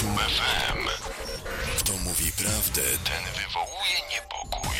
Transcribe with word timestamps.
Wotum 0.00 0.18
FM. 0.18 0.88
Kto 1.78 1.92
mówi 1.92 2.32
prawdę, 2.32 2.82
ten 2.82 3.24
wywołuje 3.42 4.00
niepokój. 4.10 4.76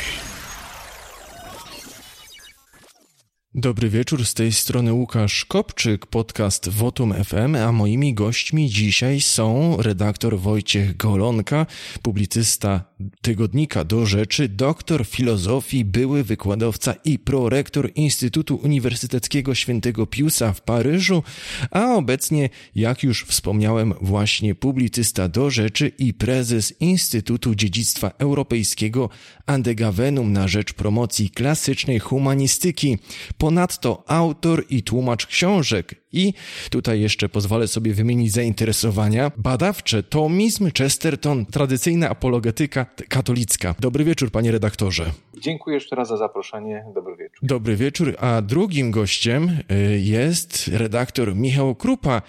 Dobry 3.55 3.89
wieczór, 3.89 4.25
z 4.25 4.33
tej 4.33 4.51
strony 4.51 4.93
Łukasz 4.93 5.45
Kopczyk, 5.45 6.05
podcast 6.05 6.69
Wotum 6.69 7.13
FM, 7.23 7.55
a 7.55 7.71
moimi 7.71 8.13
gośćmi 8.13 8.69
dzisiaj 8.69 9.21
są 9.21 9.77
redaktor 9.77 10.39
Wojciech 10.39 10.97
Golonka, 10.97 11.65
publicysta 12.01 12.83
tygodnika 13.21 13.83
Do 13.83 14.05
Rzeczy, 14.05 14.49
doktor 14.49 15.05
filozofii, 15.05 15.85
były 15.85 16.23
wykładowca 16.23 16.93
i 17.05 17.19
prorektor 17.19 17.91
Instytutu 17.95 18.55
Uniwersyteckiego 18.55 19.55
Świętego 19.55 20.07
Piusa 20.07 20.53
w 20.53 20.61
Paryżu, 20.61 21.23
a 21.71 21.95
obecnie, 21.95 22.49
jak 22.75 23.03
już 23.03 23.25
wspomniałem, 23.25 23.93
właśnie 24.01 24.55
publicysta 24.55 25.27
Do 25.27 25.49
Rzeczy 25.49 25.91
i 25.97 26.13
prezes 26.13 26.73
Instytutu 26.79 27.55
Dziedzictwa 27.55 28.11
Europejskiego 28.17 29.09
Andegavenum 29.45 30.33
na 30.33 30.47
rzecz 30.47 30.73
promocji 30.73 31.29
klasycznej 31.29 31.99
humanistyki. 31.99 32.97
Ponadto 33.41 34.03
autor 34.07 34.65
i 34.69 34.83
tłumacz 34.83 35.25
książek 35.25 36.00
i 36.13 36.33
tutaj 36.69 37.01
jeszcze 37.01 37.29
pozwolę 37.29 37.67
sobie 37.67 37.93
wymienić 37.93 38.31
zainteresowania. 38.31 39.31
Badawcze, 39.37 40.03
tomizm, 40.03 40.71
Chesterton, 40.77 41.45
tradycyjna 41.45 42.09
apologetyka 42.09 42.85
katolicka. 43.09 43.75
Dobry 43.79 44.03
wieczór, 44.03 44.31
panie 44.31 44.51
redaktorze. 44.51 45.11
Dziękuję 45.41 45.73
jeszcze 45.73 45.95
raz 45.95 46.07
za 46.07 46.17
zaproszenie. 46.17 46.85
Dobry 46.95 47.15
wieczór. 47.15 47.39
Dobry 47.43 47.75
wieczór, 47.75 48.15
a 48.19 48.41
drugim 48.41 48.91
gościem 48.91 49.57
y, 49.71 49.99
jest 49.99 50.67
redaktor 50.67 51.35
Michał 51.35 51.75
Krupa, 51.75 52.21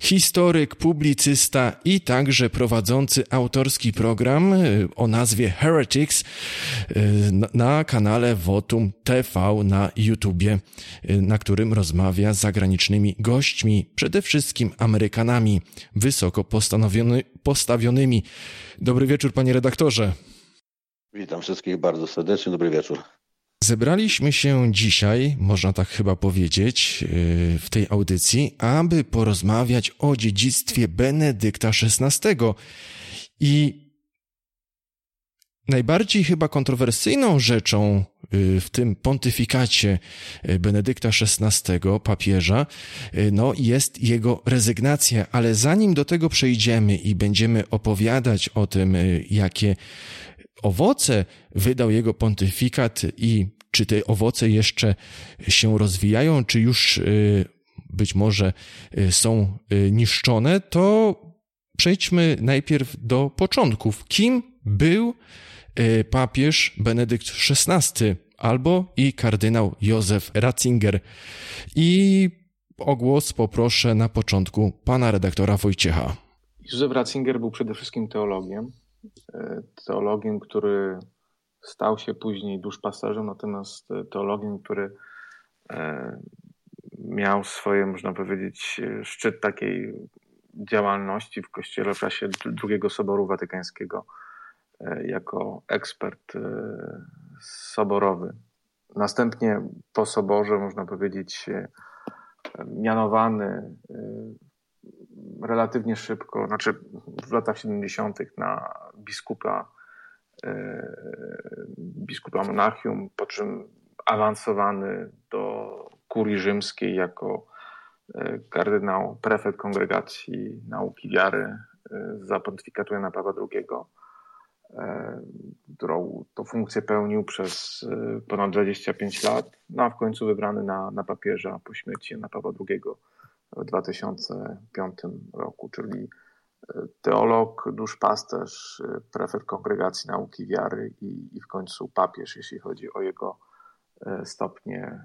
historyk, 0.00 0.74
publicysta 0.74 1.72
i 1.84 2.00
także 2.00 2.50
prowadzący 2.50 3.24
autorski 3.30 3.92
program 3.92 4.52
y, 4.52 4.88
o 4.96 5.06
nazwie 5.06 5.50
Heretics 5.50 6.20
y, 6.20 6.24
na 7.54 7.84
kanale 7.84 8.34
Votum 8.34 8.92
TV 9.04 9.54
na 9.64 9.90
YouTubie, 9.96 10.58
na 11.08 11.38
którym 11.38 11.72
rozmawia 11.72 12.32
z 12.34 12.38
zagranicznymi 12.38 13.16
gośćmi, 13.26 13.86
przede 13.94 14.22
wszystkim 14.22 14.70
Amerykanami, 14.78 15.60
wysoko 15.96 16.44
postawionymi. 17.42 18.22
Dobry 18.78 19.06
wieczór, 19.06 19.32
panie 19.32 19.52
redaktorze. 19.52 20.12
Witam 21.14 21.42
wszystkich 21.42 21.76
bardzo 21.76 22.06
serdecznie, 22.06 22.52
dobry 22.52 22.70
wieczór. 22.70 22.98
Zebraliśmy 23.64 24.32
się 24.32 24.72
dzisiaj, 24.72 25.36
można 25.38 25.72
tak 25.72 25.88
chyba 25.88 26.16
powiedzieć, 26.16 27.02
yy, 27.02 27.08
w 27.58 27.70
tej 27.70 27.86
audycji, 27.90 28.54
aby 28.58 29.04
porozmawiać 29.04 29.92
o 29.98 30.16
dziedzictwie 30.16 30.88
Benedykta 30.88 31.68
XVI. 31.68 32.36
I 33.40 33.85
najbardziej 35.68 36.24
chyba 36.24 36.48
kontrowersyjną 36.48 37.38
rzeczą 37.38 38.04
yy, 38.32 38.60
w 38.60 38.70
tym 38.70 38.96
pontyfikacie 38.96 39.98
yy, 40.44 40.58
Benedykta 40.58 41.08
XVI, 41.08 41.72
papieża, 42.04 42.66
no 43.32 43.52
jest 43.58 44.02
jego 44.02 44.42
rezygnacja, 44.46 45.26
ale 45.32 45.54
zanim 45.54 45.94
do 45.94 46.04
tego 46.04 46.28
przejdziemy 46.28 46.96
i 46.96 47.14
będziemy 47.14 47.68
opowiadać 47.70 48.48
o 48.48 48.66
tym, 48.66 48.96
jakie 49.30 49.76
owoce 50.62 51.24
wydał 51.54 51.90
jego 51.90 52.14
pontyfikat 52.14 53.02
i 53.16 53.46
czy 53.70 53.86
te 53.86 54.04
owoce 54.04 54.48
jeszcze 54.48 54.94
się 55.48 55.78
rozwijają, 55.78 56.44
czy 56.44 56.60
już 56.60 56.98
y, 56.98 57.44
być 57.90 58.14
może 58.14 58.52
y, 58.98 59.12
są 59.12 59.58
y, 59.72 59.90
niszczone, 59.92 60.60
to 60.60 61.14
przejdźmy 61.76 62.36
najpierw 62.40 62.96
do 62.98 63.30
początków. 63.36 64.04
Kim 64.08 64.42
był 64.64 65.14
papież 66.10 66.74
Benedykt 66.78 67.26
XVI 67.50 68.16
albo 68.38 68.84
i 68.96 69.12
kardynał 69.12 69.74
Józef 69.82 70.30
Ratzinger? 70.34 71.00
I 71.76 72.30
o 72.78 72.96
głos 72.96 73.32
poproszę 73.32 73.94
na 73.94 74.08
początku 74.08 74.72
pana 74.84 75.10
redaktora 75.10 75.56
Wojciecha. 75.56 76.16
Józef 76.72 76.92
Ratzinger 76.92 77.40
był 77.40 77.50
przede 77.50 77.74
wszystkim 77.74 78.08
teologiem, 78.08 78.72
E, 79.34 79.62
teologiem, 79.86 80.40
który 80.40 80.98
stał 81.62 81.98
się 81.98 82.14
później 82.14 82.60
duszpasterzem, 82.60 83.26
natomiast 83.26 83.88
teologiem, 84.10 84.58
który 84.58 84.90
e, 85.72 86.18
miał 86.98 87.44
swoje, 87.44 87.86
można 87.86 88.12
powiedzieć, 88.12 88.80
szczyt 89.02 89.40
takiej 89.40 89.92
działalności 90.54 91.42
w 91.42 91.50
Kościele 91.50 91.94
w 91.94 91.98
czasie 91.98 92.28
II 92.68 92.80
Soboru 92.90 93.26
Watykańskiego 93.26 94.06
jako 95.04 95.62
ekspert 95.68 96.32
soborowy. 97.40 98.32
Następnie 98.96 99.60
po 99.92 100.06
soborze, 100.06 100.58
można 100.58 100.86
powiedzieć, 100.86 101.50
mianowany 102.66 103.76
relatywnie 105.42 105.96
szybko, 105.96 106.46
znaczy 106.48 106.74
w 107.28 107.32
latach 107.32 107.58
70. 107.58 108.18
na 108.38 108.74
biskupa, 108.98 109.68
e, 110.44 110.82
biskupa 111.78 112.44
Monachium, 112.44 113.10
po 113.16 113.26
czym 113.26 113.68
awansowany 114.06 115.10
do 115.30 115.66
kurii 116.08 116.38
rzymskiej 116.38 116.94
jako 116.94 117.46
e, 118.14 118.38
kardynał, 118.38 119.16
prefekt 119.22 119.58
kongregacji 119.58 120.62
nauki 120.68 121.08
wiary 121.08 121.58
e, 121.90 122.18
za 122.20 122.40
pontyfikatu 122.40 122.94
Jana 122.94 123.10
Pawła 123.10 123.34
II, 123.52 123.66
którą 125.76 126.24
to 126.34 126.44
funkcję 126.44 126.82
pełnił 126.82 127.24
przez 127.24 127.84
ponad 128.28 128.50
25 128.50 129.22
lat, 129.24 129.50
no 129.70 129.82
a 129.82 129.90
w 129.90 129.96
końcu 129.96 130.26
wybrany 130.26 130.62
na, 130.62 130.90
na 130.90 131.04
papieża 131.04 131.60
po 131.64 131.74
śmierci 131.74 132.14
Jana 132.14 132.28
Pawła 132.28 132.52
II 132.68 132.80
w 133.56 133.64
2005 133.64 134.98
roku, 135.32 135.68
czyli 135.68 136.08
e, 136.74 136.82
teolog, 137.02 137.68
duszpasterz, 137.72 138.82
e, 138.84 139.00
prefekt 139.12 139.46
Kongregacji 139.46 140.10
Nauki 140.10 140.46
Wiary 140.46 140.92
i, 141.00 141.28
i 141.32 141.40
w 141.40 141.46
końcu 141.46 141.88
papież, 141.88 142.36
jeśli 142.36 142.58
chodzi 142.58 142.92
o 142.92 143.02
jego 143.02 143.38
stopnie 144.24 145.00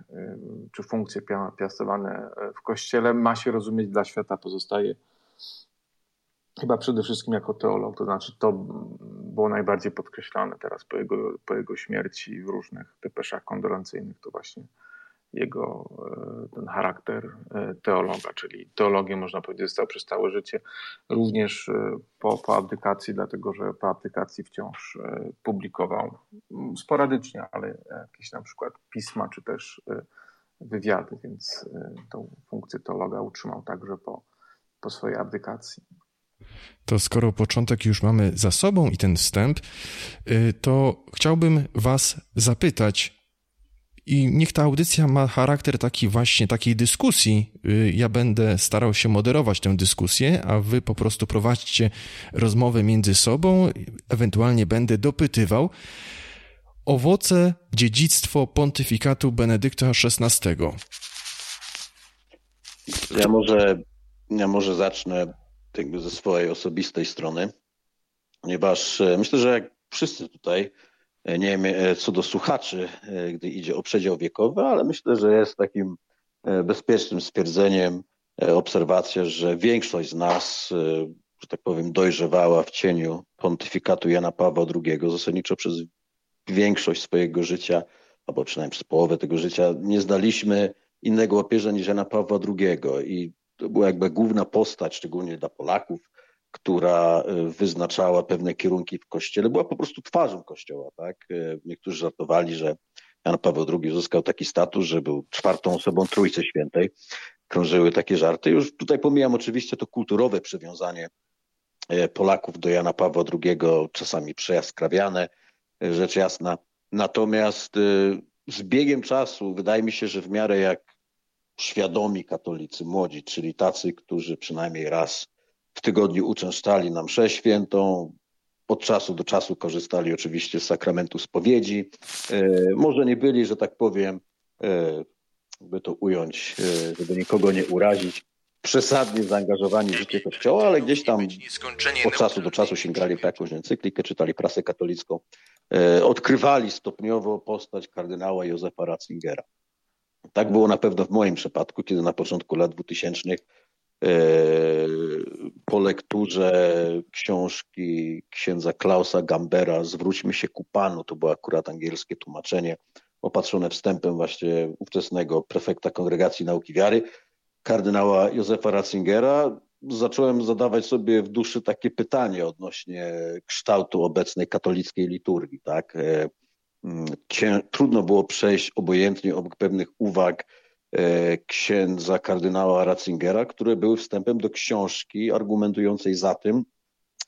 czy 0.71 0.83
funkcje 0.83 1.21
piastowane 1.57 2.29
w 2.55 2.61
Kościele, 2.61 3.13
ma 3.13 3.35
się 3.35 3.51
rozumieć 3.51 3.89
dla 3.89 4.03
świata, 4.03 4.38
pozostaje 4.38 4.95
chyba 6.59 6.78
przede 6.78 7.03
wszystkim 7.03 7.34
jako 7.34 7.53
teolog, 7.53 7.97
to 7.97 8.06
znaczy 8.06 8.35
to 8.39 8.51
było 9.34 9.50
najbardziej 9.50 9.91
podkreślane 9.91 10.56
teraz 10.59 10.85
po 10.85 10.97
jego, 10.97 11.34
po 11.45 11.56
jego 11.56 11.75
śmierci 11.75 12.44
w 12.44 12.50
różnych 12.50 12.95
depeszach 13.03 13.44
kondolencyjnych, 13.44 14.19
to 14.19 14.31
właśnie 14.31 14.63
jego 15.34 15.89
e, 16.45 16.56
ten 16.56 16.67
charakter 16.67 17.35
e, 17.56 17.75
teologa, 17.84 18.34
czyli 18.35 18.69
teologię 18.75 19.16
można 19.17 19.41
powiedzieć 19.41 19.67
został 19.67 19.88
przez 19.88 20.06
całe 20.06 20.31
życie, 20.31 20.62
również 21.09 21.69
e, 21.69 21.97
po, 22.19 22.38
po 22.38 22.56
abdykacji, 22.56 23.13
dlatego 23.13 23.53
że 23.53 23.73
po 23.73 23.89
abdykacji 23.89 24.44
wciąż 24.44 24.97
publikował 25.44 26.18
sporadycznie, 26.78 27.45
ale 27.51 27.78
jakieś 28.01 28.31
na 28.31 28.41
przykład 28.41 28.73
pisma 28.89 29.29
czy 29.29 29.41
też 29.41 29.81
wywiady, 30.62 31.18
więc 31.23 31.69
tą 32.12 32.35
funkcję 32.50 32.79
teologa 32.79 33.22
utrzymał 33.22 33.63
także 33.63 33.97
po, 33.97 34.22
po 34.81 34.89
swojej 34.89 35.18
abdykacji. 35.18 35.83
To 36.85 37.00
skoro 37.00 37.34
początek 37.34 37.85
już 37.85 38.03
mamy 38.03 38.31
za 38.35 38.52
sobą 38.52 38.90
i 38.90 38.97
ten 38.97 39.16
wstęp, 39.16 39.59
to 40.62 41.06
chciałbym 41.16 41.68
Was 41.75 42.22
zapytać, 42.35 43.22
i 44.06 44.28
niech 44.28 44.51
ta 44.51 44.63
audycja 44.63 45.07
ma 45.07 45.28
charakter 45.28 45.78
taki 45.78 46.07
właśnie 46.07 46.47
takiej 46.47 46.75
dyskusji. 46.75 47.53
Y, 47.66 47.91
ja 47.96 48.09
będę 48.09 48.57
starał 48.57 48.94
się 48.94 49.09
moderować 49.09 49.59
tę 49.59 49.78
dyskusję, 49.78 50.46
a 50.46 50.59
wy 50.59 50.81
po 50.81 50.96
prostu 50.96 51.28
prowadźcie 51.28 51.90
rozmowę 52.33 52.83
między 52.83 53.15
sobą, 53.15 53.69
ewentualnie 54.10 54.65
będę 54.65 54.98
dopytywał. 54.98 55.69
Owoce, 56.86 57.54
dziedzictwo 57.75 58.48
pontyfikatu 58.48 59.31
Benedykta 59.31 59.88
XVI. 59.89 60.56
Ja 63.18 63.27
może, 63.27 63.81
ja 64.30 64.48
może 64.48 64.75
zacznę 64.75 65.33
ze 65.97 66.12
swojej 66.12 66.50
osobistej 66.50 67.06
strony, 67.06 67.50
ponieważ 68.41 69.01
e, 69.01 69.18
myślę, 69.18 69.39
że 69.39 69.50
jak 69.50 69.71
wszyscy 69.89 70.29
tutaj 70.29 70.71
E, 71.23 71.39
nie 71.39 71.47
wiem, 71.47 71.65
e, 71.65 71.95
co 71.95 72.12
do 72.12 72.23
słuchaczy, 72.23 72.89
gdy 73.33 73.50
idzie 73.50 73.75
o 73.75 73.83
przedział 73.83 74.18
wiekowy, 74.18 74.62
ale 74.62 74.83
myślę, 74.83 75.15
że 75.15 75.33
jest 75.33 75.56
takim 75.56 75.95
bezpiecznym 76.63 77.21
stwierdzeniem 77.21 78.03
obserwacja, 78.38 79.25
że 79.25 79.57
większość 79.57 80.09
z 80.09 80.13
nas, 80.13 80.68
że 81.39 81.47
tak 81.50 81.62
powiem, 81.63 81.91
dojrzewała 81.91 82.63
w 82.63 82.71
cieniu 82.71 83.24
pontyfikatu 83.38 84.09
Jana 84.09 84.31
Pawła 84.31 84.65
II. 84.85 85.00
Zasadniczo 85.12 85.56
przez 85.56 85.74
większość 86.50 87.01
swojego 87.01 87.44
życia, 87.44 87.83
albo 88.27 88.45
przynajmniej 88.45 88.71
przez 88.71 88.83
połowę 88.83 89.17
tego 89.17 89.38
życia, 89.38 89.74
nie 89.79 90.01
znaliśmy 90.01 90.74
innego 91.01 91.44
papieża 91.44 91.71
niż 91.71 91.88
Jana 91.88 92.06
Pawła 92.06 92.39
II. 92.47 92.79
I 93.06 93.33
to 93.62 93.69
była 93.69 93.86
jakby 93.86 94.10
główna 94.10 94.46
postać, 94.46 94.96
szczególnie 94.96 95.38
dla 95.38 95.50
Polaków, 95.50 96.00
która 96.52 97.24
wyznaczała 97.48 98.24
pewne 98.24 98.54
kierunki 98.54 98.98
w 98.98 99.08
kościele, 99.08 99.50
była 99.50 99.63
po 99.63 99.75
prostu 99.75 100.02
twarzą 100.02 100.44
kościoła. 100.44 100.90
Tak? 100.96 101.28
Niektórzy 101.66 101.98
żartowali, 101.98 102.56
że 102.56 102.75
Jan 103.25 103.38
Paweł 103.38 103.66
II 103.69 103.92
uzyskał 103.92 104.22
taki 104.24 104.46
status, 104.46 104.86
że 104.86 105.02
był 105.02 105.25
czwartą 105.30 105.75
osobą 105.75 106.06
Trójcy 106.08 106.44
Świętej. 106.44 106.90
Krążyły 107.48 107.92
takie 107.92 108.18
żarty. 108.18 108.50
Już 108.50 108.78
tutaj 108.78 109.00
pomijam 109.00 109.36
oczywiście 109.36 109.78
to 109.78 109.88
kulturowe 109.88 110.42
przywiązanie 110.42 111.08
Polaków 112.13 112.60
do 112.60 112.69
Jana 112.69 112.94
Pawła 112.94 113.24
II, 113.34 113.58
czasami 113.92 114.36
przejaskrawiane, 114.36 115.30
rzecz 115.81 116.16
jasna. 116.16 116.58
Natomiast 116.92 117.75
z 118.48 118.63
biegiem 118.63 119.02
czasu 119.02 119.54
wydaje 119.54 119.84
mi 119.84 119.92
się, 119.92 120.08
że 120.08 120.22
w 120.22 120.30
miarę 120.30 120.60
jak 120.60 120.90
świadomi 121.62 122.25
katolicy, 122.25 122.86
młodzi, 122.86 123.24
czyli 123.24 123.54
tacy, 123.54 123.94
którzy 123.94 124.38
przynajmniej 124.38 124.90
raz 124.90 125.28
w 125.74 125.81
tygodniu 125.81 126.28
uczęszczali 126.28 126.92
na 126.92 127.04
mszę 127.04 127.30
świętą, 127.30 128.12
od 128.72 128.84
czasu 128.84 129.13
do 129.13 129.24
czasu 129.24 129.56
korzystali 129.56 130.13
oczywiście 130.13 130.60
z 130.60 130.66
sakramentu 130.66 131.19
spowiedzi. 131.19 131.90
E, 132.31 132.44
może 132.75 133.06
nie 133.06 133.18
byli, 133.18 133.46
że 133.46 133.56
tak 133.56 133.75
powiem, 133.75 134.19
e, 134.63 135.04
by 135.62 135.81
to 135.81 135.94
ująć, 135.94 136.56
e, 136.60 136.96
żeby 136.96 137.16
nikogo 137.16 137.52
nie 137.52 137.66
urazić, 137.66 138.25
przesadnie 138.62 139.24
zaangażowani 139.24 139.90
w 139.90 139.98
życie 139.98 140.22
Kościoła, 140.22 140.68
ale 140.68 140.81
gdzieś 140.81 141.04
tam 141.04 141.28
od 142.06 142.13
czasu 142.13 142.42
do 142.42 142.52
czasu 142.52 142.75
sięgali 142.75 143.18
po 143.18 143.28
jakąś 143.28 143.54
encyklikę, 143.54 144.04
czytali 144.04 144.34
prasę 144.34 144.63
katolicką, 144.63 145.19
odkrywali 146.04 146.72
stopniowo 146.72 147.40
postać 147.40 147.88
kardynała 147.88 148.46
Józefa 148.46 148.86
Ratzingera. 148.86 149.44
Tak 150.33 150.51
było 150.51 150.68
na 150.68 150.77
pewno 150.77 151.06
w 151.06 151.09
moim 151.09 151.35
przypadku, 151.35 151.83
kiedy 151.83 152.01
na 152.01 152.13
początku 152.13 152.56
lat 152.56 152.75
2000 152.75 153.29
e, 153.29 153.38
po 155.65 155.79
lekturze 155.79 156.63
książki 157.12 158.21
księdza 158.29 158.73
Klausa 158.73 159.21
Gambera 159.21 159.83
Zwróćmy 159.83 160.33
się 160.33 160.47
ku 160.47 160.63
Panu, 160.71 161.03
to 161.03 161.15
było 161.15 161.31
akurat 161.31 161.69
angielskie 161.69 162.15
tłumaczenie, 162.15 162.77
opatrzone 163.21 163.69
wstępem 163.69 164.15
właśnie 164.15 164.73
ówczesnego 164.79 165.41
prefekta 165.41 165.91
Kongregacji 165.91 166.45
Nauki 166.45 166.74
Wiary, 166.74 167.03
kardynała 167.63 168.29
Józefa 168.29 168.71
Ratzingera, 168.71 169.62
zacząłem 169.89 170.44
zadawać 170.44 170.85
sobie 170.85 171.24
w 171.24 171.29
duszy 171.29 171.62
takie 171.62 171.91
pytanie 171.91 172.45
odnośnie 172.45 173.13
kształtu 173.45 174.03
obecnej 174.03 174.47
katolickiej 174.47 175.07
liturgii. 175.07 175.59
Tak? 175.59 175.97
E, 176.83 177.62
trudno 177.72 178.04
było 178.04 178.24
przejść 178.24 178.72
obojętnie 178.75 179.36
obok 179.36 179.56
pewnych 179.56 179.88
uwag 179.98 180.45
e, 180.92 181.38
księdza 181.38 182.19
kardynała 182.19 182.86
Ratzingera, 182.86 183.45
które 183.45 183.75
były 183.75 183.98
wstępem 183.98 184.38
do 184.38 184.50
książki 184.50 185.31
argumentującej 185.31 186.16
za 186.16 186.36
tym, 186.36 186.63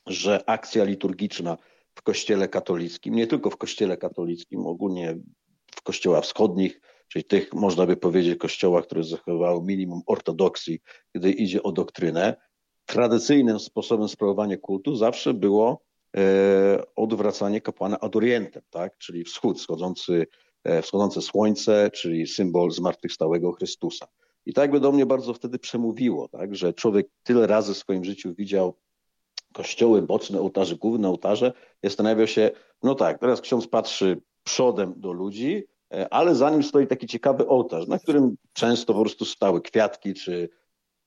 że 0.06 0.44
akcja 0.46 0.84
liturgiczna 0.84 1.56
w 1.94 2.02
Kościele 2.02 2.48
katolickim, 2.48 3.14
nie 3.14 3.26
tylko 3.26 3.50
w 3.50 3.56
Kościele 3.56 3.96
katolickim, 3.96 4.66
ogólnie 4.66 5.18
w 5.76 5.82
kościołach 5.82 6.24
wschodnich, 6.24 6.80
czyli 7.08 7.24
tych, 7.24 7.52
można 7.52 7.86
by 7.86 7.96
powiedzieć, 7.96 8.38
kościołach, 8.38 8.84
które 8.84 9.04
zachowały 9.04 9.62
minimum 9.64 10.02
ortodoksji, 10.06 10.80
gdy 11.14 11.30
idzie 11.30 11.62
o 11.62 11.72
doktrynę, 11.72 12.36
tradycyjnym 12.86 13.60
sposobem 13.60 14.08
sprawowania 14.08 14.56
kultu 14.56 14.96
zawsze 14.96 15.34
było 15.34 15.82
odwracanie 16.96 17.60
kapłana 17.60 18.00
ad 18.00 18.16
orientem, 18.16 18.62
tak? 18.70 18.98
czyli 18.98 19.24
wschód, 19.24 19.66
e, 20.64 20.82
wschodzące 20.82 21.22
słońce, 21.22 21.90
czyli 21.90 22.26
symbol 22.26 22.70
zmartwychwstałego 22.70 23.52
Chrystusa. 23.52 24.06
I 24.46 24.52
tak 24.52 24.70
by 24.70 24.80
do 24.80 24.92
mnie 24.92 25.06
bardzo 25.06 25.34
wtedy 25.34 25.58
przemówiło, 25.58 26.28
tak? 26.28 26.54
że 26.54 26.72
człowiek 26.72 27.06
tyle 27.22 27.46
razy 27.46 27.74
w 27.74 27.76
swoim 27.76 28.04
życiu 28.04 28.34
widział 28.34 28.76
kościoły, 29.52 30.02
boczne 30.02 30.40
ołtarze, 30.40 30.76
główne 30.76 31.08
ołtarze, 31.08 31.52
zastanawiał 31.82 32.26
się, 32.26 32.50
no 32.82 32.94
tak, 32.94 33.18
teraz 33.18 33.40
ksiądz 33.40 33.68
patrzy 33.68 34.20
przodem 34.44 34.94
do 34.96 35.12
ludzi, 35.12 35.64
e, 35.94 36.12
ale 36.12 36.34
za 36.34 36.50
nim 36.50 36.62
stoi 36.62 36.86
taki 36.86 37.06
ciekawy 37.06 37.46
ołtarz, 37.46 37.86
na 37.86 37.98
którym 37.98 38.36
często 38.52 38.94
po 38.94 39.00
prostu 39.00 39.24
stały 39.24 39.62
kwiatki 39.62 40.14
czy 40.14 40.48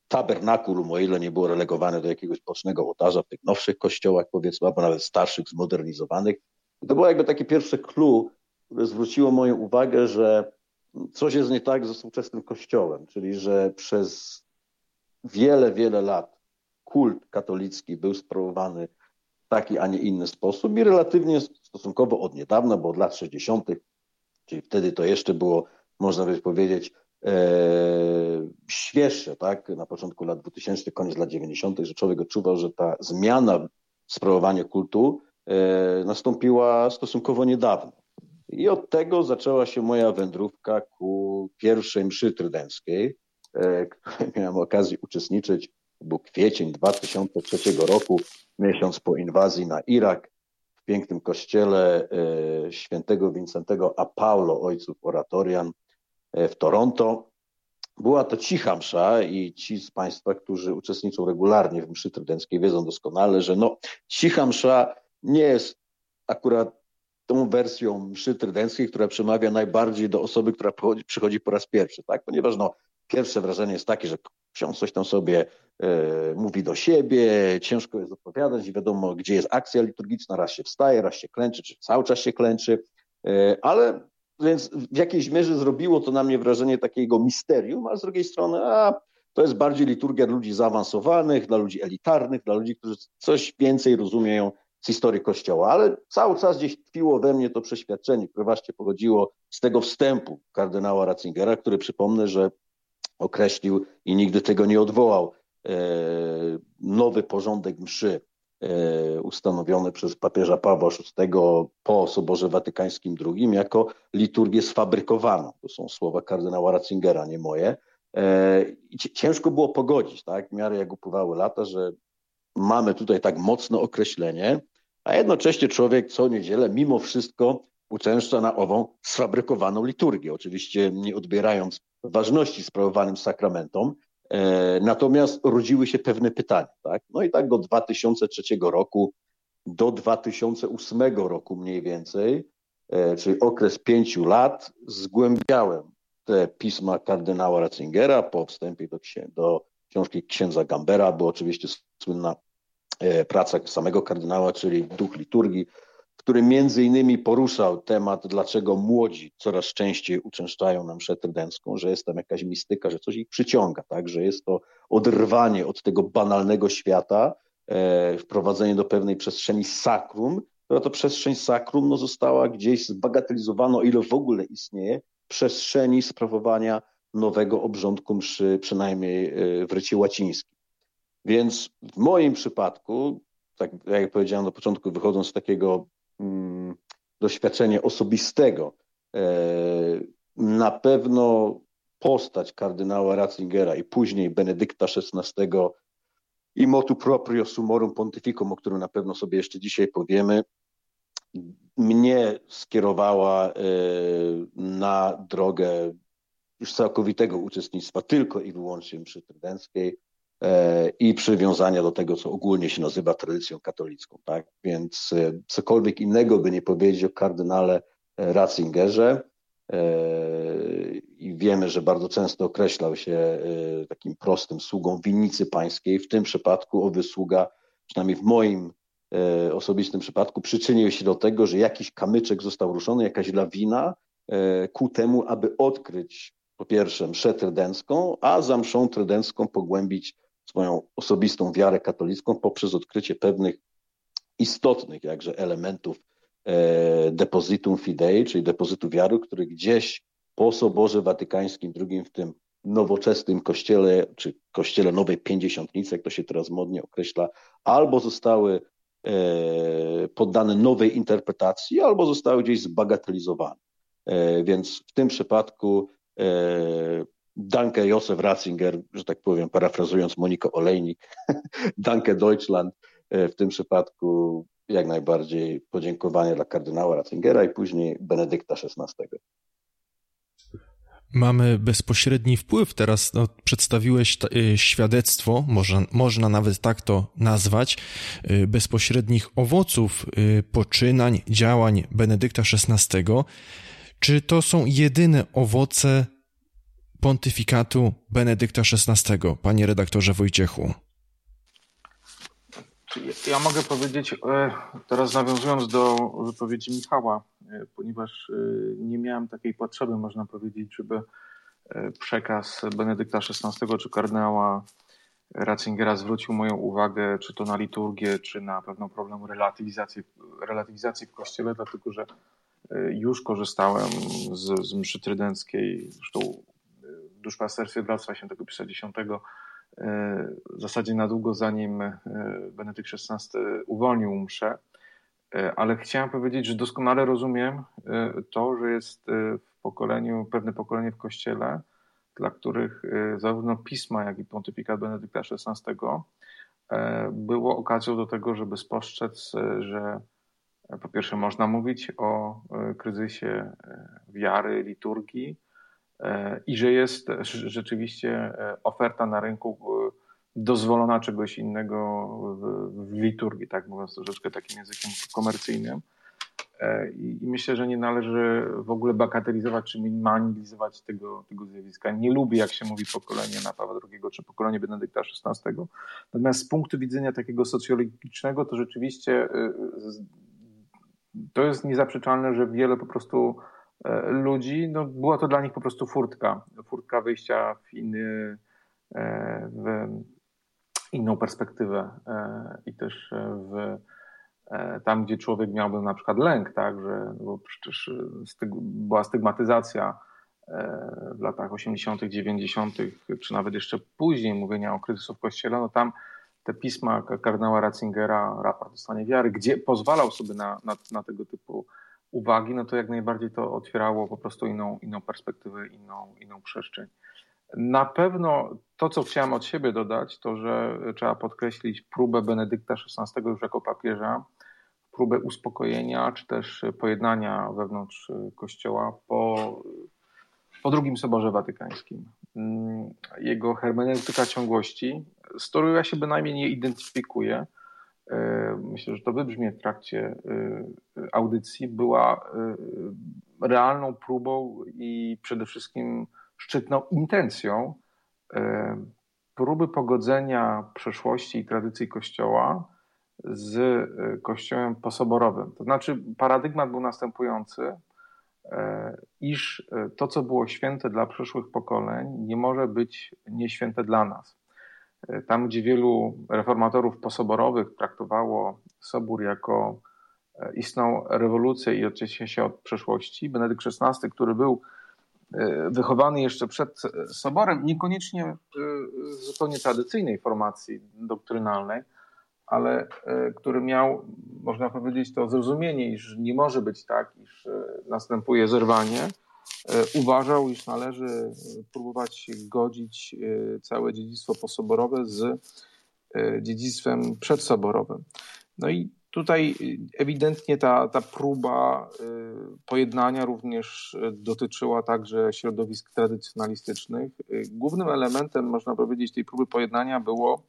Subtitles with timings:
[0.08, 4.68] tabernakulum, o ile nie było relegowane do jakiegoś bocznego ołtarza w tych nowszych kościołach, powiedzmy,
[4.68, 6.36] albo nawet starszych, zmodernizowanych.
[6.82, 8.32] I to było jakby takie pierwsze clue,
[8.66, 10.52] które zwróciło moją uwagę, że
[11.14, 14.42] coś jest nie tak ze współczesnym kościołem, czyli że przez
[15.24, 16.38] wiele, wiele lat
[16.84, 22.78] kult katolicki był sprawowany w taki, a nie inny sposób i relatywnie stosunkowo od niedawna,
[22.78, 23.68] bo od lat 60.,
[24.46, 25.66] czyli wtedy to jeszcze było,
[26.00, 26.94] można by powiedzieć,
[28.68, 33.68] świeższe, tak, na początku lat 2000, koniec lat 90., że człowiek odczuwał, że ta zmiana
[34.08, 37.92] w sprawowaniu kultu e, nastąpiła stosunkowo niedawno.
[38.50, 43.18] I od tego zaczęła się moja wędrówka ku pierwszej mszy trydenckiej,
[43.54, 45.70] e, której miałem okazję uczestniczyć.
[46.02, 48.20] Był kwiecień 2003 roku,
[48.60, 50.32] miesiąc po inwazji na Irak,
[50.76, 55.72] w pięknym kościele e, świętego Wincentego a Paulo, ojców oratorian
[56.34, 57.30] w Toronto.
[57.98, 62.86] Była to cicha msza i ci z Państwa, którzy uczestniczą regularnie w mszy trydenckiej wiedzą
[62.86, 63.78] doskonale, że no,
[64.08, 65.80] cicha msza nie jest
[66.28, 66.88] akurat
[67.26, 70.72] tą wersją mszy trydenckiej, która przemawia najbardziej do osoby, która
[71.06, 72.24] przychodzi po raz pierwszy, tak?
[72.24, 72.76] Ponieważ no,
[73.08, 74.18] pierwsze wrażenie jest takie, że
[74.54, 75.46] ksiądz coś tam sobie
[75.80, 77.30] e, mówi do siebie,
[77.62, 81.64] ciężko jest odpowiadać i wiadomo, gdzie jest akcja liturgiczna, raz się wstaje, raz się klęczy,
[81.64, 82.84] czy cały czas się klęczy,
[83.28, 84.00] e, ale
[84.40, 88.58] więc w jakiejś mierze zrobiło to na mnie wrażenie takiego misterium, a z drugiej strony,
[88.66, 88.94] a
[89.34, 93.96] to jest bardziej liturgia dla ludzi zaawansowanych, dla ludzi elitarnych, dla ludzi, którzy coś więcej
[93.96, 94.52] rozumieją
[94.82, 95.70] z historii Kościoła.
[95.70, 100.40] Ale cały czas gdzieś tkwiło we mnie to przeświadczenie, które właśnie pochodziło z tego wstępu
[100.52, 102.52] kardynała Ratzingera, który przypomnę, że
[103.20, 105.32] określił i nigdy tego nie odwołał,
[105.68, 105.72] e,
[106.80, 108.22] nowy porządek mszy
[109.24, 111.30] ustanowione przez papieża Pawła VI
[111.84, 115.54] po Soborze Watykańskim II jako liturgię sfabrykowaną.
[115.62, 117.78] To są słowa kardynała Ratzingera, nie moje.
[118.18, 118.66] E,
[119.14, 121.92] ciężko było pogodzić, tak, w miarę jak upływały lata, że
[122.56, 124.62] mamy tutaj tak mocne określenie,
[125.04, 130.34] a jednocześnie człowiek co niedzielę mimo wszystko uczęszcza na ową sfabrykowaną liturgię.
[130.34, 134.07] Oczywiście nie odbierając ważności sprawowanym sakramentom, E,
[134.82, 136.68] natomiast rodziły się pewne pytania.
[136.84, 137.04] Tak?
[137.10, 139.14] No i tak do 2003 roku,
[139.66, 142.50] do 2008 roku mniej więcej,
[142.90, 145.84] e, czyli okres pięciu lat, zgłębiałem
[146.24, 149.00] te pisma kardynała Ratzingera po wstępie do,
[149.36, 151.68] do książki księdza Gambera, bo oczywiście
[152.04, 152.36] słynna
[153.00, 155.66] e, praca samego kardynała, czyli Duch Liturgii,
[156.28, 162.06] który między innymi poruszał temat, dlaczego młodzi coraz częściej uczęszczają na mszę trydencką, że jest
[162.06, 164.10] tam jakaś mistyka, że coś ich przyciąga, tak?
[164.10, 167.34] że jest to oderwanie od tego banalnego świata
[168.20, 174.04] wprowadzenie do pewnej przestrzeni sakrum, która to przestrzeń sakrum no, została gdzieś zbagatelizowana, o ile
[174.04, 176.82] w ogóle istnieje, przestrzeni sprawowania
[177.14, 179.34] nowego obrządku mszy, przynajmniej
[179.68, 180.58] w rycie łacińskim.
[181.26, 183.22] Więc w moim przypadku,
[183.58, 185.88] tak jak powiedziałem na początku, wychodząc z takiego
[186.20, 186.76] mm,
[187.22, 188.74] doświadczenia osobistego,
[189.16, 189.22] e,
[190.38, 191.60] na pewno
[192.00, 195.48] postać kardynała Ratzingera i później Benedykta XVI
[196.56, 200.44] i motu proprio sumorum pontificum, o którym na pewno sobie jeszcze dzisiaj powiemy,
[201.78, 203.54] mnie skierowała e,
[204.56, 205.94] na drogę
[206.60, 209.98] już całkowitego uczestnictwa tylko i wyłącznie mszy trydenckiej
[211.00, 214.20] i przywiązania do tego, co ogólnie się nazywa tradycją katolicką.
[214.26, 214.46] Tak?
[214.64, 217.82] Więc e, cokolwiek innego by nie powiedzieć o kardynale
[218.18, 219.22] Ratzingerze,
[221.18, 223.40] i wiemy, że bardzo często określał się
[223.90, 226.00] takim prostym sługą winnicy pańskiej.
[226.00, 227.48] W tym przypadku owy sługa,
[227.88, 228.74] przynajmniej w moim
[229.14, 233.96] E, osobistym przypadku przyczynił się do tego, że jakiś kamyczek został ruszony, jakaś lawina
[234.28, 240.16] e, ku temu, aby odkryć po pierwsze mszę trydencką, a za mszą trydencką pogłębić
[240.50, 243.58] swoją osobistą wiarę katolicką poprzez odkrycie pewnych
[244.40, 246.00] istotnych jakże elementów
[246.46, 250.04] e, depozytum fidei, czyli depozytu wiary, który gdzieś
[250.36, 256.24] po Soborze Watykańskim II, w tym nowoczesnym kościele, czy kościele Nowej Pięćdziesiątnicy, jak to się
[256.24, 257.30] teraz modnie określa,
[257.64, 258.62] albo zostały
[259.08, 263.56] E, poddane nowej interpretacji albo zostały gdzieś zbagatelizowane.
[264.44, 265.90] Więc w tym przypadku
[266.20, 266.26] e,
[267.40, 271.10] Danke Josef Ratzinger, że tak powiem, parafrazując Monikę Olejnik,
[271.78, 272.76] Danke Deutschland,
[273.12, 279.18] w tym przypadku jak najbardziej podziękowanie dla kardynała Ratzingera i później Benedykta XVI.
[281.14, 282.74] Mamy bezpośredni wpływ.
[282.74, 287.78] Teraz no, przedstawiłeś y, świadectwo, można, można nawet tak to nazwać,
[288.32, 290.06] y, bezpośrednich owoców
[290.52, 293.04] poczynań, działań Benedykta XVI.
[294.00, 296.06] Czy to są jedyne owoce
[297.02, 300.74] pontyfikatu Benedykta XVI, panie redaktorze Wojciechu?
[303.28, 304.52] Ja mogę powiedzieć, e,
[304.88, 308.36] teraz nawiązując do wypowiedzi Michała, e, ponieważ e,
[308.78, 311.02] nie miałem takiej potrzeby, można powiedzieć, żeby
[312.00, 314.64] przekaz Benedykta XVI czy kardynała
[315.36, 320.04] Ratzingera zwrócił moją uwagę, czy to na liturgię, czy na pewną problem relatywizacji,
[320.48, 322.06] relatywizacji w kościele, dlatego że
[322.90, 323.90] już korzystałem
[324.32, 326.44] z, z mszy trydenckiej, zresztą
[327.28, 328.82] duszpasterstwie Bractwa Świętego Pisa X
[330.50, 332.00] w zasadzie na długo zanim e,
[332.52, 334.58] Benedykt XVI uwolnił mszę,
[335.36, 339.06] e, ale chciałem powiedzieć, że doskonale rozumiem e, to, że jest
[339.42, 341.62] w pokoleniu, pewne pokolenie w Kościele,
[342.16, 342.82] dla których
[343.18, 345.76] zarówno pisma, jak i pontyfikat Benedykta XVI
[347.12, 350.00] było okazją do tego, żeby spostrzec, że
[350.82, 352.42] po pierwsze można mówić o
[352.78, 353.52] kryzysie
[354.10, 355.38] wiary, liturgii,
[356.48, 359.92] i że jest rzeczywiście e, oferta na rynku e,
[360.36, 362.08] dozwolona czegoś innego
[362.72, 365.82] w, liturgii, tak mówiąc troszeczkę takim językiem komercyjnym.
[366.60, 371.92] E, I, myślę, że nie należy w ogóle bagatelizować czy minimalizować tego, tego zjawiska.
[371.92, 375.56] Nie lubię, jak się mówi, pokolenie na Pawła II czy pokolenie Benedykta XVI.
[376.14, 379.30] Natomiast z punktu widzenia takiego socjologicznego, to rzeczywiście
[381.34, 383.57] to jest niezaprzeczalne, że wiele po prostu E,
[384.08, 388.38] ludzi, no była to dla nich po prostu furtka, furtka wyjścia w, inny,
[388.96, 389.88] e, w
[390.92, 393.12] inną perspektywę e, i też
[393.52, 393.78] w
[394.86, 397.92] tam, gdzie człowiek miałby na przykład lęk, tak, że bo przecież
[398.26, 399.98] styg, była stygmatyzacja
[401.16, 402.76] w latach 80., 90.,
[403.22, 405.92] czy nawet jeszcze później mówienia o kryzysu w kościele, no tam
[406.44, 411.26] te pisma kardynała Ratzingera, raport o stanie wiary, gdzie pozwalał sobie na, na, na tego
[411.26, 411.66] typu
[412.18, 416.88] uwagi, no to jak najbardziej to otwierało po prostu inną, inną perspektywę, inną, inną przestrzeń.
[417.58, 423.30] Na pewno to, co chciałem od siebie dodać, to że trzeba podkreślić próbę Benedykta XVI
[423.30, 424.24] już jako papieża,
[424.92, 429.36] próbę uspokojenia czy też pojednania wewnątrz Kościoła po,
[430.64, 432.06] po drugim Soborze Watykańskim.
[433.20, 435.06] Jego hermeneutyka ciągłości,
[435.40, 437.46] z którą ja się bynajmniej nie identyfikuję,
[438.72, 440.16] myślę, że to wybrzmie w trakcie
[440.98, 447.74] e, audycji, była e, realną próbą i przede wszystkim szczytną intencją
[449.36, 452.68] próby pogodzenia przeszłości i tradycji Kościoła
[453.24, 453.88] z
[454.22, 455.52] Kościołem posoborowym.
[455.58, 457.76] To znaczy, paradygmat był następujący,
[459.22, 464.38] iż to, co było święte dla przyszłych pokoleń, nie może być nieświęte dla nas.
[465.28, 469.80] Tam, gdzie wielu reformatorów posoborowych traktowało sobór jako
[470.54, 474.62] istną rewolucję i odcięcie się od przeszłości, Benedykt XVI, który był
[475.72, 478.36] wychowany jeszcze przed soborem, niekoniecznie
[479.20, 481.82] zupełnie tradycyjnej formacji doktrynalnej,
[482.48, 484.06] ale e, który miał,
[484.44, 489.10] można powiedzieć, to zrozumienie, iż nie może być tak, iż e, następuje zerwanie, e,
[489.94, 491.32] uważał, iż należy
[491.74, 493.16] próbować godzić
[493.62, 495.42] całe dziedzictwo posoborowe z
[496.42, 498.04] dziedzictwem przedsoborowym.
[498.58, 499.56] No i tutaj
[499.98, 501.90] ewidentnie ta, ta próba
[502.66, 507.12] pojednania również dotyczyła także środowisk tradycjonalistycznych.
[507.52, 510.44] Głównym elementem, można powiedzieć, tej próby pojednania było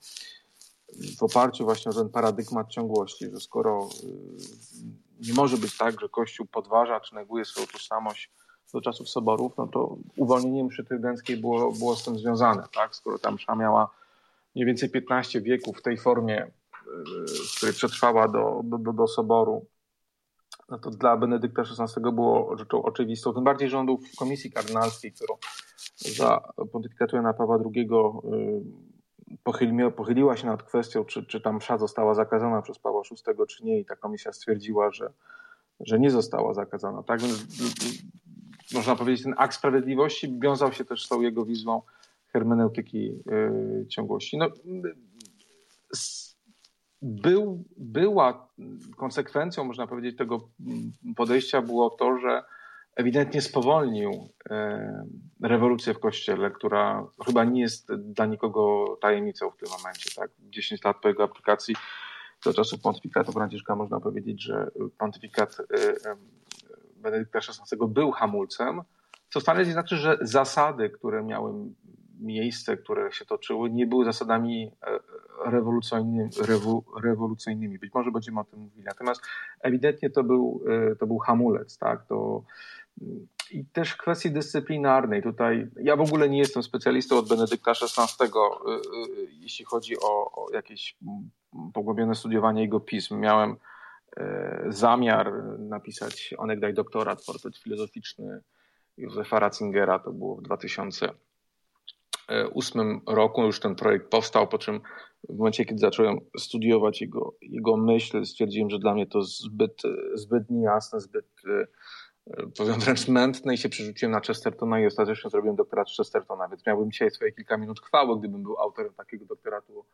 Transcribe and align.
w 1.18 1.22
oparciu 1.22 1.64
właśnie 1.64 1.90
o 1.90 1.94
ten 1.94 2.08
paradygmat 2.08 2.68
ciągłości, 2.68 3.30
że 3.30 3.40
skoro 3.40 3.88
nie 5.26 5.34
może 5.34 5.56
być 5.56 5.76
tak, 5.76 6.00
że 6.00 6.08
Kościół 6.08 6.46
podważa 6.46 7.00
czy 7.00 7.14
neguje 7.14 7.44
swoją 7.44 7.66
tożsamość 7.66 8.30
do 8.72 8.80
czasów 8.80 9.08
soborów, 9.08 9.52
no 9.56 9.66
to 9.66 9.96
uwolnienie 10.16 10.64
mszy 10.64 10.84
trydenckiej 10.84 11.37
było, 11.37 11.72
było 11.72 11.96
z 11.96 12.04
tym 12.04 12.18
związane, 12.18 12.62
tak? 12.75 12.96
Skoro 12.96 13.18
ta 13.18 13.30
msza 13.30 13.54
miała 13.54 13.90
mniej 14.54 14.66
więcej 14.66 14.90
15 14.90 15.40
wieków 15.40 15.78
w 15.78 15.82
tej 15.82 15.98
formie, 15.98 16.46
y, 16.46 16.50
w 17.52 17.56
której 17.56 17.75
przetrwała 17.75 18.28
do, 18.28 18.60
do, 18.64 18.92
do 18.92 19.06
soboru, 19.06 19.66
no 20.68 20.78
to 20.78 20.90
dla 20.90 21.16
Benedykta 21.16 21.62
XVI 21.62 22.12
było 22.12 22.56
rzeczą 22.58 22.82
oczywistą. 22.82 23.34
Tym 23.34 23.44
bardziej, 23.44 23.68
że 23.68 23.78
on 23.78 23.87
był 23.87 23.98
w 23.98 24.16
komisji 24.16 24.52
kardynalskiej, 24.52 25.12
którą 25.12 25.37
za 25.96 26.52
pontyfikatu 26.72 27.16
Jana 27.16 27.32
Pawła 27.32 27.58
II 27.75 27.88
pochyliła 29.96 30.37
się 30.37 30.46
nad 30.46 30.62
kwestią, 30.62 31.04
czy, 31.04 31.26
czy 31.26 31.40
ta 31.40 31.52
msza 31.52 31.78
została 31.78 32.14
zakazana 32.14 32.62
przez 32.62 32.78
Pawła 32.78 33.02
VI, 33.10 33.46
czy 33.48 33.64
nie, 33.64 33.80
i 33.80 33.84
ta 33.84 33.96
komisja 33.96 34.32
stwierdziła, 34.32 34.90
że, 34.90 35.12
że 35.80 35.98
nie 35.98 36.10
została 36.10 36.54
zakazana. 36.54 37.02
Tak 37.02 37.20
więc 37.20 37.44
można 38.75 38.96
powiedzieć, 38.96 39.25
ten 39.25 39.34
akt 39.37 39.54
sprawiedliwości 39.54 40.38
wiązał 40.40 40.72
się 40.72 40.84
też 40.84 41.04
z 41.04 41.08
tą 41.08 41.20
jego 41.20 41.44
wizją 41.44 41.82
hermeneutyki 42.32 43.04
yy, 43.26 43.87
ciągłości. 43.88 44.38
No, 44.38 44.48
był, 47.02 47.64
była 47.76 48.48
konsekwencją, 48.96 49.64
można 49.64 49.87
powiedzieć, 49.87 50.16
tego 50.16 50.48
podejścia 51.16 51.62
było 51.62 51.90
to, 51.90 52.18
że 52.18 52.42
ewidentnie 52.96 53.40
spowolnił 53.40 54.28
e, 54.50 55.06
rewolucję 55.42 55.94
w 55.94 55.98
kościele, 55.98 56.50
która 56.50 57.06
chyba 57.26 57.44
nie 57.44 57.60
jest 57.60 57.94
dla 57.94 58.26
nikogo 58.26 58.84
tajemnicą 59.00 59.50
w 59.50 59.56
tym 59.56 59.68
momencie. 59.78 60.10
Tak? 60.16 60.30
10 60.38 60.84
lat 60.84 60.96
po 61.02 61.08
jego 61.08 61.25
aplikacji 61.25 61.75
do 62.44 62.54
czasów 62.54 62.80
pontyfikatu 62.80 63.32
Franciszka 63.32 63.76
można 63.76 64.00
powiedzieć, 64.00 64.42
że 64.42 64.70
pontyfikat 64.98 65.56
Benedykta 66.98 67.38
XVI 67.38 67.76
był 67.88 68.10
hamulcem, 68.10 68.82
co 69.30 69.40
wcale 69.40 69.66
nie 69.66 69.72
znaczy, 69.72 69.96
że 69.96 70.18
zasady, 70.20 70.90
które 70.90 71.22
miały 71.22 71.52
miejsce, 72.20 72.76
które 72.76 73.12
się 73.12 73.24
toczyły, 73.24 73.70
nie 73.70 73.86
były 73.86 74.04
zasadami 74.04 74.72
rewolucyjnymi. 75.46 76.30
Rewu, 76.46 76.84
rewolucyjnymi. 77.02 77.78
Być 77.78 77.94
może 77.94 78.10
będziemy 78.10 78.40
o 78.40 78.44
tym 78.44 78.60
mówili. 78.60 78.84
Natomiast 78.84 79.22
ewidentnie 79.60 80.10
to 80.10 80.24
był, 80.24 80.62
to 81.00 81.06
był 81.06 81.18
hamulec. 81.18 81.78
Tak? 81.78 82.06
To, 82.06 82.44
i 83.50 83.64
też 83.64 83.96
kwestii 83.96 84.30
dyscyplinarnej. 84.30 85.22
Tutaj 85.22 85.70
ja 85.82 85.96
w 85.96 86.00
ogóle 86.00 86.28
nie 86.28 86.38
jestem 86.38 86.62
specjalistą 86.62 87.18
od 87.18 87.28
Benedykta 87.28 87.70
XVI, 87.70 88.24
y, 88.24 88.30
jeśli 89.30 89.64
chodzi 89.64 90.00
o, 90.00 90.32
o 90.32 90.46
jakieś 90.52 90.96
pogłębione 91.74 92.14
studiowanie 92.14 92.62
jego 92.62 92.80
pism. 92.80 93.18
Miałem 93.18 93.56
zamiar 94.68 95.33
napisać 95.59 96.35
onegdaj 96.38 96.74
doktorat, 96.74 97.24
portret 97.26 97.57
filozoficzny 97.57 98.40
Józefa 98.96 99.38
Ratzingera, 99.38 99.98
to 99.98 100.12
było 100.12 100.37
w 100.37 100.42
2008 100.42 103.00
roku, 103.07 103.44
już 103.44 103.61
ten 103.61 103.74
projekt 103.74 104.11
powstał, 104.11 104.48
po 104.48 104.59
czym 104.59 104.81
w 105.28 105.38
momencie, 105.38 105.64
kiedy 105.64 105.78
zacząłem 105.78 106.18
studiować 106.38 107.00
jego, 107.00 107.35
jego 107.40 107.76
myśl, 107.76 108.24
stwierdziłem, 108.24 108.70
że 108.70 108.78
dla 108.78 108.94
mnie 108.94 109.07
to 109.07 109.22
zbyt, 109.22 109.83
zbyt 110.14 110.50
niejasne, 110.50 111.00
zbyt 111.00 111.26
powiem 112.59 112.81
wręcz 112.81 113.09
mętny 113.09 113.54
i 113.54 113.59
się 113.59 113.68
przerzuciłem 113.68 114.12
na 114.12 114.20
Chestertona 114.20 114.81
i 114.81 114.87
ostatecznie 114.87 115.31
zrobiłem 115.31 115.57
doktorat 115.57 115.88
Chestertona, 115.96 116.48
więc 116.48 116.66
miałbym 116.66 116.90
dzisiaj 116.90 117.11
swoje 117.11 117.33
kilka 117.33 117.57
minut 117.57 117.81
chwały, 117.81 118.18
gdybym 118.18 118.42
był 118.42 118.59
autorem 118.59 118.94
takiego 118.94 119.24
doktoratu 119.24 119.85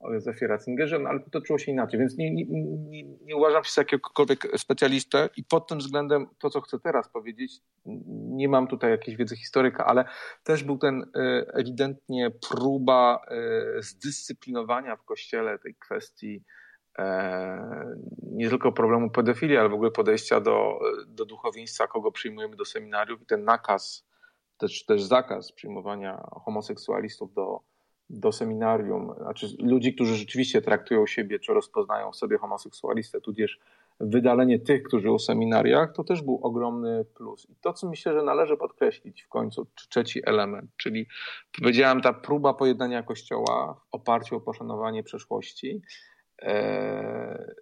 o 0.00 0.12
Józefie 0.12 0.46
Ratzingerze, 0.46 0.98
no 0.98 1.08
ale 1.08 1.20
potoczyło 1.20 1.58
się 1.58 1.72
inaczej, 1.72 2.00
więc 2.00 2.16
nie, 2.16 2.34
nie, 2.34 2.44
nie, 2.44 3.04
nie 3.04 3.36
uważam 3.36 3.64
się 3.64 3.72
za 3.72 3.80
jakiegokolwiek 3.80 4.48
specjalistę 4.56 5.28
i 5.36 5.44
pod 5.44 5.68
tym 5.68 5.78
względem 5.78 6.26
to, 6.38 6.50
co 6.50 6.60
chcę 6.60 6.78
teraz 6.78 7.08
powiedzieć, 7.08 7.52
nie 8.28 8.48
mam 8.48 8.66
tutaj 8.66 8.90
jakiejś 8.90 9.16
wiedzy 9.16 9.36
historyka, 9.36 9.86
ale 9.86 10.04
też 10.44 10.64
był 10.64 10.78
ten 10.78 11.02
e, 11.02 11.46
ewidentnie 11.54 12.30
próba 12.50 13.20
e, 13.28 13.82
zdyscyplinowania 13.82 14.96
w 14.96 15.04
Kościele 15.04 15.58
tej 15.58 15.74
kwestii 15.74 16.44
E, 16.98 17.96
nie 18.22 18.48
tylko 18.48 18.72
problemu 18.72 19.10
pedofilii, 19.10 19.56
ale 19.56 19.68
w 19.68 19.74
ogóle 19.74 19.90
podejścia 19.90 20.40
do, 20.40 20.78
do 21.06 21.24
duchowieństwa, 21.24 21.86
kogo 21.86 22.12
przyjmujemy 22.12 22.56
do 22.56 22.64
seminariów 22.64 23.22
i 23.22 23.26
ten 23.26 23.44
nakaz, 23.44 24.06
też, 24.56 24.84
też 24.84 25.02
zakaz 25.02 25.52
przyjmowania 25.52 26.22
homoseksualistów 26.44 27.34
do, 27.34 27.60
do 28.10 28.32
seminarium, 28.32 29.14
znaczy 29.18 29.46
ludzi, 29.58 29.94
którzy 29.94 30.16
rzeczywiście 30.16 30.62
traktują 30.62 31.06
siebie, 31.06 31.38
czy 31.38 31.54
rozpoznają 31.54 32.12
sobie 32.12 32.38
homoseksualistę, 32.38 33.20
tudzież 33.20 33.58
wydalenie 34.00 34.58
tych, 34.58 34.82
którzy 34.82 35.10
o 35.10 35.18
seminariach, 35.18 35.92
to 35.92 36.04
też 36.04 36.22
był 36.22 36.40
ogromny 36.42 37.04
plus. 37.14 37.46
I 37.50 37.54
to, 37.60 37.72
co 37.72 37.88
myślę, 37.88 38.12
że 38.12 38.22
należy 38.22 38.56
podkreślić 38.56 39.22
w 39.22 39.28
końcu, 39.28 39.66
trzeci 39.88 40.20
element, 40.26 40.70
czyli 40.76 41.06
powiedziałem, 41.58 42.00
ta 42.00 42.12
próba 42.12 42.54
pojednania 42.54 43.02
Kościoła 43.02 43.74
w 43.74 43.94
oparciu 43.94 44.36
o 44.36 44.40
poszanowanie 44.40 45.02
przeszłości, 45.02 45.82
E, 46.42 47.54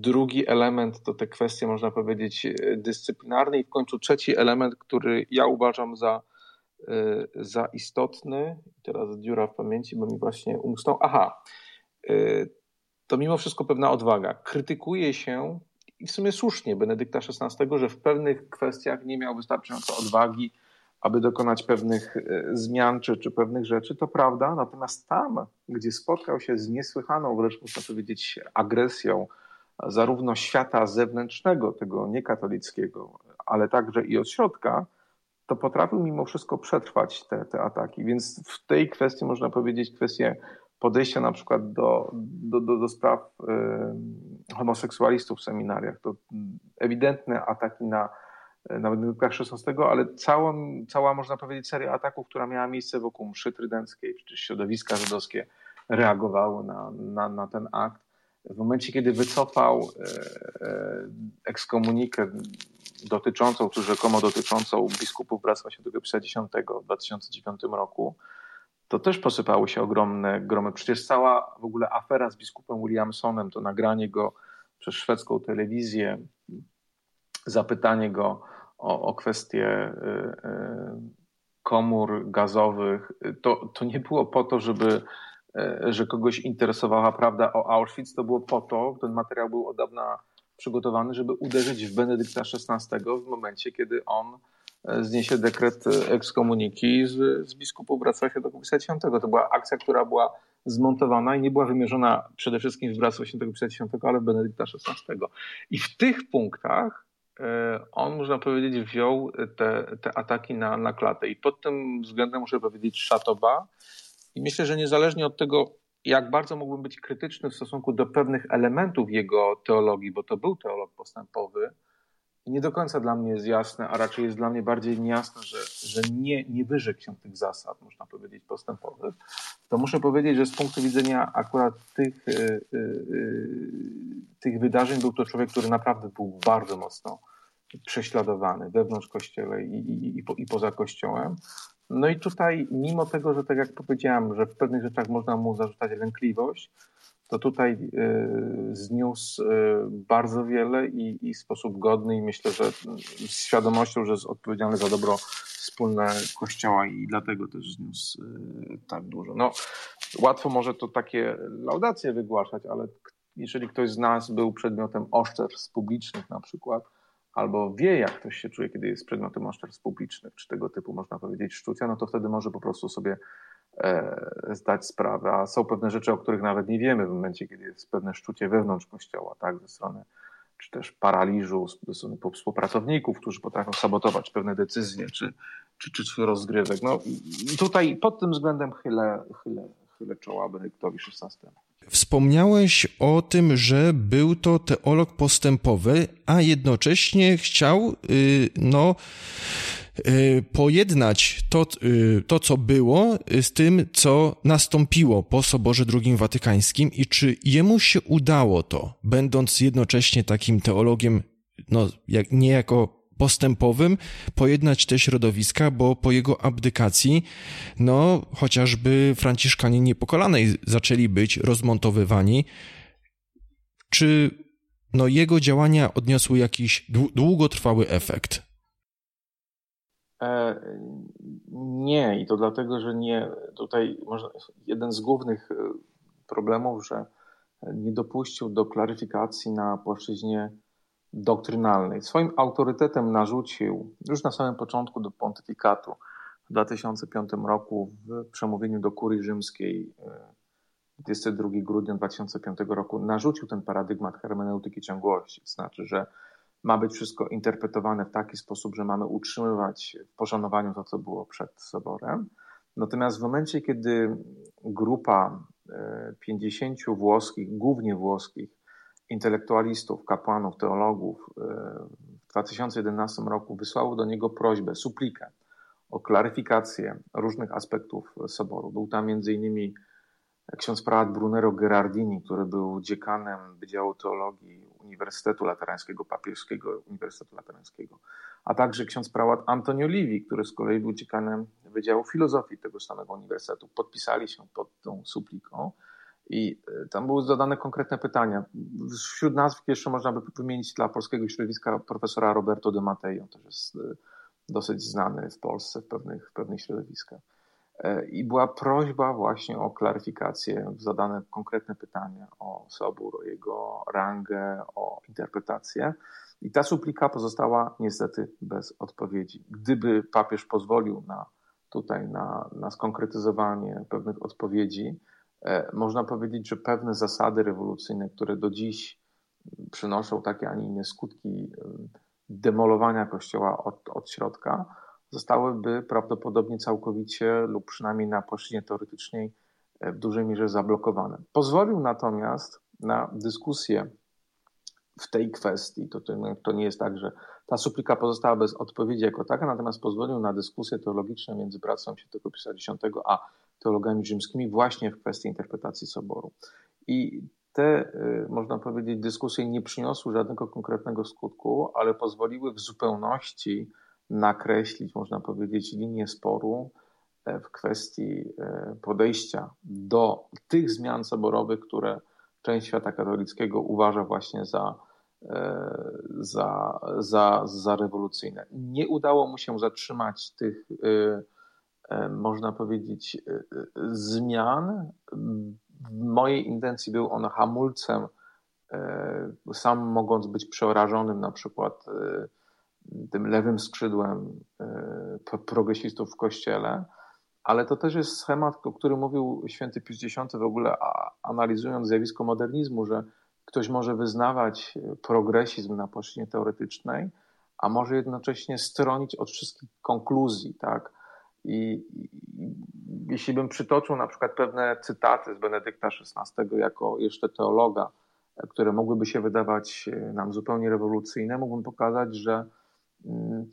drugi 0.00 0.48
element 0.48 1.02
to 1.02 1.14
te 1.14 1.26
kwestie, 1.26 1.66
można 1.66 1.90
powiedzieć, 1.90 2.46
dyscyplinarne, 2.76 3.58
i 3.58 3.64
w 3.64 3.68
końcu 3.68 3.98
trzeci 3.98 4.36
element, 4.36 4.76
który 4.76 5.26
ja 5.30 5.46
uważam 5.46 5.96
za, 5.96 6.22
za 7.34 7.66
istotny. 7.72 8.56
Teraz 8.82 9.18
dziura 9.18 9.46
w 9.46 9.54
pamięci, 9.54 9.96
bo 9.96 10.06
mi 10.06 10.18
właśnie 10.18 10.58
umknął. 10.58 10.98
Aha, 11.00 11.42
e, 12.08 12.12
to 13.06 13.16
mimo 13.16 13.36
wszystko 13.36 13.64
pewna 13.64 13.90
odwaga. 13.90 14.34
Krytykuje 14.34 15.14
się, 15.14 15.60
i 15.98 16.06
w 16.06 16.10
sumie 16.10 16.32
słusznie, 16.32 16.76
Benedykta 16.76 17.18
XVI, 17.18 17.78
że 17.78 17.88
w 17.88 18.00
pewnych 18.00 18.48
kwestiach 18.48 19.04
nie 19.04 19.18
miał 19.18 19.36
wystarczająco 19.36 19.96
odwagi 19.98 20.52
aby 21.00 21.20
dokonać 21.20 21.62
pewnych 21.62 22.16
e, 22.16 22.22
zmian 22.52 23.00
czy, 23.00 23.16
czy 23.16 23.30
pewnych 23.30 23.66
rzeczy, 23.66 23.96
to 23.96 24.08
prawda. 24.08 24.54
Natomiast 24.54 25.08
tam, 25.08 25.46
gdzie 25.68 25.92
spotkał 25.92 26.40
się 26.40 26.58
z 26.58 26.68
niesłychaną, 26.68 27.36
wręcz 27.36 27.62
można 27.62 27.82
powiedzieć, 27.86 28.40
agresją 28.54 29.26
zarówno 29.86 30.34
świata 30.34 30.86
zewnętrznego, 30.86 31.72
tego 31.72 32.08
niekatolickiego, 32.08 33.18
ale 33.46 33.68
także 33.68 34.06
i 34.06 34.18
od 34.18 34.30
środka, 34.30 34.86
to 35.50 35.56
potrafił 35.56 36.00
mimo 36.02 36.24
wszystko 36.24 36.58
przetrwać 36.58 37.26
te, 37.26 37.44
te 37.44 37.60
ataki. 37.60 38.04
Więc 38.04 38.42
w 38.48 38.66
tej 38.66 38.88
kwestii 38.88 39.24
można 39.24 39.50
powiedzieć 39.50 39.94
kwestię 39.96 40.36
podejścia 40.78 41.20
na 41.20 41.32
przykład 41.32 41.72
do, 41.72 42.10
do, 42.12 42.60
do, 42.60 42.78
do 42.78 42.88
spraw 42.88 43.20
y, 44.50 44.54
homoseksualistów 44.54 45.38
w 45.38 45.42
seminariach. 45.42 46.00
To 46.00 46.14
ewidentne 46.80 47.44
ataki 47.44 47.84
na 47.84 48.08
nawet 48.70 49.00
w 49.00 49.16
XVI, 49.22 49.82
ale 49.90 50.14
całą, 50.14 50.54
cała, 50.88 51.14
można 51.14 51.36
powiedzieć, 51.36 51.68
seria 51.68 51.92
ataków, 51.92 52.26
która 52.28 52.46
miała 52.46 52.66
miejsce 52.66 53.00
wokół 53.00 53.28
mszy 53.28 53.52
trydenckiej, 53.52 54.14
czy 54.28 54.36
środowiska 54.36 54.96
żydowskie 54.96 55.46
reagowały 55.88 56.64
na, 56.64 56.90
na, 56.90 57.28
na 57.28 57.46
ten 57.46 57.68
akt. 57.72 58.02
W 58.44 58.56
momencie, 58.56 58.92
kiedy 58.92 59.12
wycofał 59.12 59.80
e, 59.80 60.66
e, 60.66 61.08
ekskomunikę 61.44 62.30
dotyczącą, 63.04 63.70
czy 63.70 63.82
rzekomo 63.82 64.20
dotyczącą 64.20 64.86
biskupów 65.00 65.42
Bractwa 65.42 65.70
Świętego 65.70 66.00
Pisa 66.00 66.18
X 66.18 66.34
w 66.82 66.84
2009 66.84 67.62
roku, 67.62 68.16
to 68.88 68.98
też 68.98 69.18
posypały 69.18 69.68
się 69.68 69.82
ogromne 69.82 70.40
gromy. 70.40 70.72
Przecież 70.72 71.06
cała 71.06 71.56
w 71.60 71.64
ogóle 71.64 71.90
afera 71.90 72.30
z 72.30 72.36
biskupem 72.36 72.82
Williamsonem, 72.82 73.50
to 73.50 73.60
nagranie 73.60 74.08
go 74.08 74.34
przez 74.78 74.94
szwedzką 74.94 75.40
telewizję, 75.40 76.18
zapytanie 77.46 78.10
go 78.10 78.42
o, 78.78 79.02
o 79.02 79.14
kwestie 79.14 79.88
y, 79.88 81.20
komór 81.62 82.30
gazowych, 82.30 83.12
to, 83.42 83.72
to 83.74 83.84
nie 83.84 84.00
było 84.00 84.26
po 84.26 84.44
to, 84.44 84.60
żeby 84.60 85.02
że 85.88 86.06
kogoś 86.06 86.38
interesowała 86.38 87.12
prawda 87.12 87.52
o 87.52 87.70
Auschwitz, 87.70 88.14
to 88.16 88.24
było 88.24 88.40
po 88.40 88.60
to, 88.60 88.96
ten 89.00 89.12
materiał 89.12 89.48
był 89.50 89.68
od 89.68 89.76
dawna 89.76 90.18
przygotowany, 90.60 91.14
żeby 91.14 91.32
uderzyć 91.32 91.86
w 91.86 91.94
Benedykta 91.94 92.40
XVI 92.40 93.04
w 93.24 93.28
momencie, 93.28 93.72
kiedy 93.72 94.04
on 94.04 94.38
e, 94.84 95.04
zniesie 95.04 95.38
dekret 95.38 95.84
ekskomuniki 96.08 97.06
z, 97.06 97.48
z 97.48 97.54
biskupów 97.54 98.00
Wrocławia 98.00 98.30
Świętego 98.30 98.60
Pisma 98.60 98.80
Świętego. 98.80 99.20
To 99.20 99.28
była 99.28 99.50
akcja, 99.50 99.78
która 99.78 100.04
była 100.04 100.32
zmontowana 100.66 101.36
i 101.36 101.40
nie 101.40 101.50
była 101.50 101.66
wymierzona 101.66 102.22
przede 102.36 102.58
wszystkim 102.58 102.94
w 102.94 102.96
Wrocław 102.96 103.28
Świętego 103.28 103.52
Świętego, 103.70 104.08
ale 104.08 104.20
w 104.20 104.22
Benedykta 104.22 104.64
XVI. 104.64 105.20
I 105.70 105.78
w 105.78 105.96
tych 105.96 106.30
punktach 106.30 107.06
e, 107.40 107.80
on, 107.92 108.16
można 108.16 108.38
powiedzieć, 108.38 108.84
wziął 108.84 109.32
te, 109.56 109.96
te 110.00 110.18
ataki 110.18 110.54
na, 110.54 110.76
na 110.76 110.92
klatę. 110.92 111.28
I 111.28 111.36
pod 111.36 111.60
tym 111.60 112.02
względem 112.02 112.40
muszę 112.40 112.60
powiedzieć 112.60 113.02
szatoba. 113.02 113.66
I 114.34 114.42
myślę, 114.42 114.66
że 114.66 114.76
niezależnie 114.76 115.26
od 115.26 115.36
tego, 115.36 115.74
jak 116.04 116.30
bardzo 116.30 116.56
mógłbym 116.56 116.82
być 116.82 117.00
krytyczny 117.00 117.50
w 117.50 117.54
stosunku 117.54 117.92
do 117.92 118.06
pewnych 118.06 118.46
elementów 118.50 119.10
jego 119.10 119.62
teologii, 119.66 120.12
bo 120.12 120.22
to 120.22 120.36
był 120.36 120.56
teolog 120.56 120.92
postępowy, 120.92 121.70
nie 122.46 122.60
do 122.60 122.72
końca 122.72 123.00
dla 123.00 123.14
mnie 123.14 123.30
jest 123.30 123.46
jasne, 123.46 123.88
a 123.88 123.96
raczej 123.96 124.24
jest 124.24 124.36
dla 124.36 124.50
mnie 124.50 124.62
bardziej 124.62 125.00
niejasne, 125.00 125.42
że, 125.42 125.58
że 125.82 126.00
nie, 126.12 126.44
nie 126.44 126.64
wyrzekł 126.64 127.00
się 127.00 127.16
tych 127.16 127.36
zasad, 127.36 127.82
można 127.82 128.06
powiedzieć, 128.06 128.44
postępowych, 128.44 129.14
to 129.68 129.78
muszę 129.78 130.00
powiedzieć, 130.00 130.36
że 130.36 130.46
z 130.46 130.56
punktu 130.56 130.82
widzenia 130.82 131.32
akurat 131.34 131.74
tych, 131.94 132.26
yy, 132.26 132.60
yy, 132.72 133.70
tych 134.40 134.60
wydarzeń 134.60 135.00
był 135.00 135.12
to 135.12 135.24
człowiek, 135.24 135.50
który 135.50 135.68
naprawdę 135.68 136.08
był 136.08 136.38
bardzo 136.46 136.76
mocno 136.76 137.18
prześladowany 137.86 138.70
wewnątrz 138.70 139.08
kościele 139.08 139.64
i, 139.64 139.74
i, 139.74 140.18
i, 140.18 140.22
po, 140.22 140.34
i 140.34 140.46
poza 140.46 140.70
kościołem. 140.70 141.36
No 141.90 142.08
i 142.08 142.20
tutaj, 142.20 142.68
mimo 142.70 143.06
tego, 143.06 143.34
że 143.34 143.44
tak 143.44 143.58
jak 143.58 143.72
powiedziałem, 143.72 144.34
że 144.34 144.46
w 144.46 144.56
pewnych 144.56 144.82
rzeczach 144.82 145.08
można 145.08 145.36
mu 145.36 145.56
zarzucać 145.56 145.90
lękliwość, 145.98 146.72
to 147.28 147.38
tutaj 147.38 147.72
y, 147.72 148.76
zniósł 148.76 149.42
y, 149.42 149.46
bardzo 149.90 150.44
wiele 150.44 150.86
i, 150.86 151.28
i 151.28 151.34
w 151.34 151.38
sposób 151.38 151.78
godny 151.78 152.16
i 152.16 152.22
myślę, 152.22 152.52
że 152.52 152.72
z 152.72 153.30
świadomością, 153.30 154.04
że 154.04 154.12
jest 154.12 154.26
odpowiedzialny 154.26 154.76
za 154.76 154.88
dobro 154.88 155.16
wspólne 155.46 156.06
Kościoła 156.40 156.86
i 156.86 157.06
dlatego 157.06 157.48
też 157.48 157.72
zniósł 157.72 158.22
y, 158.22 158.78
tak 158.88 159.04
dużo. 159.04 159.34
No, 159.34 159.50
łatwo 160.18 160.48
może 160.48 160.74
to 160.74 160.88
takie 160.88 161.36
laudacje 161.48 162.12
wygłaszać, 162.12 162.62
ale 162.66 162.86
jeżeli 163.36 163.68
ktoś 163.68 163.90
z 163.90 163.98
nas 163.98 164.30
był 164.30 164.52
przedmiotem 164.52 165.06
oszczerstw 165.10 165.72
publicznych 165.72 166.30
na 166.30 166.40
przykład, 166.40 166.84
albo 167.34 167.74
wie, 167.74 167.98
jak 167.98 168.20
ktoś 168.20 168.36
się 168.36 168.50
czuje, 168.50 168.68
kiedy 168.68 168.88
jest 168.88 169.06
przedmiotem 169.06 169.46
oszczerstw 169.46 169.82
publicznych, 169.82 170.34
czy 170.34 170.48
tego 170.48 170.68
typu, 170.68 170.92
można 170.92 171.18
powiedzieć, 171.18 171.54
szczucia, 171.54 171.86
no 171.86 171.96
to 171.96 172.06
wtedy 172.06 172.28
może 172.28 172.50
po 172.50 172.60
prostu 172.60 172.88
sobie 172.88 173.16
e, 173.78 174.30
zdać 174.50 174.86
sprawę. 174.86 175.32
A 175.32 175.46
są 175.46 175.64
pewne 175.64 175.90
rzeczy, 175.90 176.12
o 176.12 176.18
których 176.18 176.42
nawet 176.42 176.68
nie 176.68 176.78
wiemy 176.78 177.06
w 177.06 177.10
momencie, 177.10 177.48
kiedy 177.48 177.64
jest 177.64 177.90
pewne 177.90 178.14
szczucie 178.14 178.48
wewnątrz 178.48 178.86
kościoła, 178.86 179.36
tak, 179.40 179.58
ze 179.58 179.68
strony 179.68 180.04
czy 180.60 180.70
też 180.70 180.92
paraliżu, 180.92 181.66
ze 181.88 181.94
strony 181.94 182.16
współpracowników, 182.34 183.18
którzy 183.20 183.40
potrafią 183.40 183.72
sabotować 183.72 184.30
pewne 184.30 184.54
decyzje, 184.54 185.06
czy, 185.10 185.32
czy, 185.78 185.92
czy 185.92 186.04
swój 186.04 186.26
rozgrywek. 186.26 186.82
No 186.82 186.98
tutaj 187.58 187.96
pod 187.96 188.20
tym 188.20 188.30
względem 188.30 188.72
chylę, 188.72 189.22
chylę, 189.42 189.68
chylę 189.98 190.16
czoła 190.16 190.48
Benedyktowi 190.48 190.98
XVI. 191.22 191.48
Wspomniałeś 191.90 192.86
o 192.98 193.22
tym, 193.22 193.56
że 193.56 193.92
był 193.94 194.36
to 194.36 194.58
teolog 194.58 195.16
postępowy, 195.16 196.08
a 196.26 196.40
jednocześnie 196.40 197.38
chciał, 197.38 197.96
y, 198.10 198.50
no, 198.56 198.94
y, 200.08 200.44
pojednać 200.52 201.44
to, 201.48 201.66
y, 201.84 202.22
to, 202.26 202.40
co 202.40 202.56
było, 202.56 203.18
z 203.42 203.52
tym, 203.52 203.86
co 203.92 204.40
nastąpiło 204.44 205.22
po 205.22 205.42
Soborze 205.42 205.84
II 206.04 206.16
Watykańskim. 206.16 206.92
I 206.92 207.06
czy 207.06 207.36
jemu 207.44 207.78
się 207.78 208.00
udało 208.00 208.62
to, 208.62 208.98
będąc 209.04 209.60
jednocześnie 209.60 210.24
takim 210.24 210.60
teologiem, 210.60 211.22
no, 211.68 211.88
jak, 212.08 212.32
nie 212.32 212.48
jako 212.48 212.99
postępowym 213.20 213.98
pojednać 214.34 214.86
te 214.86 214.98
środowiska, 214.98 215.70
bo 215.70 215.96
po 215.96 216.12
jego 216.12 216.44
abdykacji, 216.44 217.22
no, 217.78 218.22
chociażby 218.34 219.14
Franciszkanie 219.16 219.80
Niepokolanej 219.80 220.46
zaczęli 220.66 221.08
być 221.08 221.36
rozmontowywani. 221.36 222.44
Czy 223.90 224.30
no, 224.94 225.06
jego 225.06 225.40
działania 225.40 225.94
odniosły 225.94 226.38
jakiś 226.38 226.90
długotrwały 227.14 227.88
efekt? 227.88 228.42
E, 230.22 230.60
nie, 231.88 232.20
i 232.20 232.26
to 232.26 232.36
dlatego, 232.36 232.80
że 232.80 232.94
nie. 232.94 233.30
Tutaj 233.56 233.96
jeden 234.66 234.92
z 234.92 235.00
głównych 235.00 235.50
e, 235.50 235.54
problemów, 236.28 236.86
że 236.86 237.04
nie 237.74 237.92
dopuścił 237.92 238.48
do 238.48 238.66
klaryfikacji 238.66 239.52
na 239.52 239.76
płaszczyźnie 239.76 240.50
doktrynalnej. 241.12 242.02
Swoim 242.02 242.32
autorytetem 242.36 243.12
narzucił 243.12 243.94
już 244.08 244.22
na 244.22 244.30
samym 244.30 244.54
początku 244.54 245.00
do 245.00 245.10
pontyfikatu 245.10 245.94
w 246.50 246.52
2005 246.52 247.30
roku 247.46 247.92
w 248.06 248.30
przemówieniu 248.30 248.80
do 248.80 248.92
kurii 248.92 249.22
rzymskiej 249.22 249.94
22 250.98 251.48
e, 251.48 251.62
grudnia 251.62 251.94
2005 251.94 252.58
roku 252.68 252.98
narzucił 252.98 253.48
ten 253.48 253.62
paradygmat 253.62 254.16
hermeneutyki 254.16 254.80
ciągłości. 254.80 255.40
To 255.40 255.46
znaczy, 255.46 255.86
że 255.86 256.06
ma 256.62 256.78
być 256.78 256.92
wszystko 256.92 257.28
interpretowane 257.28 258.04
w 258.04 258.10
taki 258.10 258.36
sposób, 258.36 258.74
że 258.74 258.84
mamy 258.84 259.06
utrzymywać 259.06 259.96
w 260.12 260.16
poszanowaniu 260.16 260.74
to, 260.74 260.84
co 260.84 260.98
było 260.98 261.26
przed 261.26 261.50
soborem. 261.56 262.28
Natomiast 262.76 263.18
w 263.18 263.22
momencie, 263.22 263.60
kiedy 263.60 264.16
grupa 264.64 265.44
50 266.20 266.78
e, 266.88 266.94
włoskich, 266.94 267.58
głównie 267.58 267.96
włoskich, 267.96 268.59
intelektualistów, 269.10 270.04
kapłanów, 270.04 270.56
teologów 270.56 271.30
e, 271.38 271.42
w 272.28 272.30
2011 272.30 273.22
roku 273.22 273.56
wysłało 273.56 273.96
do 273.96 274.04
niego 274.04 274.30
prośbę, 274.30 274.74
suplikę 274.74 275.26
o 275.90 276.00
klaryfikację 276.00 276.98
różnych 277.14 277.52
aspektów 277.52 278.14
soboru. 278.28 278.70
Był 278.70 278.88
tam 278.88 279.08
m.in. 279.08 279.74
ksiądz 280.58 280.82
prałat 280.82 281.12
Brunero 281.12 281.52
Gerardini, 281.52 282.22
który 282.22 282.44
był 282.44 282.80
dziekanem 282.80 283.38
Wydziału 283.58 283.94
Teologii 283.94 284.70
Uniwersytetu 284.78 285.44
Laterańskiego, 285.44 286.04
Papieskiego 286.04 286.82
Uniwersytetu 286.86 287.36
Laterańskiego, 287.36 287.98
a 288.44 288.54
także 288.54 288.84
ksiądz 288.84 289.08
prałat 289.08 289.40
Antonio 289.46 289.86
Livi, 289.86 290.22
który 290.22 290.44
z 290.44 290.52
kolei 290.52 290.80
był 290.80 290.92
dziekanem 290.92 291.46
Wydziału 291.64 292.04
Filozofii 292.04 292.58
tego 292.58 292.80
samego 292.80 293.12
uniwersytetu. 293.12 293.68
Podpisali 293.68 294.28
się 294.28 294.46
pod 294.54 294.80
tą 294.82 295.02
supliką. 295.04 295.72
I 296.30 296.60
e, 296.84 296.88
tam 296.88 297.06
były 297.06 297.22
zadane 297.22 297.56
konkretne 297.56 297.98
pytania. 297.98 298.44
Wśród 298.92 299.34
nazw 299.34 299.62
jeszcze 299.66 299.90
można 299.90 300.12
by 300.12 300.20
wymienić 300.36 300.74
dla 300.74 300.88
polskiego 300.88 301.28
środowiska 301.28 301.78
profesora 301.78 302.32
Roberto 302.32 302.72
de 302.72 302.80
Mattei, 302.80 303.20
on 303.20 303.28
też 303.28 303.44
jest 303.44 303.76
e, 303.76 303.78
dosyć 304.48 304.82
znany 304.82 305.30
w 305.30 305.38
Polsce 305.38 305.80
w 305.80 305.88
pewnych, 305.88 306.30
w 306.30 306.32
pewnych 306.32 306.60
środowiskach. 306.60 307.20
E, 307.78 308.04
I 308.04 308.24
była 308.24 308.48
prośba 308.48 309.12
właśnie 309.12 309.58
o 309.58 309.70
klaryfikację, 309.70 310.74
zadane 310.78 311.22
konkretne 311.30 311.74
pytania 311.74 312.26
o 312.38 312.66
Sobór, 312.68 313.16
o 313.20 313.22
jego 313.22 313.84
rangę, 313.94 314.62
o 314.74 315.00
interpretację. 315.08 315.94
I 316.42 316.50
ta 316.50 316.62
suplika 316.62 317.08
pozostała 317.08 317.74
niestety 317.80 318.32
bez 318.42 318.74
odpowiedzi. 318.78 319.44
Gdyby 319.50 320.02
papież 320.02 320.44
pozwolił 320.44 321.04
na 321.06 321.26
tutaj 321.70 322.08
na, 322.08 322.50
na 322.52 322.70
skonkretyzowanie 322.70 323.84
pewnych 323.88 324.22
odpowiedzi, 324.22 325.00
można 325.72 326.04
powiedzieć, 326.04 326.48
że 326.48 326.56
pewne 326.56 326.94
zasady 326.94 327.42
rewolucyjne, 327.42 328.08
które 328.08 328.36
do 328.36 328.50
dziś 328.50 329.00
przynoszą 329.72 330.22
takie, 330.22 330.48
a 330.48 330.54
nie 330.54 330.66
inne 330.66 330.84
skutki 330.84 331.52
e, 331.58 331.68
demolowania 332.28 333.06
kościoła 333.06 333.64
od, 333.64 333.88
od 333.88 334.10
środka, 334.10 334.64
zostałyby 335.10 335.82
prawdopodobnie 335.82 336.58
całkowicie 336.58 337.46
lub 337.46 337.64
przynajmniej 337.64 338.08
na 338.08 338.22
płaszczyźnie 338.22 338.62
teoretycznej 338.62 339.34
e, 339.80 339.92
w 339.92 339.98
dużej 339.98 340.24
mierze 340.24 340.48
zablokowane. 340.48 341.18
Pozwolił 341.32 341.80
natomiast 341.80 342.60
na 342.80 343.10
dyskusję 343.12 343.90
w 345.00 345.10
tej 345.10 345.30
kwestii. 345.30 345.88
To, 345.88 346.00
to, 346.44 346.52
nie 346.52 346.64
jest 346.64 346.78
tak, 346.78 346.98
że 346.98 347.12
ta 347.46 347.56
suplika 347.56 347.96
pozostała 347.96 348.36
bez 348.36 348.54
odpowiedzi 348.54 349.04
jako 349.04 349.24
taka, 349.24 349.46
natomiast 349.46 349.80
pozwolił 349.80 350.18
na 350.18 350.32
dyskusję 350.32 350.78
teologiczną 350.78 351.36
między 351.36 351.58
bractwem 351.58 351.98
Świętego 351.98 352.30
Pisma 352.30 352.52
X 352.52 352.66
a 353.04 353.18
teologami 353.60 354.06
rzymskimi 354.06 354.50
właśnie 354.50 354.90
w 354.90 355.00
kwestii 355.00 355.28
interpretacji 355.28 355.86
soboru. 355.86 356.32
I 356.86 357.22
te, 357.52 357.92
y, 357.94 358.26
można 358.28 358.58
powiedzieć, 358.58 359.00
dyskusje 359.00 359.48
nie 359.48 359.62
przyniosły 359.62 360.12
żadnego 360.12 360.48
konkretnego 360.48 361.04
skutku, 361.04 361.70
ale 361.74 361.94
pozwoliły 361.94 362.52
w 362.52 362.60
zupełności 362.60 363.70
nakreślić, 364.10 364.94
można 364.94 365.20
powiedzieć, 365.20 365.72
linię 365.72 366.06
sporu 366.06 366.70
e, 367.24 367.40
w 367.40 367.50
kwestii 367.50 368.24
e, 368.38 368.76
podejścia 368.82 369.50
do 369.64 370.24
tych 370.48 370.70
zmian 370.70 371.04
soborowych, 371.04 371.60
które 371.60 372.00
część 372.42 372.66
świata 372.66 372.92
katolickiego 372.92 373.60
uważa 373.60 374.04
właśnie 374.04 374.44
za, 374.44 374.74
e, 375.22 375.70
za, 376.20 376.80
za, 376.98 377.42
za 377.44 377.76
rewolucyjne. 377.76 378.46
Nie 378.52 378.88
udało 378.88 379.26
mu 379.26 379.38
się 379.38 379.58
zatrzymać 379.58 380.30
tych 380.30 380.68
można 382.10 382.52
powiedzieć, 382.52 383.22
zmian. 383.92 384.90
W 385.90 386.04
mojej 386.04 386.46
intencji 386.46 386.92
był 386.92 387.10
on 387.10 387.28
hamulcem, 387.28 388.06
sam 389.52 389.78
mogąc 389.78 390.26
być 390.26 390.46
przeorażonym 390.46 391.20
na 391.20 391.32
przykład 391.32 391.86
tym 393.10 393.26
lewym 393.26 393.58
skrzydłem 393.58 394.40
progresistów 395.46 396.12
w 396.12 396.16
kościele, 396.16 396.84
ale 397.44 397.64
to 397.64 397.76
też 397.76 397.94
jest 397.94 398.16
schemat, 398.16 398.66
o 398.66 398.72
którym 398.72 398.98
mówił 398.98 399.44
święty 399.46 399.80
Pius 399.80 400.04
X 400.04 400.16
w 400.34 400.42
ogóle 400.42 400.76
analizując 401.22 401.88
zjawisko 401.88 402.24
modernizmu, 402.24 402.86
że 402.86 403.04
ktoś 403.44 403.68
może 403.68 403.96
wyznawać 403.96 404.78
progresizm 405.02 405.76
na 405.76 405.88
płaszczyźnie 405.88 406.26
teoretycznej, 406.26 407.10
a 407.58 407.68
może 407.68 407.96
jednocześnie 407.96 408.58
stronić 408.58 409.14
od 409.14 409.30
wszystkich 409.30 409.68
konkluzji, 409.82 410.54
tak? 410.54 410.92
I, 411.44 411.86
jeśli 413.08 413.34
bym 413.34 413.48
przytoczył 413.48 413.96
na 413.96 414.06
przykład 414.06 414.32
pewne 414.32 414.76
cytaty 414.82 415.34
z 415.34 415.38
Benedykta 415.38 415.88
XVI 415.88 416.58
jako 416.58 416.98
jeszcze 416.98 417.28
teologa, 417.28 417.90
które 418.48 418.72
mogłyby 418.72 419.06
się 419.06 419.20
wydawać 419.20 419.88
nam 420.14 420.32
zupełnie 420.32 420.70
rewolucyjne, 420.70 421.38
mógłbym 421.38 421.64
pokazać, 421.64 422.16
że 422.16 422.44
mm, 423.06 423.46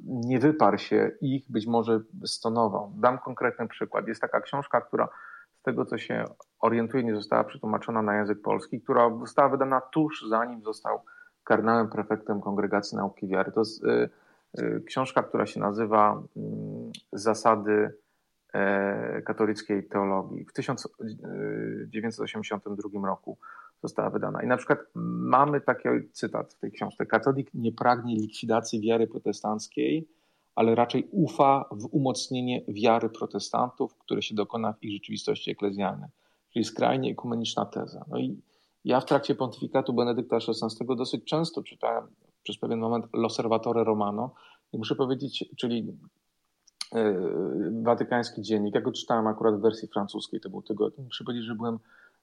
nie 0.00 0.38
wyparł 0.38 0.78
się 0.78 1.10
ich, 1.20 1.50
być 1.50 1.66
może 1.66 2.00
stonował. 2.24 2.92
Dam 2.96 3.18
konkretny 3.18 3.68
przykład. 3.68 4.08
Jest 4.08 4.20
taka 4.20 4.40
książka, 4.40 4.80
która 4.80 5.08
z 5.60 5.62
tego 5.62 5.84
co 5.84 5.98
się 5.98 6.24
orientuję 6.60 7.04
nie 7.04 7.14
została 7.14 7.44
przetłumaczona 7.44 8.02
na 8.02 8.16
język 8.16 8.42
polski, 8.42 8.80
która 8.80 9.18
została 9.20 9.48
wydana 9.48 9.80
tuż 9.80 10.24
zanim 10.28 10.62
został 10.62 11.00
kardynałem 11.44 11.88
prefektem 11.88 12.40
Kongregacji 12.40 12.96
Nauki 12.96 13.28
Wiary. 13.28 13.52
To 13.52 13.60
jest 13.60 13.84
książka, 14.86 15.22
która 15.22 15.46
się 15.46 15.60
nazywa 15.60 16.22
mm, 16.36 16.92
Zasady 17.12 17.94
e, 18.52 19.22
katolickiej 19.22 19.88
teologii. 19.88 20.44
W 20.44 20.52
1982 20.52 23.06
roku 23.06 23.38
została 23.82 24.10
wydana. 24.10 24.42
I 24.42 24.46
na 24.46 24.56
przykład 24.56 24.78
mamy 24.94 25.60
taki 25.60 25.88
cytat 26.12 26.54
w 26.54 26.58
tej 26.58 26.72
książce. 26.72 27.06
Katolik 27.06 27.50
nie 27.54 27.72
pragnie 27.72 28.16
likwidacji 28.16 28.80
wiary 28.80 29.06
protestanckiej, 29.06 30.08
ale 30.54 30.74
raczej 30.74 31.08
ufa 31.10 31.64
w 31.70 31.88
umocnienie 31.90 32.64
wiary 32.68 33.08
protestantów, 33.08 33.98
które 33.98 34.22
się 34.22 34.34
dokona 34.34 34.72
w 34.72 34.82
ich 34.82 34.92
rzeczywistości 34.92 35.50
eklezjalnej. 35.50 36.08
Czyli 36.52 36.64
skrajnie 36.64 37.10
ekumeniczna 37.10 37.66
teza. 37.66 38.04
No 38.08 38.18
i 38.18 38.40
ja 38.84 39.00
w 39.00 39.04
trakcie 39.04 39.34
pontyfikatu 39.34 39.92
Benedykta 39.92 40.36
XVI 40.36 40.96
dosyć 40.96 41.24
często 41.24 41.62
czytałem 41.62 42.06
przez 42.42 42.58
pewien 42.58 42.78
moment 42.78 43.06
L'Osservatore 43.06 43.84
Romano. 43.84 44.34
I 44.72 44.78
muszę 44.78 44.94
powiedzieć, 44.94 45.44
czyli 45.56 45.96
yy, 46.94 47.82
watykański 47.82 48.42
dziennik, 48.42 48.74
ja 48.74 48.80
go 48.80 48.92
czytałem 48.92 49.26
akurat 49.26 49.54
w 49.54 49.60
wersji 49.60 49.88
francuskiej, 49.88 50.40
to 50.40 50.50
był 50.50 50.62
tygodnik, 50.62 51.06
muszę 51.06 51.24
powiedzieć, 51.24 51.46
że 51.46 51.54
byłem 51.54 51.78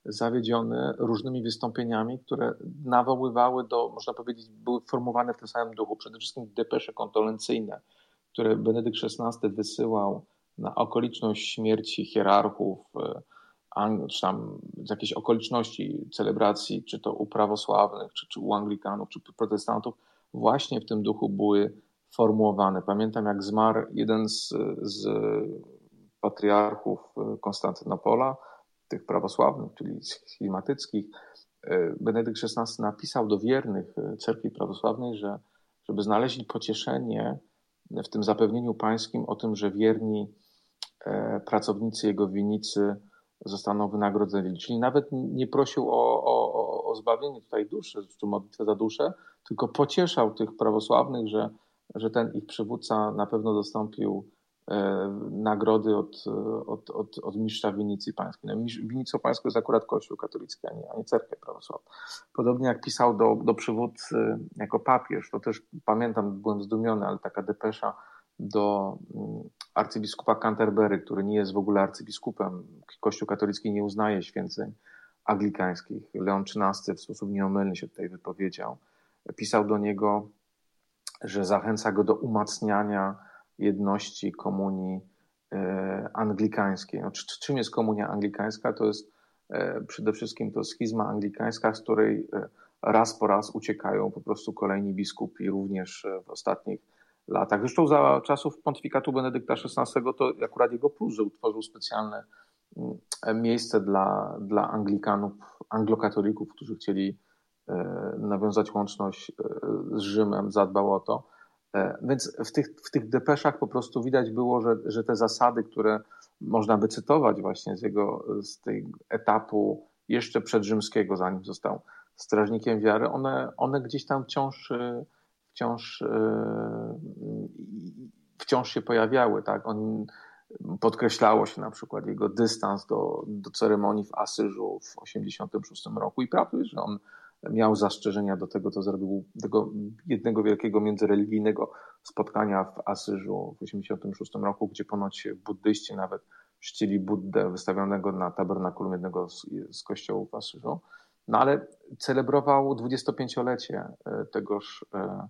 zawiedziony 0.06 0.94
różnymi 0.98 1.44
wystąpieniami, 1.44 2.20
które 2.20 2.54
nawoływały 2.86 3.68
do, 3.68 3.90
można 3.90 4.14
powiedzieć, 4.14 4.50
były 4.50 4.82
formowane 4.82 5.34
w 5.34 5.38
tym 5.38 5.48
samym 5.48 5.76
duchu. 5.76 5.96
Przede 5.96 6.20
wszystkim 6.20 6.54
depesze 6.56 6.94
kondolencyjne, 6.94 7.82
które 8.34 8.56
Benedykt 8.56 8.98
XVI 9.04 9.50
wysyłał 9.50 10.26
na 10.58 10.76
okoliczność 10.76 11.54
śmierci 11.54 12.06
hierarchów, 12.06 12.80
yy, 12.96 13.22
czy 14.10 14.22
tam 14.22 14.60
z 14.84 14.90
jakiejś 14.90 15.14
okoliczności 15.14 16.10
celebracji, 16.14 16.84
czy 16.84 17.00
to 17.00 17.14
u 17.14 17.26
prawosławnych, 17.26 18.14
czy, 18.14 18.28
czy 18.28 18.40
u 18.40 18.54
Anglikanów, 18.54 19.10
czy 19.10 19.20
protestantów, 19.38 19.96
właśnie 20.34 20.82
w 20.82 20.86
tym 20.86 21.04
duchu 21.04 21.30
były 21.30 21.82
formułowane. 22.16 22.82
Pamiętam, 22.82 23.26
jak 23.26 23.44
zmarł 23.44 23.82
jeden 23.94 24.30
z, 24.30 24.54
z 24.82 25.08
patriarchów 26.22 27.00
Konstantynopola, 27.42 28.38
tych 28.88 29.06
prawosławnych, 29.06 29.72
czyli 29.78 30.00
schematyckich. 30.04 31.06
Benedykt 32.00 32.40
XVI 32.44 32.84
napisał 32.84 33.28
do 33.28 33.40
wiernych 33.40 33.96
cerkwi 34.20 34.52
prawosławnej, 34.52 35.18
że 35.18 35.40
żeby 35.90 36.04
znaleźli 36.04 36.46
pocieszenie 36.46 37.40
w 37.92 38.10
tym 38.10 38.24
zapewnieniu 38.24 38.74
pańskim 38.74 39.26
o 39.26 39.36
tym, 39.36 39.56
że 39.56 39.72
wierni 39.72 40.34
e, 41.06 41.42
pracownicy 41.46 42.08
jego 42.08 42.28
winnicy 42.28 42.96
zostaną 43.46 43.90
wynagrodzeni. 43.90 44.58
Czyli 44.58 44.80
nawet 44.80 45.06
nie 45.12 45.48
prosił 45.48 45.90
o, 45.90 46.24
o, 46.24 46.54
o 46.88 46.96
zbawienie 46.96 47.42
tutaj 47.42 47.66
duszy, 47.66 48.08
czy 48.20 48.26
modlitwę 48.26 48.66
za 48.66 48.76
duszę, 48.76 49.14
tylko 49.48 49.68
pocieszał 49.68 50.34
tych 50.34 50.58
prawosławnych, 50.58 51.28
że, 51.28 51.50
że 51.96 52.10
ten 52.10 52.34
ich 52.34 52.46
przywódca 52.46 53.12
na 53.12 53.26
pewno 53.26 53.54
dostąpił 53.54 54.30
e, 54.72 55.08
nagrody 55.32 55.96
od, 55.96 56.24
od, 56.68 56.90
od, 56.90 57.20
od 57.20 57.36
mistrza 57.36 57.72
Winicji 57.72 58.14
Pańskiej. 58.14 58.50
No, 58.56 58.66
Winicą 58.84 59.20
Pańską 59.20 59.48
jest 59.48 59.58
akurat 59.58 59.86
Kościół 59.86 60.18
katolicki, 60.18 60.68
a 60.68 60.74
nie, 60.74 60.92
a 60.92 60.98
nie 60.98 61.04
cerkiew 61.04 61.40
prawosławna. 61.40 61.92
Podobnie 62.34 62.68
jak 62.68 62.82
pisał 62.82 63.18
do, 63.18 63.36
do 63.44 63.54
przywódcy 63.54 64.40
jako 64.56 64.80
papież, 64.80 65.30
to 65.32 65.40
też 65.40 65.62
pamiętam, 65.86 66.42
byłem 66.42 66.64
zdumiony, 66.64 67.06
ale 67.06 67.20
taka 67.20 67.42
depesza 67.42 67.94
do 68.40 68.98
mm, 69.16 69.50
arcybiskupa 69.74 70.36
Canterbury, 70.36 71.00
który 71.00 71.24
nie 71.24 71.36
jest 71.36 71.54
w 71.54 71.58
ogóle 71.58 71.82
arcybiskupem. 71.82 72.64
Kościół 73.00 73.28
katolicki 73.28 73.72
nie 73.72 73.84
uznaje 73.84 74.24
święceń 74.24 74.74
anglikańskich. 75.28 76.04
Leon 76.14 76.44
XIII 76.44 76.98
w 76.98 77.02
sposób 77.02 77.30
nieomylny 77.30 77.76
się 77.76 77.88
tutaj 77.88 78.10
wypowiedział. 78.10 78.78
Pisał 79.36 79.66
do 79.66 79.78
niego, 79.78 80.30
że 81.22 81.46
zachęca 81.46 81.92
go 81.92 82.04
do 82.04 82.16
umacniania 82.16 83.16
jedności 83.60 84.32
komunii 84.32 85.02
e, 85.52 86.10
anglikańskiej. 86.14 87.02
No, 87.02 87.12
czym 87.42 87.58
jest 87.58 87.72
komunia 87.72 88.08
anglikańska? 88.08 88.74
To 88.74 88.86
jest 88.86 89.12
e, 89.50 89.82
przede 89.82 90.14
wszystkim 90.14 90.52
to 90.52 90.64
schizma 90.64 91.08
anglikańska, 91.08 91.74
z 91.74 91.82
której 91.82 92.28
e, 92.34 92.48
raz 92.82 93.20
po 93.20 93.28
raz 93.28 93.50
uciekają 93.50 94.12
po 94.12 94.22
prostu 94.22 94.54
kolejni 94.54 94.94
biskupi, 94.94 95.50
również 95.50 96.08
w 96.26 96.30
ostatnich 96.30 96.80
latach. 97.28 97.60
Zresztą 97.60 97.88
za 97.88 98.22
czasów 98.26 98.62
pontyfikatu 98.62 99.14
Benedykta 99.14 99.54
XVI 99.54 100.02
to 100.18 100.34
akurat 100.46 100.72
jego 100.72 100.90
plus, 100.90 101.14
że 101.14 101.24
utworzył 101.24 101.62
specjalne 101.62 102.24
miejsce 103.36 103.82
dla, 103.82 104.38
dla 104.42 104.70
Anglikanów, 104.70 105.34
anglokatolików, 105.70 106.50
którzy 106.50 106.76
chcieli 106.76 107.20
e, 107.68 107.74
nawiązać 108.20 108.74
łączność 108.74 109.30
e, 109.30 109.34
z 110.00 110.02
Rzymem, 110.02 110.52
zadbał 110.52 110.94
o 110.94 111.00
to. 111.00 111.28
E, 111.76 111.98
więc 112.02 112.38
w 112.46 112.52
tych, 112.52 112.68
w 112.86 112.92
tych 112.92 113.10
depeszach 113.10 113.60
po 113.60 113.68
prostu 113.68 114.04
widać 114.04 114.32
było, 114.32 114.62
że, 114.62 114.76
że 114.86 115.04
te 115.04 115.16
zasady, 115.16 115.64
które 115.64 116.00
można 116.42 116.78
by 116.78 116.88
cytować 116.88 117.42
właśnie 117.42 117.78
z 117.78 117.82
jego 117.82 118.26
z 118.42 118.62
tej 118.62 118.92
etapu 119.10 119.88
jeszcze 120.08 120.42
przedrzymskiego, 120.42 121.18
zanim 121.18 121.46
został 121.46 121.82
strażnikiem 122.16 122.80
wiary, 122.80 123.10
one, 123.10 123.52
one 123.58 123.82
gdzieś 123.82 124.06
tam 124.06 124.24
wciąż 124.24 124.74
wciąż, 125.58 126.04
wciąż 128.38 128.70
się 128.70 128.82
pojawiały. 128.82 129.44
Tak? 129.44 129.68
On, 129.68 130.06
podkreślało 130.80 131.46
się 131.46 131.62
na 131.62 131.72
przykład 131.72 132.08
jego 132.08 132.30
dystans 132.30 132.86
do, 132.86 133.24
do 133.28 133.52
ceremonii 133.52 134.06
w 134.06 134.16
Asyżu 134.16 134.80
w 134.80 135.06
1986 135.06 135.86
roku 135.96 136.22
i 136.22 136.28
prawda 136.28 136.58
jest, 136.58 136.72
że 136.72 136.82
on 136.82 137.00
miał 137.50 137.76
zastrzeżenia 137.76 138.38
do 138.38 138.48
tego, 138.48 138.72
co 138.72 138.82
zrobił, 138.82 139.24
tego 139.42 139.72
jednego 140.08 140.44
wielkiego 140.44 140.82
międzyreligijnego 140.82 141.72
spotkania 142.04 142.64
w 142.64 142.82
Asyżu 142.86 143.54
w 143.56 143.60
1986 143.60 144.46
roku, 144.46 144.68
gdzie 144.68 144.86
ponoć 144.86 145.28
buddyści 145.46 145.96
nawet 145.96 146.22
czcili 146.60 147.00
Buddę 147.00 147.52
wystawionego 147.52 148.12
na 148.12 148.32
tabernakulum 148.32 148.94
jednego 148.94 149.30
z, 149.30 149.46
z 149.72 149.84
kościołów 149.84 150.32
w 150.32 150.36
Asyżu. 150.36 150.80
No 151.28 151.40
ale 151.40 151.68
celebrował 152.00 152.76
25-lecie 152.76 153.88
e, 154.06 154.26
tegoż 154.26 154.86
e, 154.94 155.28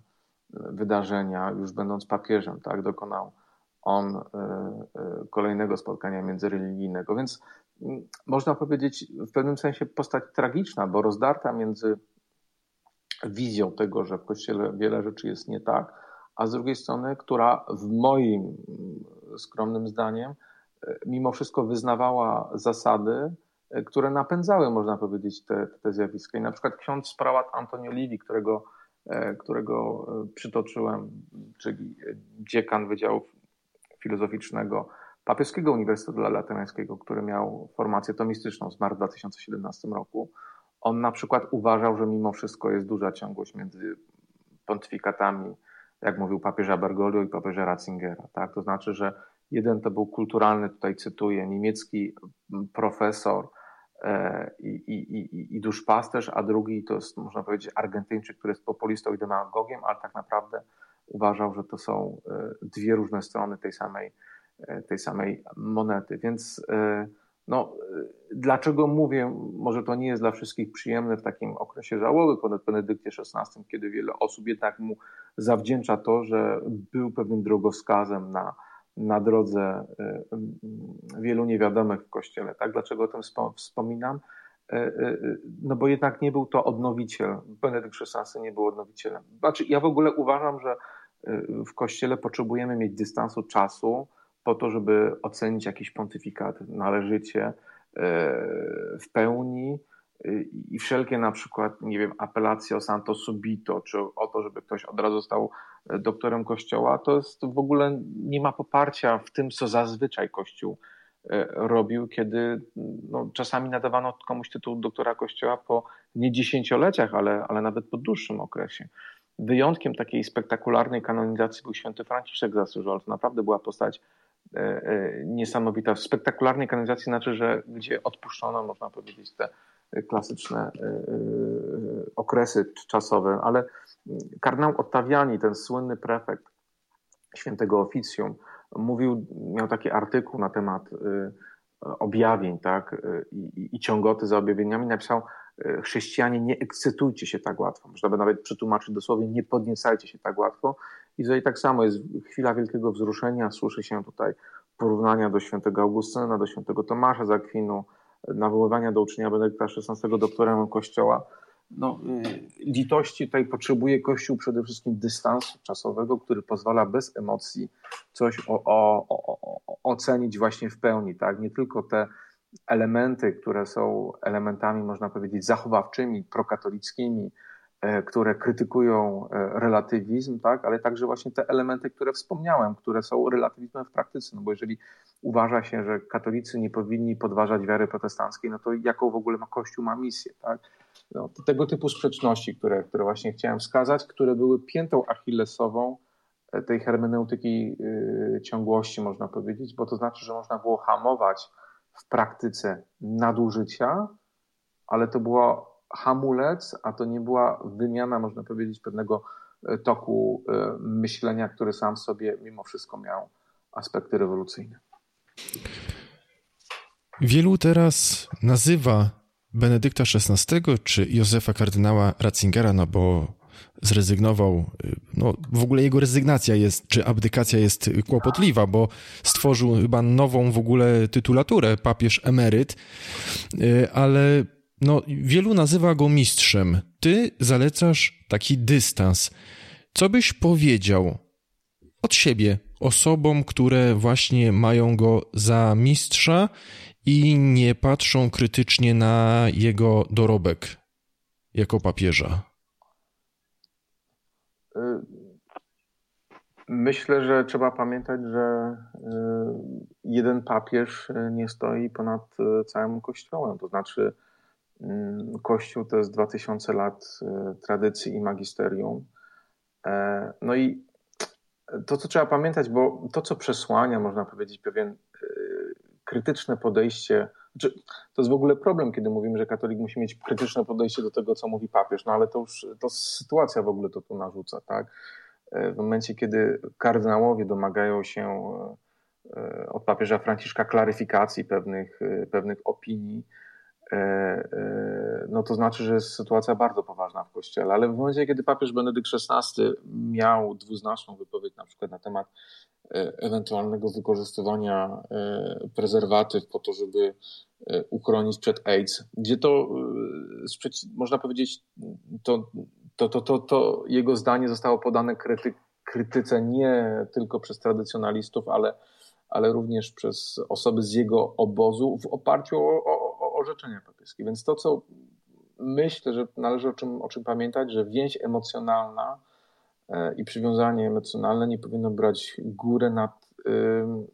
wydarzenia, 0.50 1.50
już 1.50 1.72
będąc 1.72 2.06
papieżem, 2.06 2.60
tak, 2.60 2.82
dokonał 2.82 3.32
on 3.88 4.16
e, 4.16 4.20
e, 4.20 5.24
kolejnego 5.30 5.76
spotkania 5.76 6.22
międzyreligijnego. 6.22 7.14
Więc 7.14 7.40
można 8.26 8.54
powiedzieć 8.54 9.12
w 9.28 9.32
pewnym 9.32 9.56
sensie 9.56 9.86
postać 9.86 10.24
tragiczna, 10.34 10.86
bo 10.86 11.02
rozdarta 11.02 11.52
między 11.52 11.98
wizją 13.26 13.72
tego, 13.72 14.04
że 14.04 14.18
w 14.18 14.24
Kościele 14.24 14.72
wiele 14.76 15.02
rzeczy 15.02 15.28
jest 15.28 15.48
nie 15.48 15.60
tak, 15.60 15.92
a 16.36 16.46
z 16.46 16.52
drugiej 16.52 16.74
strony, 16.74 17.16
która 17.16 17.64
w 17.68 17.88
moim 17.92 18.56
skromnym 19.38 19.88
zdaniem 19.88 20.34
e, 20.86 20.94
mimo 21.06 21.32
wszystko 21.32 21.64
wyznawała 21.64 22.50
zasady, 22.54 23.34
które 23.86 24.10
napędzały, 24.10 24.70
można 24.70 24.96
powiedzieć, 24.96 25.44
te, 25.44 25.66
te 25.82 25.92
zjawiska. 25.92 26.38
I 26.38 26.40
na 26.40 26.52
przykład 26.52 26.76
ksiądz 26.76 27.14
prałat 27.18 27.46
Antonio 27.52 27.92
Livi, 27.92 28.18
którego 28.18 28.64
którego 29.38 30.06
przytoczyłem, 30.34 31.10
czyli 31.58 31.94
dziekan 32.38 32.88
Wydziału 32.88 33.22
Filozoficznego 34.02 34.88
Papieskiego 35.24 35.72
Uniwersytetu 35.72 36.20
Latynoskiego, 36.20 36.98
który 36.98 37.22
miał 37.22 37.68
formację 37.76 38.14
tomistyczną, 38.14 38.70
zmarł 38.70 38.94
w 38.94 38.98
2017 38.98 39.88
roku. 39.88 40.30
On 40.80 41.00
na 41.00 41.12
przykład 41.12 41.42
uważał, 41.50 41.96
że 41.96 42.06
mimo 42.06 42.32
wszystko 42.32 42.70
jest 42.70 42.86
duża 42.86 43.12
ciągłość 43.12 43.54
między 43.54 43.96
pontyfikatami, 44.66 45.54
jak 46.02 46.18
mówił 46.18 46.40
papieża 46.40 46.76
Bergoglio 46.76 47.22
i 47.22 47.28
papieża 47.28 47.64
Ratzingera. 47.64 48.28
Tak? 48.32 48.54
To 48.54 48.62
znaczy, 48.62 48.94
że 48.94 49.12
Jeden 49.50 49.80
to 49.80 49.90
był 49.90 50.06
kulturalny, 50.06 50.68
tutaj 50.68 50.96
cytuję, 50.96 51.46
niemiecki 51.46 52.14
profesor 52.72 53.48
i, 54.58 54.68
i, 54.68 55.18
i, 55.18 55.56
i 55.56 55.60
duszpasterz, 55.60 56.30
a 56.34 56.42
drugi 56.42 56.84
to 56.84 56.94
jest, 56.94 57.16
można 57.16 57.42
powiedzieć, 57.42 57.72
Argentyńczyk, 57.74 58.38
który 58.38 58.50
jest 58.50 58.64
populistą 58.64 59.14
i 59.14 59.18
demagogiem, 59.18 59.84
ale 59.84 59.96
tak 60.02 60.14
naprawdę 60.14 60.62
uważał, 61.08 61.54
że 61.54 61.64
to 61.64 61.78
są 61.78 62.20
dwie 62.62 62.94
różne 62.94 63.22
strony 63.22 63.58
tej 63.58 63.72
samej, 63.72 64.12
tej 64.88 64.98
samej 64.98 65.42
monety. 65.56 66.18
Więc 66.18 66.66
no, 67.48 67.76
dlaczego 68.34 68.86
mówię, 68.86 69.32
może 69.52 69.82
to 69.82 69.94
nie 69.94 70.06
jest 70.06 70.22
dla 70.22 70.30
wszystkich 70.30 70.72
przyjemne 70.72 71.16
w 71.16 71.22
takim 71.22 71.56
okresie 71.56 71.98
żałoby 71.98 72.40
po 72.40 72.58
Benedykcie 72.58 73.10
XVI, 73.18 73.64
kiedy 73.70 73.90
wiele 73.90 74.12
osób 74.20 74.48
jednak 74.48 74.78
mu 74.78 74.96
zawdzięcza 75.36 75.96
to, 75.96 76.24
że 76.24 76.60
był 76.92 77.10
pewnym 77.10 77.42
drogowskazem 77.42 78.32
na, 78.32 78.54
na 78.96 79.20
drodze 79.20 79.86
wielu 81.20 81.44
niewiadomych 81.44 82.04
w 82.06 82.10
Kościele. 82.10 82.54
Tak? 82.54 82.72
Dlaczego 82.72 83.02
o 83.04 83.08
tym 83.08 83.20
wspominam? 83.56 84.20
No 85.62 85.76
bo 85.76 85.88
jednak 85.88 86.22
nie 86.22 86.32
był 86.32 86.46
to 86.46 86.64
odnowiciel. 86.64 87.36
Benedykt 87.46 87.94
XVI 88.00 88.40
nie 88.40 88.52
był 88.52 88.66
odnowicielem. 88.66 89.22
Znaczy, 89.38 89.64
ja 89.64 89.80
w 89.80 89.84
ogóle 89.84 90.12
uważam, 90.12 90.60
że 90.60 90.76
w 91.66 91.74
Kościele 91.74 92.16
potrzebujemy 92.16 92.76
mieć 92.76 92.94
dystansu 92.94 93.42
czasu, 93.42 94.08
po 94.44 94.54
to, 94.54 94.70
żeby 94.70 95.16
ocenić 95.22 95.66
jakiś 95.66 95.90
pontyfikat 95.90 96.60
należycie, 96.60 97.44
e, 97.44 97.52
w 99.00 99.12
pełni 99.12 99.78
i 100.70 100.78
wszelkie 100.78 101.18
na 101.18 101.32
przykład, 101.32 101.80
nie 101.80 101.98
wiem, 101.98 102.12
apelacje 102.18 102.76
o 102.76 102.80
santo 102.80 103.14
subito, 103.14 103.80
czy 103.80 103.98
o 103.98 104.26
to, 104.26 104.42
żeby 104.42 104.62
ktoś 104.62 104.84
od 104.84 105.00
razu 105.00 105.22
stał 105.22 105.50
doktorem 105.86 106.44
kościoła, 106.44 106.98
to 106.98 107.16
jest 107.16 107.40
w 107.42 107.58
ogóle 107.58 108.02
nie 108.16 108.40
ma 108.40 108.52
poparcia 108.52 109.18
w 109.18 109.30
tym, 109.30 109.50
co 109.50 109.68
zazwyczaj 109.68 110.30
kościół 110.30 110.78
robił, 111.52 112.08
kiedy 112.08 112.60
no, 113.10 113.30
czasami 113.34 113.68
nadawano 113.70 114.18
komuś 114.28 114.50
tytuł 114.50 114.80
doktora 114.80 115.14
kościoła 115.14 115.56
po 115.56 115.84
nie 116.14 116.32
dziesięcioleciach, 116.32 117.14
ale, 117.14 117.44
ale 117.48 117.62
nawet 117.62 117.90
po 117.90 117.96
dłuższym 117.96 118.40
okresie. 118.40 118.88
Wyjątkiem 119.38 119.94
takiej 119.94 120.24
spektakularnej 120.24 121.02
kanonizacji 121.02 121.62
był 121.62 121.74
święty 121.74 122.04
Franciszek 122.04 122.54
z 122.54 122.56
Asyżu, 122.56 123.00
to 123.00 123.10
naprawdę 123.10 123.42
była 123.42 123.58
postać 123.58 124.00
E, 124.56 124.60
e, 124.60 125.24
niesamowita. 125.24 125.94
W 125.94 126.00
spektakularnej 126.00 126.68
kanonizacji 126.68 127.04
znaczy, 127.04 127.34
że 127.34 127.62
gdzie 127.66 128.02
odpuszczono, 128.02 128.62
można 128.62 128.90
powiedzieć, 128.90 129.32
te 129.32 129.48
klasyczne 130.02 130.60
e, 130.60 130.70
okresy 132.16 132.72
czasowe, 132.88 133.40
ale 133.42 133.64
kardynał 134.40 134.74
Ottaviani, 134.76 135.38
ten 135.38 135.54
słynny 135.54 135.96
prefekt 135.96 136.44
świętego 137.36 137.80
oficjum, 137.80 138.34
mówił, 138.76 139.26
miał 139.54 139.68
taki 139.68 139.90
artykuł 139.90 140.40
na 140.40 140.50
temat 140.50 140.82
objawień, 141.80 142.58
tak, 142.58 143.02
i, 143.32 143.68
i 143.72 143.78
ciągoty 143.78 144.26
za 144.26 144.38
objawieniami, 144.38 144.86
napisał, 144.86 145.22
chrześcijanie 145.82 146.40
nie 146.40 146.58
ekscytujcie 146.58 147.26
się 147.26 147.38
tak 147.38 147.60
łatwo. 147.60 147.88
Można 147.88 148.08
by 148.08 148.16
nawet 148.16 148.42
przetłumaczyć 148.42 148.94
dosłownie, 148.94 149.28
nie 149.28 149.42
podniecajcie 149.42 150.08
się 150.08 150.18
tak 150.18 150.38
łatwo. 150.38 150.76
I 151.18 151.22
tutaj 151.22 151.42
tak 151.42 151.58
samo 151.58 151.84
jest 151.84 151.98
chwila 152.30 152.54
wielkiego 152.54 152.92
wzruszenia, 152.92 153.50
słyszy 153.50 153.82
się 153.82 154.04
tutaj 154.04 154.32
porównania 154.76 155.30
do 155.30 155.40
świętego 155.40 155.82
Augustyna, 155.82 156.38
do 156.38 156.46
świętego 156.46 156.82
Tomasza 156.84 157.24
z 157.24 157.30
Akwinu, 157.30 157.84
nawoływania 158.28 158.92
do 158.92 159.00
uczenia 159.00 159.30
Benedykta 159.30 159.64
XVI 159.64 160.18
doktorem 160.18 160.68
Kościoła. 160.68 161.26
No, 161.70 162.00
y, 162.26 162.64
litości 162.64 163.26
tutaj 163.26 163.44
potrzebuje 163.44 164.00
Kościół 164.00 164.36
przede 164.36 164.62
wszystkim 164.62 164.98
dystansu 164.98 165.58
czasowego, 165.62 166.18
który 166.18 166.42
pozwala 166.42 166.86
bez 166.86 167.16
emocji 167.16 167.68
coś 168.12 168.48
o, 168.48 168.62
o, 168.64 169.06
o, 169.08 169.76
ocenić 169.82 170.38
właśnie 170.38 170.70
w 170.70 170.78
pełni. 170.78 171.14
Tak? 171.14 171.40
Nie 171.40 171.50
tylko 171.50 171.82
te 171.82 172.06
elementy, 172.66 173.32
które 173.32 173.66
są 173.66 174.12
elementami, 174.22 174.82
można 174.82 175.10
powiedzieć, 175.10 175.44
zachowawczymi, 175.44 176.24
prokatolickimi, 176.24 177.30
E, 177.80 178.02
które 178.02 178.34
krytykują 178.34 179.28
e, 179.30 179.60
relatywizm, 179.60 180.40
tak, 180.40 180.64
ale 180.64 180.78
także 180.78 181.06
właśnie 181.06 181.32
te 181.32 181.48
elementy, 181.48 181.90
które 181.90 182.12
wspomniałem, 182.12 182.74
które 182.74 183.02
są 183.02 183.30
relatywizmem 183.30 183.84
w 183.84 183.90
praktyce. 183.90 184.36
No 184.36 184.42
bo 184.42 184.50
jeżeli 184.50 184.78
uważa 185.22 185.62
się, 185.62 185.84
że 185.84 186.00
katolicy 186.00 186.60
nie 186.60 186.70
powinni 186.70 187.16
podważać 187.16 187.66
wiary 187.66 187.88
protestanckiej, 187.88 188.50
no 188.50 188.58
to 188.58 188.72
jaką 188.72 189.10
w 189.10 189.16
ogóle 189.16 189.38
ma 189.38 189.46
Kościół 189.46 189.84
ma 189.84 189.96
misję, 189.96 190.32
tak? 190.42 190.60
No, 191.14 191.30
tego 191.46 191.66
typu 191.66 191.88
sprzeczności, 191.88 192.56
które, 192.56 192.84
które 192.84 193.04
właśnie 193.04 193.32
chciałem 193.32 193.58
wskazać, 193.58 194.06
które 194.06 194.34
były 194.34 194.58
piętą 194.62 195.02
achillesową 195.06 195.96
e, 196.52 196.62
tej 196.62 196.80
hermeneutyki 196.80 197.76
yy, 197.78 198.40
ciągłości, 198.44 199.00
można 199.00 199.28
powiedzieć, 199.28 199.74
bo 199.74 199.86
to 199.86 199.96
znaczy, 199.96 200.24
że 200.24 200.32
można 200.32 200.58
było 200.58 200.76
hamować 200.76 201.48
w 201.92 202.08
praktyce 202.08 202.82
nadużycia, 203.00 204.08
ale 204.86 205.08
to 205.08 205.20
było 205.20 205.78
hamulec, 205.96 206.76
a 206.82 206.92
to 206.92 207.04
nie 207.04 207.20
była 207.20 207.62
wymiana, 207.64 208.18
można 208.18 208.42
powiedzieć, 208.42 208.80
pewnego 208.80 209.22
e, 209.68 209.78
toku 209.78 210.44
e, 210.48 210.76
myślenia, 210.80 211.48
który 211.48 211.72
sam 211.72 211.96
sobie 211.96 212.38
mimo 212.42 212.64
wszystko 212.64 212.98
miał 212.98 213.28
aspekty 213.72 214.18
rewolucyjne. 214.18 214.78
Wielu 217.20 217.58
teraz 217.58 218.28
nazywa 218.42 219.10
Benedykta 219.54 220.04
XVI 220.14 220.60
czy 220.84 221.06
Józefa 221.10 221.52
kardynała 221.52 222.14
Ratzingera, 222.18 222.72
no 222.72 222.86
bo 222.86 223.34
zrezygnował, 223.82 224.70
no 225.14 225.34
w 225.52 225.62
ogóle 225.62 225.82
jego 225.82 226.00
rezygnacja 226.00 226.54
jest, 226.54 226.88
czy 226.88 227.04
abdykacja 227.04 227.58
jest 227.58 227.90
kłopotliwa, 228.08 228.66
bo 228.66 228.88
stworzył 229.22 229.74
chyba 229.74 230.02
nową 230.02 230.52
w 230.52 230.58
ogóle 230.58 231.08
tytulaturę, 231.08 231.76
papież 231.76 232.20
emeryt, 232.24 232.76
ale 233.92 234.44
no, 234.80 235.02
wielu 235.08 235.54
nazywa 235.54 235.94
go 235.94 236.08
mistrzem. 236.08 236.80
Ty 237.00 237.30
zalecasz 237.40 238.24
taki 238.28 238.58
dystans. 238.58 239.30
Co 239.94 240.08
byś 240.08 240.32
powiedział 240.32 241.18
od 242.02 242.14
siebie 242.14 242.58
osobom, 242.80 243.44
które 243.44 243.94
właśnie 243.94 244.52
mają 244.52 244.96
go 244.96 245.30
za 245.34 245.74
mistrza 245.74 246.48
i 247.08 247.38
nie 247.38 247.74
patrzą 247.74 248.30
krytycznie 248.30 248.94
na 248.94 249.46
jego 249.52 250.04
dorobek 250.10 250.60
jako 251.54 251.80
papieża? 251.80 252.42
Y, 254.76 254.80
myślę, 256.68 257.24
że 257.24 257.44
trzeba 257.44 257.70
pamiętać, 257.70 258.20
że 258.32 258.76
y, 258.94 259.00
jeden 260.04 260.42
papież 260.42 261.12
nie 261.30 261.48
stoi 261.48 261.90
ponad 261.90 262.22
y, 262.60 262.64
całym 262.64 263.00
kościołem. 263.00 263.58
To 263.58 263.68
znaczy, 263.68 264.12
Kościół 265.42 265.84
to 265.84 265.96
jest 265.96 266.12
2000 266.12 266.72
lat 266.72 267.04
y, 267.22 267.26
tradycji 267.66 268.14
i 268.14 268.20
magisterium. 268.20 269.04
E, 269.86 270.32
no 270.42 270.54
i 270.54 270.84
to, 271.86 271.96
co 271.96 272.08
trzeba 272.08 272.26
pamiętać, 272.26 272.68
bo 272.68 273.08
to, 273.12 273.22
co 273.22 273.36
przesłania, 273.36 274.00
można 274.00 274.24
powiedzieć, 274.24 274.58
pewien 274.58 274.88
y, 275.22 275.67
krytyczne 276.08 276.56
podejście. 276.56 277.28
Znaczy, 277.52 277.78
to 278.14 278.22
jest 278.22 278.30
w 278.30 278.34
ogóle 278.34 278.56
problem, 278.56 278.92
kiedy 278.92 279.10
mówimy, 279.10 279.38
że 279.38 279.46
katolik 279.46 279.78
musi 279.78 280.00
mieć 280.00 280.14
krytyczne 280.14 280.64
podejście 280.64 281.02
do 281.02 281.10
tego, 281.10 281.34
co 281.34 281.48
mówi 281.48 281.68
papież, 281.68 282.04
no 282.04 282.12
ale 282.12 282.28
to 282.28 282.38
już 282.38 282.66
to 282.80 282.90
sytuacja 282.90 283.62
w 283.62 283.68
ogóle 283.68 283.90
to 283.90 284.00
tu 284.00 284.16
narzuca, 284.16 284.60
tak? 284.60 284.86
E, 285.52 285.72
w 285.72 285.76
momencie, 285.76 286.14
kiedy 286.14 286.60
kardynałowie 286.78 287.44
domagają 287.44 288.04
się 288.04 288.52
e, 289.36 289.66
od 289.68 289.84
papieża 289.84 290.18
Franciszka 290.18 290.64
klaryfikacji 290.64 291.44
pewnych, 291.44 292.00
pewnych 292.30 292.58
opinii, 292.64 293.24
E, 293.24 293.24
e, 293.24 293.47
no 295.28 295.42
to 295.42 295.54
znaczy, 295.54 295.84
że 295.84 295.94
jest 295.94 296.14
sytuacja 296.14 296.54
bardzo 296.54 296.82
poważna 296.82 297.24
w 297.24 297.32
Kościele. 297.32 297.74
Ale 297.74 297.88
w 297.88 297.96
momencie, 297.96 298.26
kiedy 298.26 298.42
papież 298.42 298.72
Benedykt 298.72 299.08
XVI 299.30 299.62
miał 299.86 300.54
dwuznaczną 300.54 301.16
wypowiedź 301.16 301.56
na 301.56 301.64
przykład 301.64 301.90
na 301.90 301.98
temat 301.98 302.26
e, 302.90 303.12
ewentualnego 303.18 303.90
wykorzystywania 303.90 305.02
prezerwatyw 305.76 306.46
po 306.46 306.58
to, 306.58 306.72
żeby 306.72 307.14
uchronić 307.90 308.38
przed 308.38 308.68
AIDS, 308.68 309.04
gdzie 309.16 309.36
to, 309.36 309.68
można 310.94 311.18
powiedzieć, 311.18 311.64
to, 312.22 312.50
to, 312.96 313.08
to, 313.08 313.20
to, 313.20 313.38
to 313.38 313.84
jego 313.88 314.16
zdanie 314.16 314.48
zostało 314.48 314.78
podane 314.78 315.16
kryty, 315.16 315.54
krytyce 315.84 316.42
nie 316.42 317.06
tylko 317.14 317.40
przez 317.40 317.58
tradycjonalistów, 317.58 318.48
ale, 318.48 318.74
ale 319.28 319.52
również 319.52 319.92
przez 319.92 320.40
osoby 320.48 320.82
z 320.82 320.92
jego 320.92 321.34
obozu 321.36 321.98
w 321.98 322.06
oparciu 322.06 322.56
o 322.60 322.97
orzeczenia 323.38 323.80
papieskie. 323.86 324.24
Więc 324.24 324.44
to, 324.44 324.54
co 324.54 324.82
myślę, 325.58 326.14
że 326.14 326.26
należy 326.36 326.68
o 326.68 326.72
czym, 326.72 327.02
o 327.02 327.08
czym 327.08 327.24
pamiętać, 327.24 327.72
że 327.72 327.84
więź 327.84 328.18
emocjonalna 328.24 329.18
e, 329.88 330.14
i 330.14 330.24
przywiązanie 330.24 330.86
emocjonalne 330.86 331.48
nie 331.48 331.58
powinno 331.58 331.90
brać 331.90 332.36
górę 332.38 332.90
nad, 332.90 333.28
e, 333.46 334.04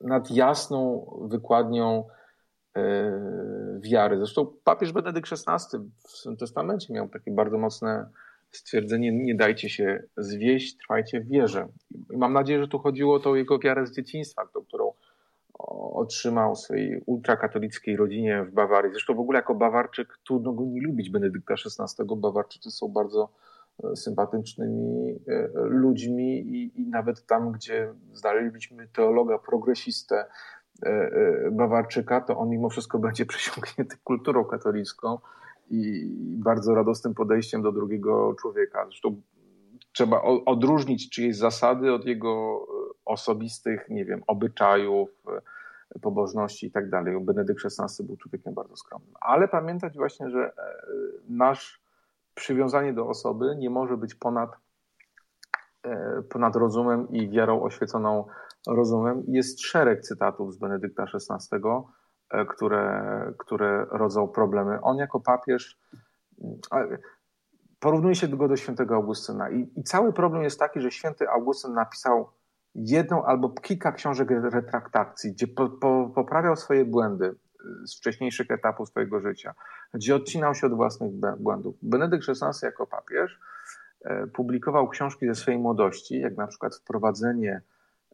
nad 0.00 0.30
jasną 0.30 1.06
wykładnią 1.30 2.08
e, 2.76 3.20
wiary. 3.80 4.16
Zresztą 4.16 4.46
papież 4.64 4.92
Benedykt 4.92 5.28
XVI 5.32 5.78
w 5.98 6.10
swym 6.10 6.36
testamencie 6.36 6.94
miał 6.94 7.08
takie 7.08 7.30
bardzo 7.30 7.58
mocne 7.58 8.06
stwierdzenie 8.52 9.12
nie 9.12 9.34
dajcie 9.34 9.70
się 9.70 10.02
zwieść, 10.16 10.76
trwajcie 10.76 11.20
w 11.20 11.28
wierze. 11.28 11.68
I 12.10 12.16
mam 12.16 12.32
nadzieję, 12.32 12.60
że 12.60 12.68
tu 12.68 12.78
chodziło 12.78 13.14
o 13.14 13.20
tą 13.20 13.34
jego 13.34 13.58
wiarę 13.58 13.86
z 13.86 13.96
dzieciństwa, 13.96 14.48
tą, 14.54 14.64
którą 14.64 14.91
otrzymał 15.92 16.56
swojej 16.56 17.02
ultrakatolickiej 17.06 17.96
rodzinie 17.96 18.44
w 18.44 18.52
Bawarii. 18.52 18.92
Zresztą 18.92 19.14
w 19.14 19.20
ogóle 19.20 19.38
jako 19.38 19.54
Bawarczyk 19.54 20.18
trudno 20.26 20.52
go 20.52 20.64
nie 20.64 20.80
lubić 20.82 21.10
Benedykta 21.10 21.54
XVI. 21.54 22.04
Bawarczycy 22.16 22.70
są 22.70 22.88
bardzo 22.88 23.32
e, 23.84 23.96
sympatycznymi 23.96 25.18
e, 25.28 25.48
ludźmi 25.54 26.40
i, 26.40 26.82
i 26.82 26.86
nawet 26.86 27.26
tam, 27.26 27.52
gdzie 27.52 27.94
znaleźliśmy 28.12 28.88
teologa, 28.88 29.38
progresistę 29.38 30.24
e, 30.82 31.50
Bawarczyka, 31.50 32.20
to 32.20 32.38
on 32.38 32.48
mimo 32.48 32.68
wszystko 32.68 32.98
będzie 32.98 33.26
przesiąknięty 33.32 33.96
kulturą 34.04 34.44
katolicką 34.44 35.18
i 35.70 36.06
bardzo 36.38 36.74
radosnym 36.74 37.14
podejściem 37.14 37.62
do 37.62 37.72
drugiego 37.72 38.34
człowieka. 38.40 38.84
Zresztą 38.84 39.20
trzeba 39.92 40.22
odróżnić 40.22 41.10
czyjeś 41.10 41.36
zasady 41.36 41.92
od 41.92 42.06
jego 42.06 42.66
osobistych, 43.04 43.88
nie 43.88 44.04
wiem, 44.04 44.22
obyczajów, 44.26 45.10
pobożności 46.00 46.66
i 46.66 46.70
tak 46.70 46.90
dalej. 46.90 47.20
Benedykt 47.20 47.60
XVI 47.64 48.06
był 48.06 48.16
człowiekiem 48.16 48.54
bardzo 48.54 48.76
skromnym. 48.76 49.14
Ale 49.20 49.48
pamiętać 49.48 49.96
właśnie, 49.96 50.30
że 50.30 50.38
e, 50.38 50.52
nasz 51.28 51.82
przywiązanie 52.34 52.92
do 52.92 53.08
osoby 53.08 53.56
nie 53.58 53.70
może 53.70 53.96
być 53.96 54.14
ponad, 54.14 54.50
e, 55.82 56.22
ponad 56.22 56.56
rozumem 56.56 57.08
i 57.08 57.30
wiarą 57.30 57.62
oświeconą 57.62 58.26
rozumem. 58.66 59.22
Jest 59.28 59.60
szereg 59.60 60.00
cytatów 60.00 60.54
z 60.54 60.58
Benedykta 60.58 61.02
XVI, 61.02 61.58
e, 62.30 62.46
które, 62.46 63.32
które 63.38 63.86
rodzą 63.90 64.28
problemy. 64.28 64.80
On 64.80 64.96
jako 64.96 65.20
papież 65.20 65.78
porównuje 67.80 68.14
się 68.14 68.28
go 68.28 68.48
do 68.48 68.56
świętego 68.56 68.94
Augustyna 68.94 69.50
i, 69.50 69.70
i 69.76 69.82
cały 69.82 70.12
problem 70.12 70.42
jest 70.42 70.58
taki, 70.58 70.80
że 70.80 70.90
święty 70.90 71.28
Augustyn 71.28 71.72
napisał 71.72 72.30
jedną 72.74 73.24
albo 73.24 73.48
kilka 73.48 73.92
książek 73.92 74.28
retraktacji, 74.30 75.32
gdzie 75.32 75.46
po, 75.46 75.68
po, 75.68 76.10
poprawiał 76.14 76.56
swoje 76.56 76.84
błędy 76.84 77.26
y, 77.26 77.86
z 77.86 77.96
wcześniejszych 77.96 78.50
etapów 78.50 78.88
swojego 78.88 79.20
życia, 79.20 79.54
gdzie 79.94 80.16
odcinał 80.16 80.54
się 80.54 80.66
od 80.66 80.74
własnych 80.74 81.12
błędów. 81.38 81.74
Benedykt 81.82 82.28
XVI 82.28 82.66
jako 82.66 82.86
papież 82.86 83.40
e, 84.04 84.26
publikował 84.26 84.88
książki 84.88 85.26
ze 85.26 85.34
swojej 85.34 85.60
młodości, 85.60 86.20
jak 86.20 86.36
na 86.36 86.46
przykład 86.46 86.76
Wprowadzenie 86.76 87.60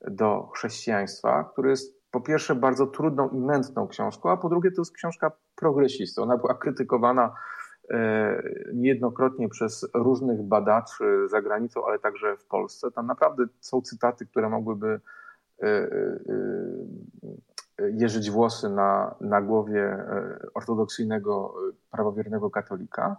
do 0.06 0.50
chrześcijaństwa, 0.54 1.50
które 1.52 1.70
jest 1.70 1.98
po 2.11 2.20
pierwsze 2.20 2.54
bardzo 2.54 2.86
trudną 2.86 3.28
i 3.28 3.40
mętną 3.40 3.88
książką, 3.88 4.30
a 4.30 4.36
po 4.36 4.48
drugie 4.48 4.70
to 4.70 4.80
jest 4.80 4.92
książka 4.92 5.32
progresistą. 5.56 6.22
Ona 6.22 6.36
była 6.36 6.54
krytykowana 6.54 7.34
niejednokrotnie 8.74 9.49
przez 9.49 9.89
różnych 9.95 10.43
badaczy 10.43 11.28
za 11.28 11.43
granicą, 11.43 11.86
ale 11.86 11.99
także 11.99 12.36
w 12.36 12.45
Polsce. 12.45 12.91
Tam 12.91 13.07
naprawdę 13.07 13.45
są 13.61 13.82
cytaty, 13.82 14.26
które 14.26 14.49
mogłyby 14.49 15.01
e, 15.62 15.66
e, 15.66 15.91
jeżyć 17.91 18.30
włosy 18.30 18.68
na, 18.68 19.14
na 19.20 19.43
głowie 19.43 20.05
ortodoksyjnego, 20.55 21.55
prawowiernego 21.91 22.51
katolika. 22.51 23.16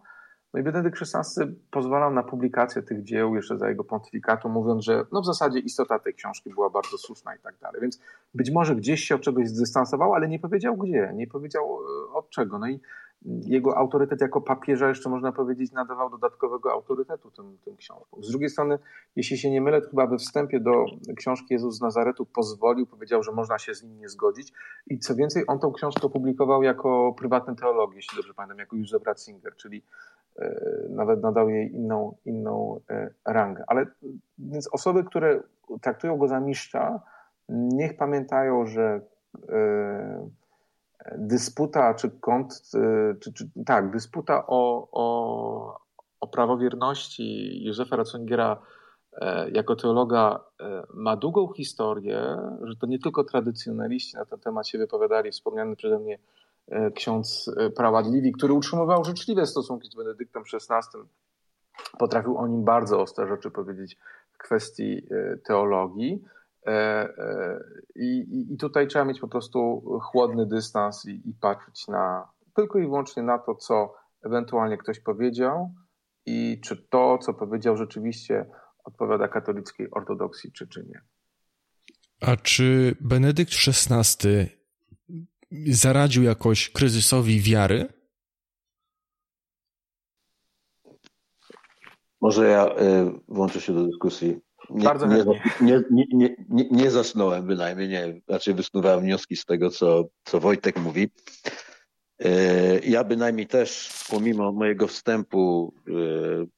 No 0.54 0.60
i 0.60 0.64
Benedykt 0.64 1.02
XVI 1.02 1.46
pozwalał 1.72 2.14
na 2.14 2.24
publikację 2.24 2.82
tych 2.82 3.04
dzieł 3.04 3.36
jeszcze 3.36 3.58
za 3.58 3.70
jego 3.70 3.84
pontyfikatu, 3.84 4.50
mówiąc, 4.50 4.84
że 4.84 5.06
no 5.12 5.22
w 5.22 5.26
zasadzie 5.26 5.60
istota 5.60 6.00
tej 6.00 6.14
książki 6.14 6.50
była 6.50 6.70
bardzo 6.70 6.98
słuszna 6.98 7.36
i 7.36 7.40
tak 7.40 7.56
dalej. 7.62 7.82
Więc 7.82 8.00
być 8.34 8.52
może 8.52 8.76
gdzieś 8.76 9.04
się 9.04 9.16
od 9.16 9.22
czegoś 9.22 9.50
zdystansował, 9.50 10.14
ale 10.14 10.28
nie 10.28 10.40
powiedział 10.40 10.78
gdzie, 10.78 11.12
nie 11.16 11.28
powiedział 11.28 11.80
od 12.14 12.30
czego. 12.30 12.60
No 12.60 12.68
i 12.68 12.80
jego 13.26 13.78
autorytet 13.78 14.22
jako 14.22 14.42
papieża, 14.42 14.90
jeszcze 14.90 15.10
można 15.10 15.32
powiedzieć, 15.32 15.72
nadawał 15.72 16.10
dodatkowego 16.10 16.72
autorytetu 16.72 17.32
tym, 17.32 17.58
tym 17.66 17.78
książkom. 17.78 18.24
Z 18.24 18.32
drugiej 18.32 18.50
strony, 18.50 18.80
jeśli 19.16 19.38
się 19.38 19.52
nie 19.52 19.62
mylę, 19.62 19.82
to 19.82 19.90
chyba 19.90 20.08
we 20.08 20.18
wstępie 20.18 20.60
do 20.60 20.86
książki 21.18 21.54
Jezus 21.54 21.78
z 21.78 21.82
Nazaretu 21.82 22.26
pozwolił, 22.26 22.86
powiedział, 22.86 23.24
że 23.24 23.32
można 23.32 23.60
się 23.60 23.74
z 23.74 23.84
nim 23.84 24.00
nie 24.00 24.10
zgodzić. 24.10 24.54
I 24.88 25.00
co 25.00 25.16
więcej, 25.16 25.44
on 25.48 25.60
tą 25.60 25.72
książkę 25.72 26.02
opublikował 26.08 26.64
jako 26.64 27.14
prywatny 27.18 27.56
teolog, 27.56 27.96
jeśli 27.96 28.18
dobrze 28.18 28.34
pamiętam, 28.34 28.60
jako 28.60 28.76
Józef 28.76 29.04
Ratzinger, 29.06 29.56
czyli 29.56 29.84
e, 30.40 30.86
nawet 30.90 31.24
nadał 31.24 31.50
jej 31.50 31.76
inną, 31.76 32.16
inną 32.26 32.80
e, 32.90 33.10
rangę. 33.26 33.64
Ale 33.68 33.86
więc 34.38 34.70
osoby, 34.74 35.04
które 35.04 35.44
traktują 35.82 36.18
go 36.18 36.28
za 36.28 36.40
mistrza, 36.40 37.02
niech 37.50 37.98
pamiętają, 37.98 38.66
że 38.66 39.02
e, 39.50 40.30
dysputa 41.18 41.94
czy 41.94 42.10
kąt, 42.10 42.62
y, 42.76 43.20
czy, 43.20 43.34
czy, 43.34 43.50
tak, 43.66 43.92
dysputa 43.92 44.44
o, 44.48 44.88
o, 44.92 45.80
o 46.20 46.28
prawowierności 46.28 47.64
Józefa 47.64 47.96
Ratzingera 47.96 48.62
e, 49.14 49.50
jako 49.50 49.76
teologa 49.76 50.40
e, 50.60 50.84
ma 50.94 51.16
długą 51.16 51.54
historię, 51.54 52.38
że 52.62 52.76
to 52.76 52.88
nie 52.88 53.00
tylko 53.00 53.24
tradycjonaliści 53.24 54.16
na 54.16 54.26
ten 54.26 54.40
temat 54.40 54.68
się 54.68 54.78
wypowiadali, 54.78 55.32
wspomniany 55.32 55.76
przeze 55.76 56.00
mnie 56.00 56.20
e, 56.68 56.92
ksiądz 56.92 57.52
Prawadliwi, 57.76 58.32
który 58.32 58.54
utrzymywał 58.54 59.06
życzliwe 59.06 59.46
stosunki 59.46 59.90
z 59.92 59.96
Benedyktem 59.96 60.44
XVI, 60.54 61.00
potrafił 62.00 62.38
o 62.38 62.48
nim 62.48 62.64
bardzo 62.64 63.02
ostre 63.02 63.28
rzeczy 63.28 63.52
powiedzieć 63.52 63.98
w 64.32 64.38
kwestii 64.38 65.08
teologii. 65.44 66.24
E, 66.70 66.72
e, 67.18 67.60
I, 67.96 68.26
I, 68.54 68.58
tutaj 68.58 68.88
trzeba 68.88 69.06
mieć 69.06 69.20
po 69.20 69.28
prostu 69.28 69.82
chłodny 70.02 70.46
dystans 70.46 71.06
i, 71.06 71.30
i 71.30 71.34
patrzeć 71.42 71.88
na 71.88 72.32
tylko 72.56 72.80
i 72.80 72.82
wyłącznie 72.82 73.24
na 73.24 73.38
to, 73.38 73.56
co 73.56 73.96
ewentualnie 74.26 74.78
ktoś 74.78 75.00
powiedział 75.00 75.74
i 76.26 76.62
czy 76.64 76.88
to, 76.90 77.18
co 77.18 77.34
powiedział, 77.34 77.78
rzeczywiście 77.78 78.46
odpowiada 78.84 79.28
katolickiej 79.28 79.92
ortodoksji, 79.92 80.52
czy, 80.52 80.68
czy 80.68 80.86
nie. 80.86 81.02
A 82.22 82.38
czy 82.38 82.96
Benedykt 83.02 83.54
XVI 83.68 84.30
zaradził 85.68 86.24
jakoś 86.24 86.70
kryzysowi 86.70 87.42
wiary? 87.42 87.88
Może 92.22 92.48
ja 92.48 92.66
y, 92.68 93.12
włączę 93.28 93.62
się 93.62 93.74
do 93.74 93.86
dyskusji. 93.86 94.49
Nie, 94.70 94.84
Bardzo 94.84 95.08
nie, 95.08 95.24
nie, 95.62 95.84
nie, 95.92 96.36
nie, 96.50 96.66
nie 96.72 96.92
zasnąłem 96.92 97.46
bynajmniej, 97.46 97.90
nie, 97.90 98.22
raczej 98.28 98.54
wysnuwałem 98.54 99.02
wnioski 99.02 99.36
z 99.36 99.46
tego, 99.46 99.70
co, 99.70 100.04
co 100.24 100.40
Wojtek 100.40 100.80
mówi. 100.80 101.10
E, 102.20 102.80
ja 102.80 103.04
bynajmniej 103.04 103.48
też, 103.48 103.94
pomimo 104.10 104.52
mojego 104.52 104.88
wstępu, 104.88 105.74
e, 105.88 105.92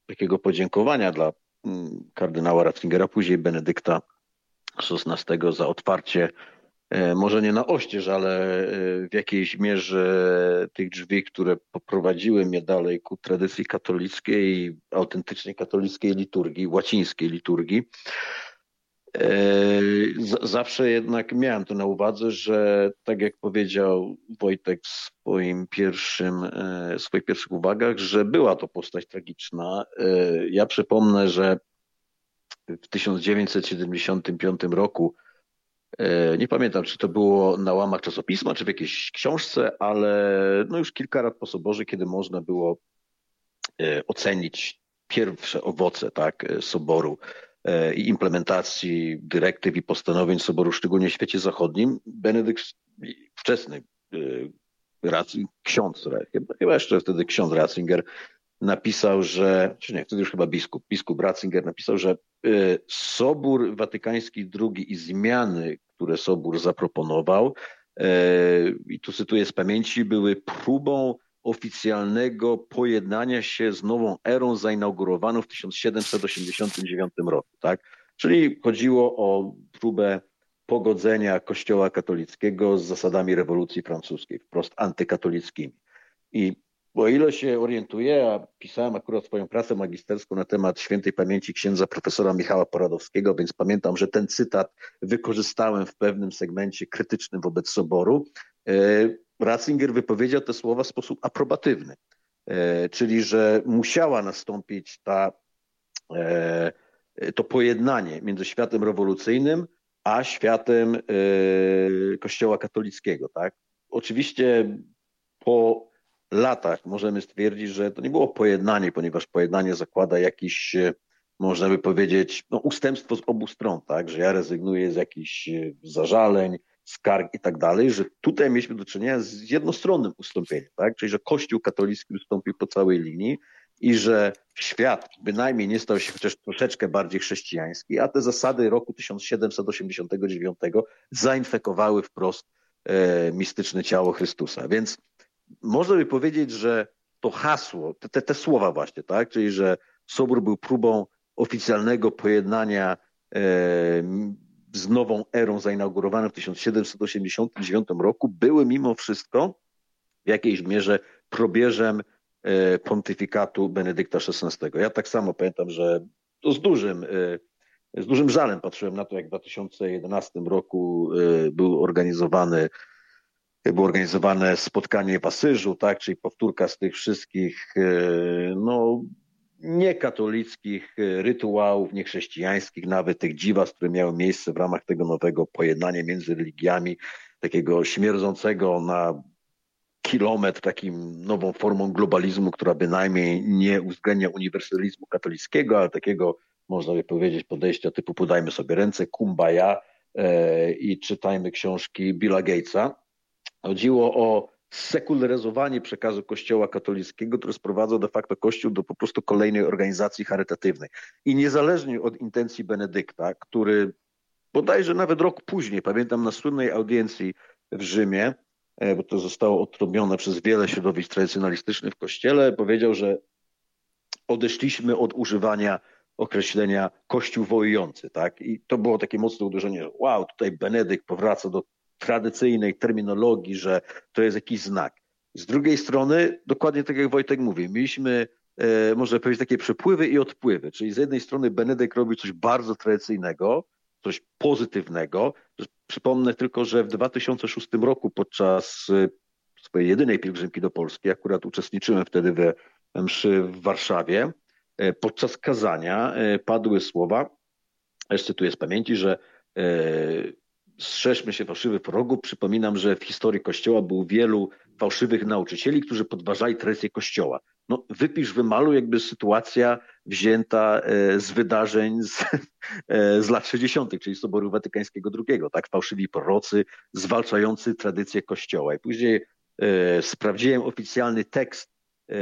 takiego 0.08 0.40
podziękowania 0.40 1.12
dla 1.12 1.32
mm, 1.66 2.04
kardynała 2.14 2.64
Ratzingera, 2.64 3.08
później 3.08 3.38
Benedykta 3.38 4.02
XVI 4.78 5.54
za 5.54 5.68
otwarcie, 5.68 6.30
może 7.16 7.42
nie 7.42 7.54
na 7.54 7.68
oścież, 7.68 8.08
ale 8.08 8.68
w 9.12 9.14
jakiejś 9.14 9.60
mierze 9.60 10.68
tych 10.74 10.90
drzwi, 10.90 11.24
które 11.24 11.58
poprowadziły 11.72 12.46
mnie 12.46 12.62
dalej 12.62 13.02
ku 13.02 13.18
tradycji 13.18 13.66
katolickiej, 13.66 14.78
autentycznej 14.92 15.56
katolickiej 15.56 16.12
liturgii, 16.16 16.68
łacińskiej 16.68 17.30
liturgii. 17.30 17.84
Zawsze 20.42 20.90
jednak 20.90 21.32
miałem 21.32 21.66
to 21.66 21.74
na 21.74 21.86
uwadze, 21.86 22.32
że 22.32 22.92
tak 23.04 23.22
jak 23.22 23.38
powiedział 23.38 24.18
Wojtek 24.40 24.82
w 24.84 24.88
swoim 24.88 25.68
pierwszym, 25.68 26.44
e, 26.44 27.00
swoich 27.00 27.26
pierwszych 27.26 27.52
uwagach, 27.52 27.98
że 27.98 28.26
była 28.26 28.56
to 28.56 28.68
postać 28.68 29.08
tragiczna. 29.08 29.86
E, 29.98 30.06
ja 30.50 30.66
przypomnę, 30.66 31.30
że 31.30 31.60
w 32.68 32.88
1975 32.88 34.64
roku, 34.64 35.16
e, 35.18 35.31
nie 36.38 36.48
pamiętam, 36.48 36.84
czy 36.84 36.98
to 36.98 37.08
było 37.08 37.58
na 37.58 37.74
łamach 37.74 38.02
czasopisma, 38.02 38.56
czy 38.56 38.66
w 38.66 38.68
jakiejś 38.68 39.12
książce, 39.12 39.72
ale 39.80 40.36
no 40.70 40.78
już 40.78 40.92
kilka 40.92 41.22
lat 41.22 41.36
po 41.38 41.46
Soborze, 41.46 41.86
kiedy 41.86 42.06
można 42.06 42.42
było 42.42 42.78
ocenić 44.08 44.82
pierwsze 45.08 45.62
owoce 45.62 46.12
tak, 46.12 46.46
Soboru, 46.62 47.18
E, 47.64 47.94
i 47.94 48.08
implementacji 48.08 49.20
dyrektyw 49.22 49.76
i 49.76 49.82
postanowień 49.82 50.40
Soboru, 50.40 50.72
szczególnie 50.72 51.10
w 51.10 51.14
świecie 51.14 51.40
zachodnim, 51.40 52.00
Benedykt 52.06 52.64
wczesny 53.36 53.84
e, 54.14 54.18
ksiądz, 55.64 56.10
chyba 56.60 56.74
jeszcze 56.74 57.00
wtedy 57.00 57.26
ksiądz 57.26 57.54
Ratzinger, 57.54 58.04
napisał, 58.62 59.24
że, 59.24 59.76
czy 59.80 59.94
nie, 59.94 60.06
wtedy 60.06 60.20
już 60.20 60.32
chyba 60.32 60.48
biskup, 60.48 60.84
biskup 60.90 61.20
Ratzinger 61.20 61.66
napisał, 61.66 61.98
że 61.98 62.12
e, 62.12 62.18
Sobór 62.88 63.76
Watykański 63.76 64.50
II 64.60 64.92
i 64.92 64.96
zmiany, 64.96 65.78
które 65.96 66.18
Sobór 66.18 66.60
zaproponował, 66.60 67.56
i 68.88 69.00
tu 69.00 69.12
cytuję 69.12 69.46
z 69.46 69.52
pamięci, 69.52 70.06
były 70.06 70.36
próbą 70.36 71.16
oficjalnego 71.44 72.58
pojednania 72.58 73.42
się 73.42 73.72
z 73.74 73.84
nową 73.84 74.18
erą 74.24 74.56
zainaugurowaną 74.56 75.42
w 75.42 75.48
1789 75.48 77.14
roku. 77.28 77.58
Tak? 77.60 77.84
Czyli 78.16 78.60
chodziło 78.64 79.16
o 79.18 79.54
próbę 79.80 80.22
pogodzenia 80.66 81.40
Kościoła 81.40 81.90
katolickiego 81.90 82.78
z 82.78 82.84
zasadami 82.84 83.36
rewolucji 83.36 83.82
francuskiej, 83.82 84.40
wprost 84.40 84.74
antykatolickimi. 84.78 85.74
I 86.32 86.56
bo 86.96 87.04
o 87.04 87.08
ile 87.08 87.32
się 87.32 87.60
orientuję, 87.60 88.32
a 88.32 88.48
pisałem 88.60 88.96
akurat 88.96 89.26
swoją 89.26 89.48
pracę 89.48 89.76
magisterską 89.76 90.36
na 90.36 90.46
temat 90.46 90.80
świętej 90.80 91.14
pamięci 91.14 91.54
księdza 91.54 91.88
profesora 91.88 92.34
Michała 92.34 92.66
Poradowskiego, 92.66 93.36
więc 93.36 93.54
pamiętam, 93.54 93.98
że 93.98 94.08
ten 94.08 94.28
cytat 94.28 94.74
wykorzystałem 95.02 95.86
w 95.86 95.96
pewnym 95.96 96.32
segmencie 96.32 96.88
krytycznym 96.88 97.42
wobec 97.42 97.70
Soboru. 97.70 98.26
E, 98.68 98.74
Ratzinger 99.40 99.94
wypowiedział 99.94 100.42
te 100.42 100.54
słowa 100.54 100.84
w 100.84 100.88
sposób 100.88 101.20
aprobatywny, 101.22 101.96
e, 102.48 102.90
czyli 102.90 103.24
że 103.24 103.62
musiała 103.66 104.22
nastąpić 104.22 105.00
ta, 105.04 105.32
e, 106.16 106.72
to 107.36 107.44
pojednanie 107.44 108.22
między 108.22 108.46
światem 108.46 108.84
rewolucyjnym 108.84 109.68
a 110.04 110.24
światem 110.24 110.98
Kościoła 112.20 112.58
katolickiego. 112.58 113.30
Tak? 113.30 113.54
Oczywiście 113.90 114.78
po 115.40 115.91
latach 116.32 116.86
możemy 116.86 117.22
stwierdzić, 117.22 117.70
że 117.70 117.92
to 117.92 118.02
nie 118.02 118.10
było 118.10 118.28
pojednanie, 118.28 118.92
ponieważ 118.92 119.28
pojednanie 119.28 119.76
zakłada 119.76 120.20
jakiś, 120.20 120.76
e, 120.76 120.94
można 121.40 121.70
by 121.70 121.78
powiedzieć, 121.78 122.44
no, 122.52 122.58
ustępstwo 122.58 123.16
z 123.16 123.22
obu 123.28 123.48
stron, 123.48 123.82
tak, 123.88 124.10
że 124.10 124.20
ja 124.20 124.32
rezygnuję 124.32 124.92
z 124.92 124.96
jakichś 124.96 125.50
e, 125.50 125.72
zażaleń, 125.84 126.58
skarg 126.84 127.34
i 127.34 127.40
tak 127.40 127.58
dalej, 127.58 127.92
że 127.92 128.06
tutaj 128.22 128.50
mieliśmy 128.50 128.76
do 128.76 128.86
czynienia 128.86 129.20
z 129.20 129.50
jednostronnym 129.50 130.12
ustąpieniem, 130.18 130.70
tak, 130.76 130.96
czyli 130.96 131.10
że 131.10 131.20
Kościół 131.20 131.60
katolicki 131.60 132.14
ustąpił 132.14 132.54
po 132.54 132.68
całej 132.68 133.00
linii 133.00 133.38
i 133.82 133.96
że 133.96 134.34
świat 134.56 135.10
bynajmniej 135.22 135.68
nie 135.68 135.80
stał 135.80 136.00
się 136.00 136.12
chociaż 136.12 136.36
troszeczkę 136.36 136.88
bardziej 136.88 137.20
chrześcijański, 137.20 138.00
a 138.00 138.08
te 138.08 138.22
zasady 138.22 138.70
roku 138.70 138.94
1789 138.94 140.58
zainfekowały 141.12 142.04
wprost 142.04 142.48
e, 142.86 143.32
mistyczne 143.32 143.84
ciało 143.84 144.12
Chrystusa. 144.12 144.68
Więc 144.68 144.98
można 145.62 145.96
by 145.96 146.06
powiedzieć, 146.06 146.52
że 146.52 146.88
to 147.20 147.30
hasło, 147.30 147.94
te, 147.94 148.22
te 148.22 148.34
słowa 148.34 148.72
właśnie, 148.72 149.04
tak, 149.04 149.30
czyli 149.30 149.52
że 149.52 149.78
Sobór 150.08 150.42
był 150.42 150.58
próbą 150.58 151.06
oficjalnego 151.36 152.12
pojednania 152.12 152.98
e, 153.36 153.40
z 154.74 154.90
nową 154.90 155.26
erą 155.34 155.60
zainaugurowaną 155.60 156.30
w 156.30 156.34
1789 156.34 157.88
roku, 158.00 158.28
były 158.28 158.66
mimo 158.66 158.96
wszystko 158.96 159.60
w 160.26 160.30
jakiejś 160.30 160.62
mierze 160.62 161.00
probierzem 161.30 162.02
e, 162.44 162.80
pontyfikatu 162.80 163.70
Benedykta 163.70 164.18
XVI. 164.18 164.80
Ja 164.80 164.90
tak 164.90 165.08
samo 165.08 165.34
pamiętam, 165.34 165.70
że 165.70 166.06
to 166.40 166.52
z 166.52 166.62
dużym, 166.62 167.04
e, 167.04 168.02
z 168.02 168.06
dużym 168.06 168.30
żalem 168.30 168.62
patrzyłem 168.62 168.96
na 168.96 169.06
to, 169.06 169.16
jak 169.16 169.26
w 169.26 169.30
2011 169.30 170.40
roku 170.40 171.12
e, 171.14 171.52
był 171.52 171.84
organizowany 171.84 172.70
było 173.66 173.86
organizowane 173.86 174.58
spotkanie 174.58 175.20
w 175.20 175.26
Asyżu, 175.26 175.76
tak, 175.76 176.00
czyli 176.00 176.18
powtórka 176.18 176.68
z 176.68 176.78
tych 176.78 176.94
wszystkich 176.94 177.74
e, 177.78 177.82
no, 178.56 179.04
niekatolickich 179.60 180.96
e, 181.00 181.22
rytuałów, 181.22 181.94
niechrześcijańskich, 181.94 182.86
nawet 182.86 183.20
tych 183.20 183.36
dziwas, 183.36 183.72
które 183.74 183.92
miały 183.92 184.14
miejsce 184.14 184.54
w 184.54 184.58
ramach 184.58 184.86
tego 184.86 185.06
nowego 185.06 185.46
pojednania 185.46 186.04
między 186.04 186.36
religiami, 186.36 186.98
takiego 187.40 187.84
śmierdzącego 187.84 188.82
na 188.82 189.24
kilometr 190.02 190.62
takim 190.62 191.26
nową 191.26 191.54
formą 191.54 191.94
globalizmu, 191.94 192.52
która 192.52 192.74
bynajmniej 192.74 193.44
nie 193.48 193.82
uwzględnia 193.82 194.30
uniwersalizmu 194.30 195.08
katolickiego, 195.08 195.80
ale 195.80 195.90
takiego, 195.90 196.38
można 196.70 196.94
by 196.94 197.04
powiedzieć, 197.04 197.44
podejścia 197.44 197.92
typu 197.92 198.14
podajmy 198.14 198.52
sobie 198.52 198.76
ręce, 198.76 199.08
kumbaya 199.08 199.78
e, 200.16 200.72
i 200.72 201.00
czytajmy 201.00 201.52
książki 201.52 202.14
Billa 202.14 202.42
Gatesa. 202.42 203.01
Chodziło 203.66 204.16
o 204.16 204.50
sekularyzowanie 204.72 205.82
przekazu 205.82 206.24
Kościoła 206.24 206.68
katolickiego, 206.68 207.38
który 207.38 207.54
sprowadza 207.54 208.00
de 208.00 208.08
facto 208.08 208.36
Kościół 208.36 208.72
do 208.72 208.84
po 208.84 208.96
prostu 208.96 209.22
kolejnej 209.22 209.64
organizacji 209.64 210.26
charytatywnej. 210.26 210.90
I 211.26 211.36
niezależnie 211.36 212.02
od 212.02 212.18
intencji 212.18 212.64
Benedykta, 212.64 213.34
który 213.34 213.94
bodajże 214.54 214.94
nawet 214.94 215.22
rok 215.22 215.42
później, 215.42 215.82
pamiętam 215.82 216.24
na 216.24 216.32
słynnej 216.32 216.72
audiencji 216.72 217.34
w 217.72 217.82
Rzymie, 217.82 218.34
e, 218.78 218.96
bo 218.96 219.04
to 219.04 219.20
zostało 219.20 219.62
odtrąbione 219.62 220.18
przez 220.18 220.42
wiele 220.42 220.68
środowisk 220.68 221.14
tradycjonalistycznych 221.14 221.94
w 221.94 221.98
Kościele, 221.98 222.54
powiedział, 222.54 222.94
że 222.94 223.18
odeszliśmy 224.28 224.98
od 224.98 225.14
używania 225.14 225.80
określenia 226.18 226.92
Kościół 227.08 227.46
wojujący, 227.46 228.10
tak? 228.10 228.42
I 228.42 228.62
to 228.68 228.78
było 228.78 228.98
takie 228.98 229.18
mocne 229.18 229.46
uderzenie, 229.46 229.90
wow, 230.00 230.26
tutaj 230.26 230.52
Benedykt 230.52 231.06
powraca 231.06 231.50
do 231.50 231.64
tradycyjnej 232.02 232.76
terminologii, 232.76 233.56
że 233.56 233.82
to 234.12 234.22
jest 234.22 234.36
jakiś 234.36 234.62
znak. 234.62 234.94
Z 235.34 235.46
drugiej 235.46 235.78
strony, 235.78 236.40
dokładnie 236.48 236.84
tak 236.84 236.98
jak 236.98 237.10
Wojtek 237.10 237.40
mówi, 237.40 237.70
mieliśmy, 237.70 238.28
e, 238.58 238.96
można 238.96 239.20
powiedzieć, 239.20 239.40
takie 239.40 239.58
przepływy 239.58 240.08
i 240.08 240.20
odpływy. 240.20 240.72
Czyli 240.72 240.94
z 240.94 240.98
jednej 240.98 241.20
strony 241.20 241.52
Benedykt 241.52 241.98
robił 241.98 242.16
coś 242.16 242.32
bardzo 242.32 242.76
tradycyjnego, 242.76 243.68
coś 244.04 244.22
pozytywnego. 244.38 245.34
Przypomnę 245.88 246.34
tylko, 246.34 246.66
że 246.66 246.84
w 246.84 246.88
2006 246.88 247.68
roku 247.82 248.10
podczas 248.10 248.88
e, 248.90 249.10
swojej 249.62 249.90
jedynej 249.90 250.20
pielgrzymki 250.20 250.62
do 250.62 250.70
Polski, 250.70 251.10
akurat 251.10 251.46
uczestniczyłem 251.46 252.06
wtedy 252.06 252.34
we 252.34 252.54
mszy 252.96 253.44
w 253.44 253.62
Warszawie, 253.62 254.32
e, 254.78 254.94
podczas 254.94 255.38
kazania 255.38 256.14
padły 256.46 256.80
słowa, 256.80 257.30
jeszcze 258.10 258.34
tu 258.34 258.46
jest 258.46 258.58
pamięci, 258.58 258.96
że 258.96 259.18
strzeżmy 260.82 261.34
się 261.34 261.46
fałszywych 261.46 261.82
prorogów. 261.82 262.20
Przypominam, 262.22 262.78
że 262.78 262.96
w 262.96 263.04
historii 263.04 263.42
Kościoła 263.42 263.82
było 263.82 264.06
wielu 264.06 264.50
fałszywych 264.78 265.26
nauczycieli, 265.26 265.82
którzy 265.82 266.06
podważali 266.06 266.56
tradycję 266.56 266.90
Kościoła. 266.90 267.40
No, 267.70 267.86
wypisz, 267.90 268.34
wymaluj 268.34 268.76
jakby 268.76 269.00
sytuacja 269.00 269.80
wzięta 270.06 270.82
e, 270.84 271.20
z 271.20 271.32
wydarzeń 271.32 272.04
z, 272.04 272.24
e, 272.88 273.22
z 273.22 273.30
lat 273.30 273.48
60., 273.48 274.00
czyli 274.00 274.16
Soboru 274.16 274.52
Watykańskiego 274.52 275.12
II, 275.30 275.42
tak? 275.52 275.70
Fałszywi 275.70 276.10
prorocy 276.10 276.66
zwalczający 276.94 277.76
tradycję 277.76 278.22
Kościoła. 278.22 278.76
I 278.76 278.80
później 278.80 279.26
e, 279.62 280.02
sprawdziłem 280.02 280.62
oficjalny 280.62 281.26
tekst 281.26 281.72
e, 282.10 282.16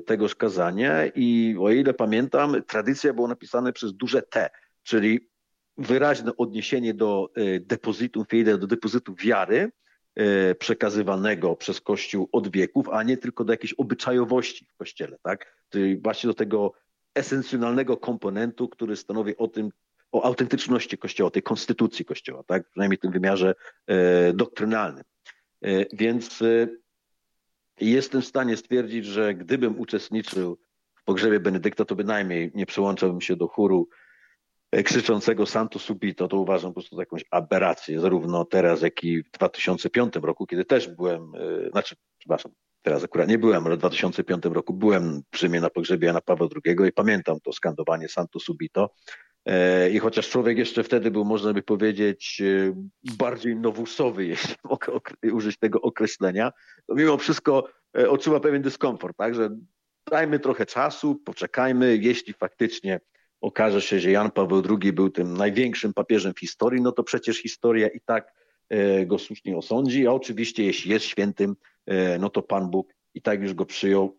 tegoż 0.00 0.34
kazania 0.34 1.06
i 1.06 1.56
o 1.60 1.70
ile 1.70 1.94
pamiętam, 1.94 2.62
tradycja 2.66 3.14
była 3.14 3.28
napisana 3.28 3.72
przez 3.72 3.92
duże 3.92 4.22
T, 4.22 4.50
czyli 4.82 5.28
wyraźne 5.78 6.36
odniesienie 6.36 6.94
do 6.94 7.30
e, 7.34 7.60
depozytu 7.60 8.24
fide, 8.24 8.58
do 8.58 8.66
depozytu 8.66 9.14
wiary 9.14 9.72
e, 10.14 10.54
przekazywanego 10.54 11.56
przez 11.56 11.80
Kościół 11.80 12.28
od 12.32 12.50
wieków, 12.50 12.88
a 12.88 13.02
nie 13.02 13.16
tylko 13.16 13.44
do 13.44 13.52
jakiejś 13.52 13.72
obyczajowości 13.72 14.66
w 14.74 14.76
Kościele, 14.76 15.16
tak? 15.22 15.62
Czyli 15.68 15.96
właśnie 15.96 16.28
do 16.28 16.34
tego 16.34 16.72
esencjonalnego 17.14 17.96
komponentu, 17.96 18.68
który 18.68 18.96
stanowi 18.96 19.36
o 19.36 19.48
tym, 19.48 19.70
o 20.12 20.24
autentyczności 20.24 20.98
Kościoła, 20.98 21.30
tej 21.30 21.42
konstytucji 21.42 22.04
Kościoła, 22.04 22.42
tak? 22.42 22.68
Przynajmniej 22.70 22.98
w 22.98 23.00
tym 23.00 23.12
wymiarze 23.12 23.54
e, 23.86 24.32
doktrynalnym. 24.32 25.04
Więc 25.92 26.42
jestem 27.80 28.22
w 28.22 28.26
stanie 28.26 28.56
stwierdzić, 28.56 29.06
że 29.06 29.34
gdybym 29.34 29.80
uczestniczył 29.80 30.58
w 30.94 31.04
pogrzebie 31.04 31.40
Benedykta, 31.40 31.84
to 31.84 31.96
bynajmniej 31.96 32.50
nie 32.54 32.66
przyłączałbym 32.66 33.20
się 33.20 33.36
do 33.36 33.48
chóru 33.48 33.88
krzyczącego 34.84 35.46
Santo 35.46 35.78
Subito, 35.78 36.28
to 36.28 36.36
uważam 36.36 36.70
po 36.70 36.74
prostu 36.74 36.96
za 36.96 37.02
jakąś 37.02 37.24
aberrację, 37.30 38.00
zarówno 38.00 38.44
teraz, 38.44 38.82
jak 38.82 39.04
i 39.04 39.22
w 39.22 39.30
2005 39.30 40.14
roku, 40.22 40.46
kiedy 40.46 40.64
też 40.64 40.88
byłem, 40.88 41.32
e, 41.34 41.70
znaczy, 41.70 41.96
przepraszam, 42.18 42.52
teraz 42.82 43.04
akurat 43.04 43.28
nie 43.28 43.38
byłem, 43.38 43.66
ale 43.66 43.76
w 43.76 43.78
2005 43.78 44.44
roku 44.44 44.72
byłem 44.72 45.22
w 45.32 45.38
Rzymie 45.38 45.60
na 45.60 45.70
pogrzebie 45.70 46.06
Jana 46.06 46.20
Pawła 46.20 46.48
II 46.66 46.88
i 46.88 46.92
pamiętam 46.92 47.40
to 47.40 47.52
skandowanie 47.52 48.08
Santo 48.08 48.40
Subito. 48.40 48.90
E, 49.46 49.90
I 49.90 49.98
chociaż 49.98 50.28
człowiek 50.28 50.58
jeszcze 50.58 50.84
wtedy 50.84 51.10
był, 51.10 51.24
można 51.24 51.52
by 51.52 51.62
powiedzieć, 51.62 52.42
bardziej 53.18 53.56
nowusowy, 53.56 54.26
jeśli 54.34 54.54
mogę 54.64 54.92
użyć 55.32 55.58
tego 55.58 55.80
określenia, 55.80 56.52
to 56.86 56.94
mimo 56.94 57.18
wszystko 57.18 57.68
odczuwa 58.08 58.40
pewien 58.40 58.62
dyskomfort, 58.62 59.16
tak, 59.16 59.34
że 59.34 59.50
dajmy 60.10 60.38
trochę 60.38 60.66
czasu, 60.66 61.14
poczekajmy, 61.24 61.96
jeśli 61.96 62.32
faktycznie 62.32 63.00
okaże 63.40 63.80
się, 63.80 64.00
że 64.00 64.10
Jan 64.10 64.30
Paweł 64.30 64.62
II 64.82 64.92
był 64.92 65.10
tym 65.10 65.36
największym 65.36 65.94
papieżem 65.94 66.34
w 66.34 66.40
historii, 66.40 66.82
no 66.82 66.92
to 66.92 67.02
przecież 67.02 67.42
historia 67.42 67.88
i 67.88 68.00
tak 68.00 68.34
e, 68.68 69.06
go 69.06 69.18
słusznie 69.18 69.56
osądzi, 69.56 70.06
a 70.06 70.12
oczywiście 70.12 70.64
jeśli 70.64 70.90
jest 70.90 71.06
świętym, 71.06 71.56
e, 71.86 72.18
no 72.18 72.30
to 72.30 72.42
Pan 72.42 72.70
Bóg 72.70 72.94
i 73.14 73.22
tak 73.22 73.42
już 73.42 73.54
go 73.54 73.66
przyjął 73.66 74.18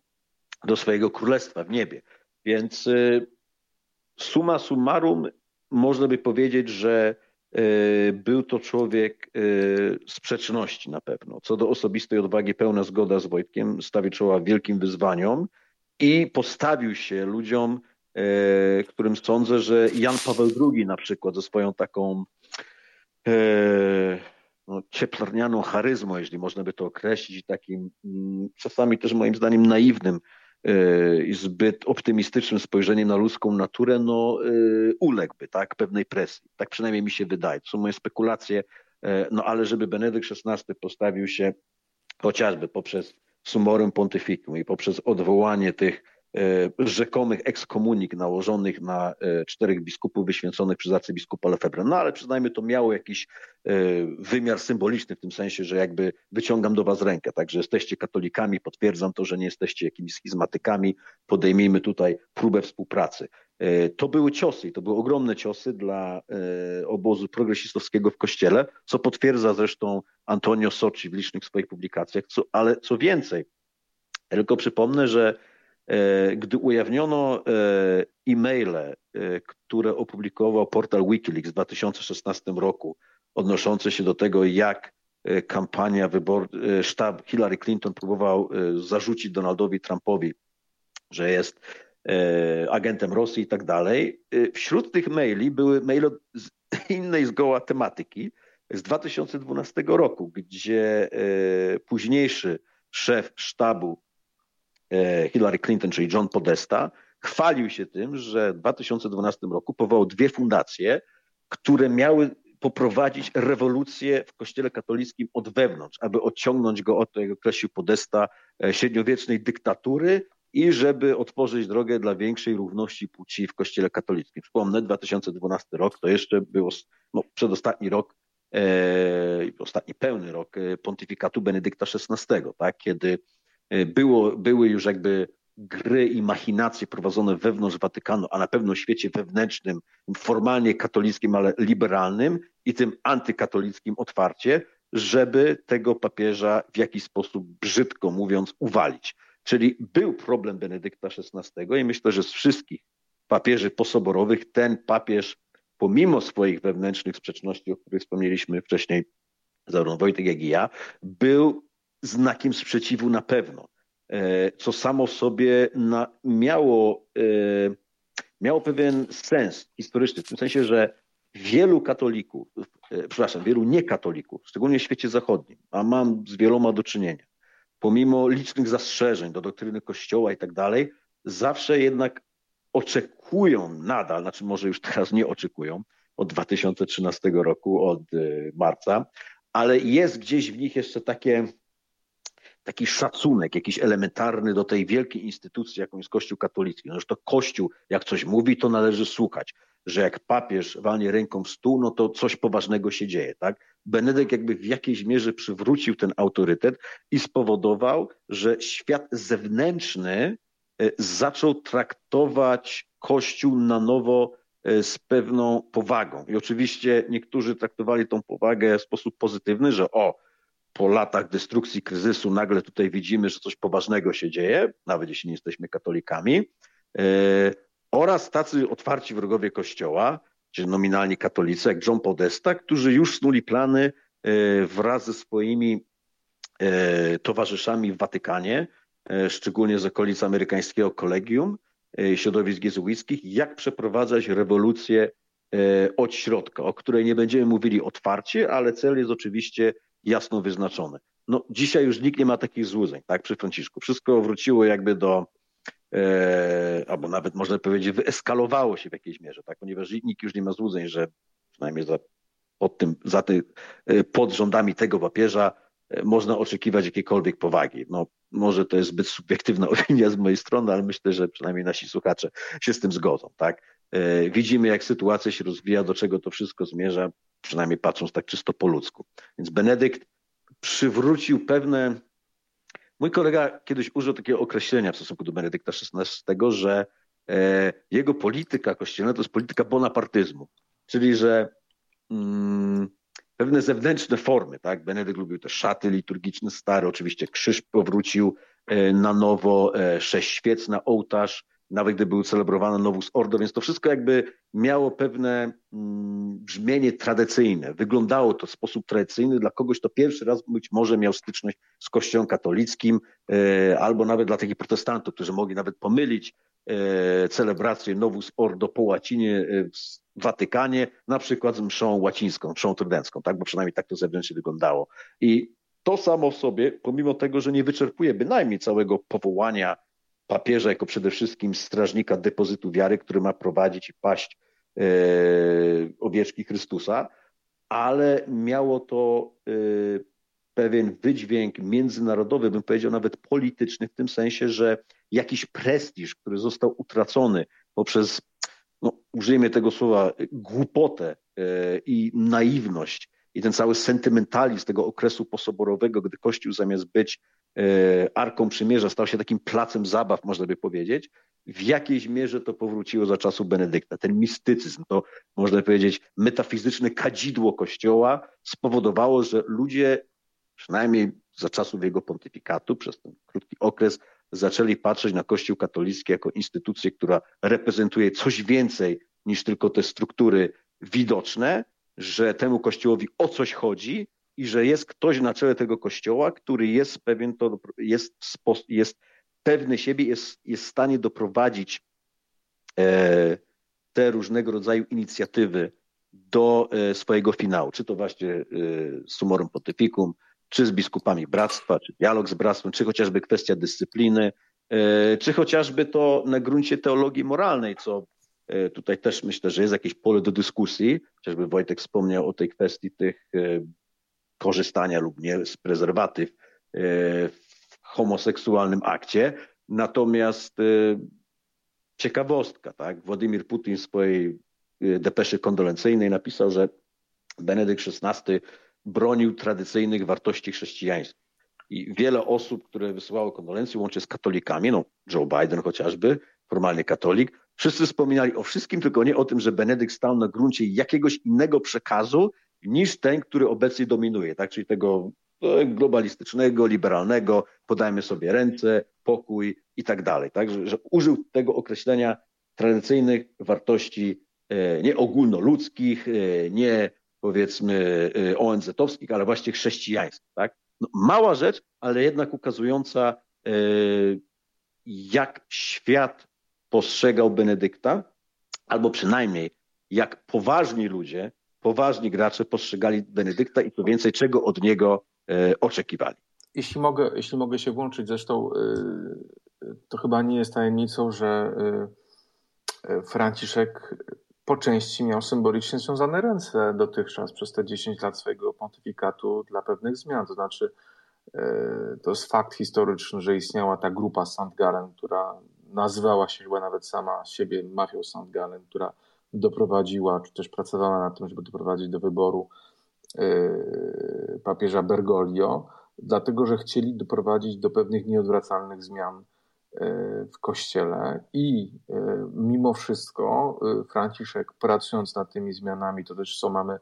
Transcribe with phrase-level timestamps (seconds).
[0.64, 2.02] do swojego królestwa w niebie.
[2.44, 3.20] Więc e,
[4.18, 5.28] summa summarum
[5.70, 7.14] można by powiedzieć, że
[8.12, 9.30] był to człowiek
[10.08, 11.40] sprzeczności na pewno.
[11.42, 15.48] Co do osobistej odwagi, pełna zgoda z Wojtkiem, stawił czoła wielkim wyzwaniom
[16.00, 17.80] i postawił się ludziom
[18.88, 22.24] którym sądzę, że Jan Paweł II na przykład ze swoją taką
[23.28, 24.18] e,
[24.68, 30.20] no, cieplarnianą charyzmą, jeśli można by to określić, takim mm, czasami też moim zdaniem naiwnym
[30.64, 34.50] e, i zbyt optymistycznym spojrzeniem na ludzką naturę, no e,
[35.00, 36.50] uległby, tak, pewnej presji.
[36.56, 37.60] Tak przynajmniej mi się wydaje.
[37.60, 38.64] To są moje spekulacje,
[39.30, 41.52] no ale żeby Benedykt XVI postawił się
[42.22, 46.17] chociażby poprzez sumorem pontyficum i poprzez odwołanie tych E,
[46.78, 51.84] rzekomych ekskomunik nałożonych na e, czterech biskupów wyświęconych przez arcybiskupa Lefebvre.
[51.84, 53.26] No ale przyznajmy, to miało jakiś
[53.64, 53.72] e,
[54.18, 59.12] wymiar symboliczny w tym sensie, że jakby wyciągam do was rękę, także jesteście katolikami, potwierdzam
[59.12, 63.28] to, że nie jesteście jakimiś schizmatykami, podejmijmy tutaj próbę współpracy.
[63.96, 66.22] To były ciosy i to były ogromne ciosy dla
[66.86, 72.76] obozu progresistowskiego w kościele, co potwierdza zresztą Antonio Socci w licznych swoich publikacjach, co, ale
[72.76, 73.44] co więcej,
[74.28, 75.57] tylko przypomnę, że E,
[76.36, 78.94] gdy ujawniono e, e-maile, e,
[79.40, 82.96] które opublikował portal Wikileaks w 2016 roku,
[83.34, 84.98] odnoszące się do tego, jak
[85.46, 86.48] kampania wybor,
[86.82, 90.34] sztab Hillary Clinton próbował zarzucić Donaldowi Trumpowi,
[91.10, 91.60] że jest
[92.70, 94.20] agentem Rosji i tak dalej.
[94.54, 96.50] Wśród tych maili były maile z
[96.98, 98.32] innej zgoła tematyki
[98.70, 101.08] z 2012 roku, gdzie
[101.86, 102.58] późniejszy
[102.90, 104.07] szef sztabu E,
[105.32, 111.00] Hillary Clinton, czyli John Podesta, chwalił się tym, że w 2012 roku powołał dwie fundacje,
[111.48, 112.30] które miały
[112.60, 118.28] poprowadzić rewolucję w Kościele katolickim od wewnątrz, aby odciągnąć go od, jak określił Podesta,
[118.64, 124.42] e, średniowiecznej dyktatury i żeby otworzyć drogę dla większej równości płci w Kościele katolickim.
[124.42, 126.70] Wspomnę, 2012 rok to jeszcze było
[127.14, 128.14] no, przedostatni rok,
[128.54, 128.60] e,
[129.58, 133.37] ostatni pełny rok e, pontyfikatu Benedykta XVI, tak, kiedy E,
[133.86, 139.10] było, były już jakby gry i machinacje prowadzone wewnątrz Watykanu, a na pewno w świecie
[139.14, 139.80] wewnętrznym,
[140.16, 144.62] formalnie katolickim, ale liberalnym i tym antykatolickim otwarcie,
[144.92, 149.16] żeby tego papieża w jakiś sposób, brzydko mówiąc, uwalić.
[149.42, 152.80] Czyli był problem Benedykta XVI i myślę, że z wszystkich
[153.28, 155.36] papieży posoborowych ten papież,
[155.78, 159.04] pomimo swoich wewnętrznych sprzeczności, o których wspomnieliśmy wcześniej,
[159.66, 160.70] zarówno Wojtek, jak i ja,
[161.02, 161.67] był
[162.02, 163.68] znakiem sprzeciwu na pewno,
[164.08, 167.22] e, co samo w sobie na, miało, e,
[168.40, 170.98] miało pewien sens historyczny, w tym sensie, że
[171.34, 172.48] wielu katolików,
[172.90, 177.24] e, przepraszam, wielu niekatolików, szczególnie w świecie zachodnim, a mam z wieloma do czynienia,
[177.78, 180.90] pomimo licznych zastrzeżeń do doktryny Kościoła i tak dalej,
[181.24, 182.22] zawsze jednak
[182.72, 185.82] oczekują nadal, znaczy może już teraz nie oczekują,
[186.16, 188.02] od 2013 roku, od
[188.54, 189.06] marca,
[189.52, 191.46] ale jest gdzieś w nich jeszcze takie
[192.68, 196.88] taki szacunek, jakiś elementarny do tej wielkiej instytucji, jaką jest Kościół katolicki.
[196.88, 199.54] No, że to Kościół, jak coś mówi, to należy słuchać.
[199.86, 203.34] Że jak papież walnie ręką w stół, no to coś poważnego się dzieje.
[203.38, 203.76] Tak?
[203.86, 206.78] Benedykt jakby w jakiejś mierze przywrócił ten autorytet
[207.10, 210.38] i spowodował, że świat zewnętrzny
[210.82, 214.32] e, zaczął traktować Kościół na nowo
[214.64, 216.24] e, z pewną powagą.
[216.28, 220.27] I oczywiście niektórzy traktowali tą powagę w sposób pozytywny, że o,
[220.78, 225.34] po latach destrukcji, kryzysu nagle tutaj widzimy, że coś poważnego się dzieje, nawet jeśli nie
[225.34, 226.50] jesteśmy katolikami,
[226.98, 227.02] e,
[227.92, 230.20] oraz tacy otwarci wrogowie Kościoła,
[230.50, 235.86] czyli nominalni katolicy, jak John Podesta, którzy już snuli plany e, wraz ze swoimi
[236.58, 238.66] e, towarzyszami w Watykanie,
[239.28, 241.58] szczególnie z okolic amerykańskiego kolegium,
[242.14, 245.10] środowisk jezuickich, jak przeprowadzać rewolucję
[245.96, 249.74] od środka, o której nie będziemy mówili otwarcie, ale cel jest oczywiście
[250.04, 250.98] jasno wyznaczone.
[251.28, 253.80] No, dzisiaj już nikt nie ma takich złudzeń, tak, przy Franciszku.
[253.80, 255.26] Wszystko wróciło jakby do,
[255.94, 260.42] e, albo nawet można powiedzieć, wyeskalowało się w jakiejś mierze, tak, ponieważ nikt już nie
[260.42, 261.06] ma złudzeń, że
[261.52, 261.98] przynajmniej za,
[262.58, 263.42] pod, tym, za ty,
[263.86, 265.52] e, pod rządami tego papieża
[265.90, 267.84] e, można oczekiwać jakiejkolwiek powagi.
[267.90, 271.88] No, może to jest zbyt subiektywna opinia z mojej strony, ale myślę, że przynajmniej nasi
[271.88, 272.28] słuchacze
[272.62, 273.78] się z tym zgodzą, tak.
[273.90, 277.10] E, widzimy, jak sytuacja się rozwija, do czego to wszystko zmierza
[277.40, 279.06] przynajmniej patrząc tak czysto po ludzku.
[279.38, 280.08] Więc Benedykt
[280.60, 282.00] przywrócił pewne.
[283.00, 286.86] Mój kolega kiedyś użył takiego określenia w stosunku do Benedykta XVI, że
[287.30, 290.48] e, jego polityka kościelna to jest polityka bonapartyzmu,
[290.86, 291.48] czyli że
[292.10, 292.88] mm,
[293.36, 294.84] pewne zewnętrzne formy, tak?
[294.84, 298.36] Benedykt lubił te szaty liturgiczne stare, oczywiście krzyż powrócił
[298.66, 303.52] e, na nowo, e, sześć świec na ołtarz, nawet gdy był celebrowany Novus Ordo, więc
[303.52, 307.74] to wszystko jakby miało pewne mm, brzmienie tradycyjne.
[307.74, 311.90] Wyglądało to w sposób tradycyjny dla kogoś, kto pierwszy raz być może miał styczność z
[311.90, 313.00] Kościołem katolickim,
[313.32, 316.34] e, albo nawet dla takich protestantów, którzy mogli nawet pomylić
[317.30, 319.46] celebrację Novus Ordo po łacinie
[320.16, 323.38] w Watykanie, na przykład z mszą łacińską, mszą trydencką, tak?
[323.38, 324.88] bo przynajmniej tak to zewnętrznie wyglądało.
[325.20, 325.52] I
[325.82, 329.76] to samo w sobie, pomimo tego, że nie wyczerpuje bynajmniej całego powołania
[330.28, 334.38] papieża jako przede wszystkim strażnika depozytu wiary, który ma prowadzić i paść
[334.78, 334.82] e,
[336.00, 337.08] owieczki Chrystusa,
[337.68, 339.52] ale miało to e,
[340.54, 344.78] pewien wydźwięk międzynarodowy, bym powiedział nawet polityczny, w tym sensie, że
[345.10, 348.20] jakiś prestiż, który został utracony poprzez,
[348.82, 356.02] no, użyjmy tego słowa, głupotę e, i naiwność i ten cały sentymentalizm tego okresu posoborowego,
[356.02, 357.20] gdy Kościół zamiast być
[357.58, 357.62] e,
[358.14, 361.10] arką przymierza stał się takim placem zabaw, można by powiedzieć,
[361.46, 363.98] w jakiejś mierze to powróciło za czasu Benedykta.
[363.98, 365.02] Ten mistycyzm, to
[365.36, 370.06] można powiedzieć metafizyczne kadzidło Kościoła spowodowało, że ludzie,
[370.54, 373.98] przynajmniej za czasów jego pontyfikatu, przez ten krótki okres,
[374.32, 380.52] zaczęli patrzeć na Kościół katolicki jako instytucję, która reprezentuje coś więcej niż tylko te struktury
[380.80, 381.64] widoczne,
[381.98, 386.66] że temu kościołowi o coś chodzi i że jest ktoś na czele tego kościoła, który
[386.66, 388.14] jest pewien, to jest,
[388.68, 388.98] jest
[389.42, 391.80] pewny siebie, jest, jest w stanie doprowadzić
[392.78, 393.38] e,
[393.92, 395.72] te różnego rodzaju inicjatywy
[396.12, 398.44] do e, swojego finału, czy to właśnie e,
[399.08, 400.12] sumorem pontyficum,
[400.48, 404.32] czy z biskupami bractwa, czy dialog z bractwem, czy chociażby kwestia dyscypliny,
[405.20, 408.06] czy chociażby to na gruncie teologii moralnej, co
[408.74, 411.00] tutaj też myślę, że jest jakieś pole do dyskusji.
[411.14, 413.40] Chociażby Wojtek wspomniał o tej kwestii tych e,
[414.38, 416.34] korzystania lub nie z prezerwatyw e,
[417.28, 419.32] w homoseksualnym akcie.
[419.68, 420.56] Natomiast
[421.96, 423.00] ciekawostka, tak?
[423.04, 424.38] Władimir Putin w swojej
[424.80, 426.68] depeszy kondolencyjnej napisał, że
[427.38, 428.40] Benedykt XVI
[428.84, 431.28] bronił tradycyjnych wartości chrześcijańskich.
[431.70, 436.18] I wiele osób, które wysyłało kondolencje, łącznie z katolikami, no Joe Biden chociażby,
[436.48, 440.66] formalnie katolik, Wszyscy wspominali o wszystkim, tylko nie o tym, że Benedykt stał na gruncie
[440.66, 442.30] jakiegoś innego przekazu
[442.62, 444.50] niż ten, który obecnie dominuje, tak?
[444.50, 445.10] czyli tego
[445.42, 450.30] e, globalistycznego, liberalnego, podajmy sobie ręce, pokój i tak dalej.
[450.30, 450.50] Tak?
[450.50, 452.16] Że, że użył tego określenia
[452.54, 456.90] tradycyjnych wartości e, nie ogólnoludzkich, e, nie
[457.20, 460.28] powiedzmy ONZ-owskich, ale właśnie chrześcijańskich.
[460.34, 460.54] Tak?
[460.80, 463.16] No, mała rzecz, ale jednak ukazująca,
[464.86, 466.27] jak świat
[466.70, 468.04] postrzegał Benedykta,
[468.66, 469.50] albo przynajmniej
[469.90, 476.16] jak poważni ludzie, poważni gracze postrzegali Benedykta i co więcej, czego od niego e, oczekiwali.
[476.54, 481.54] Jeśli mogę, jeśli mogę się włączyć, zresztą e, to chyba nie jest tajemnicą, że
[482.84, 483.94] e, Franciszek
[484.44, 489.96] po części miał symbolicznie związane ręce dotychczas przez te 10 lat swojego pontyfikatu dla pewnych
[489.96, 490.26] zmian.
[490.26, 490.72] To znaczy,
[492.02, 494.54] to jest fakt historyczny, że istniała ta grupa St.
[494.56, 495.34] Gallen, która
[495.72, 498.30] nazywała się chyba nawet sama siebie mafią St.
[498.30, 498.92] Gallen, która
[499.32, 502.48] doprowadziła, czy też pracowała nad tym, żeby doprowadzić do wyboru
[503.14, 505.66] yy, papieża Bergoglio,
[505.98, 509.24] dlatego że chcieli doprowadzić do pewnych nieodwracalnych zmian
[509.72, 513.58] yy, w kościele i yy, mimo wszystko
[513.92, 516.78] Franciszek pracując nad tymi zmianami, to też co mamy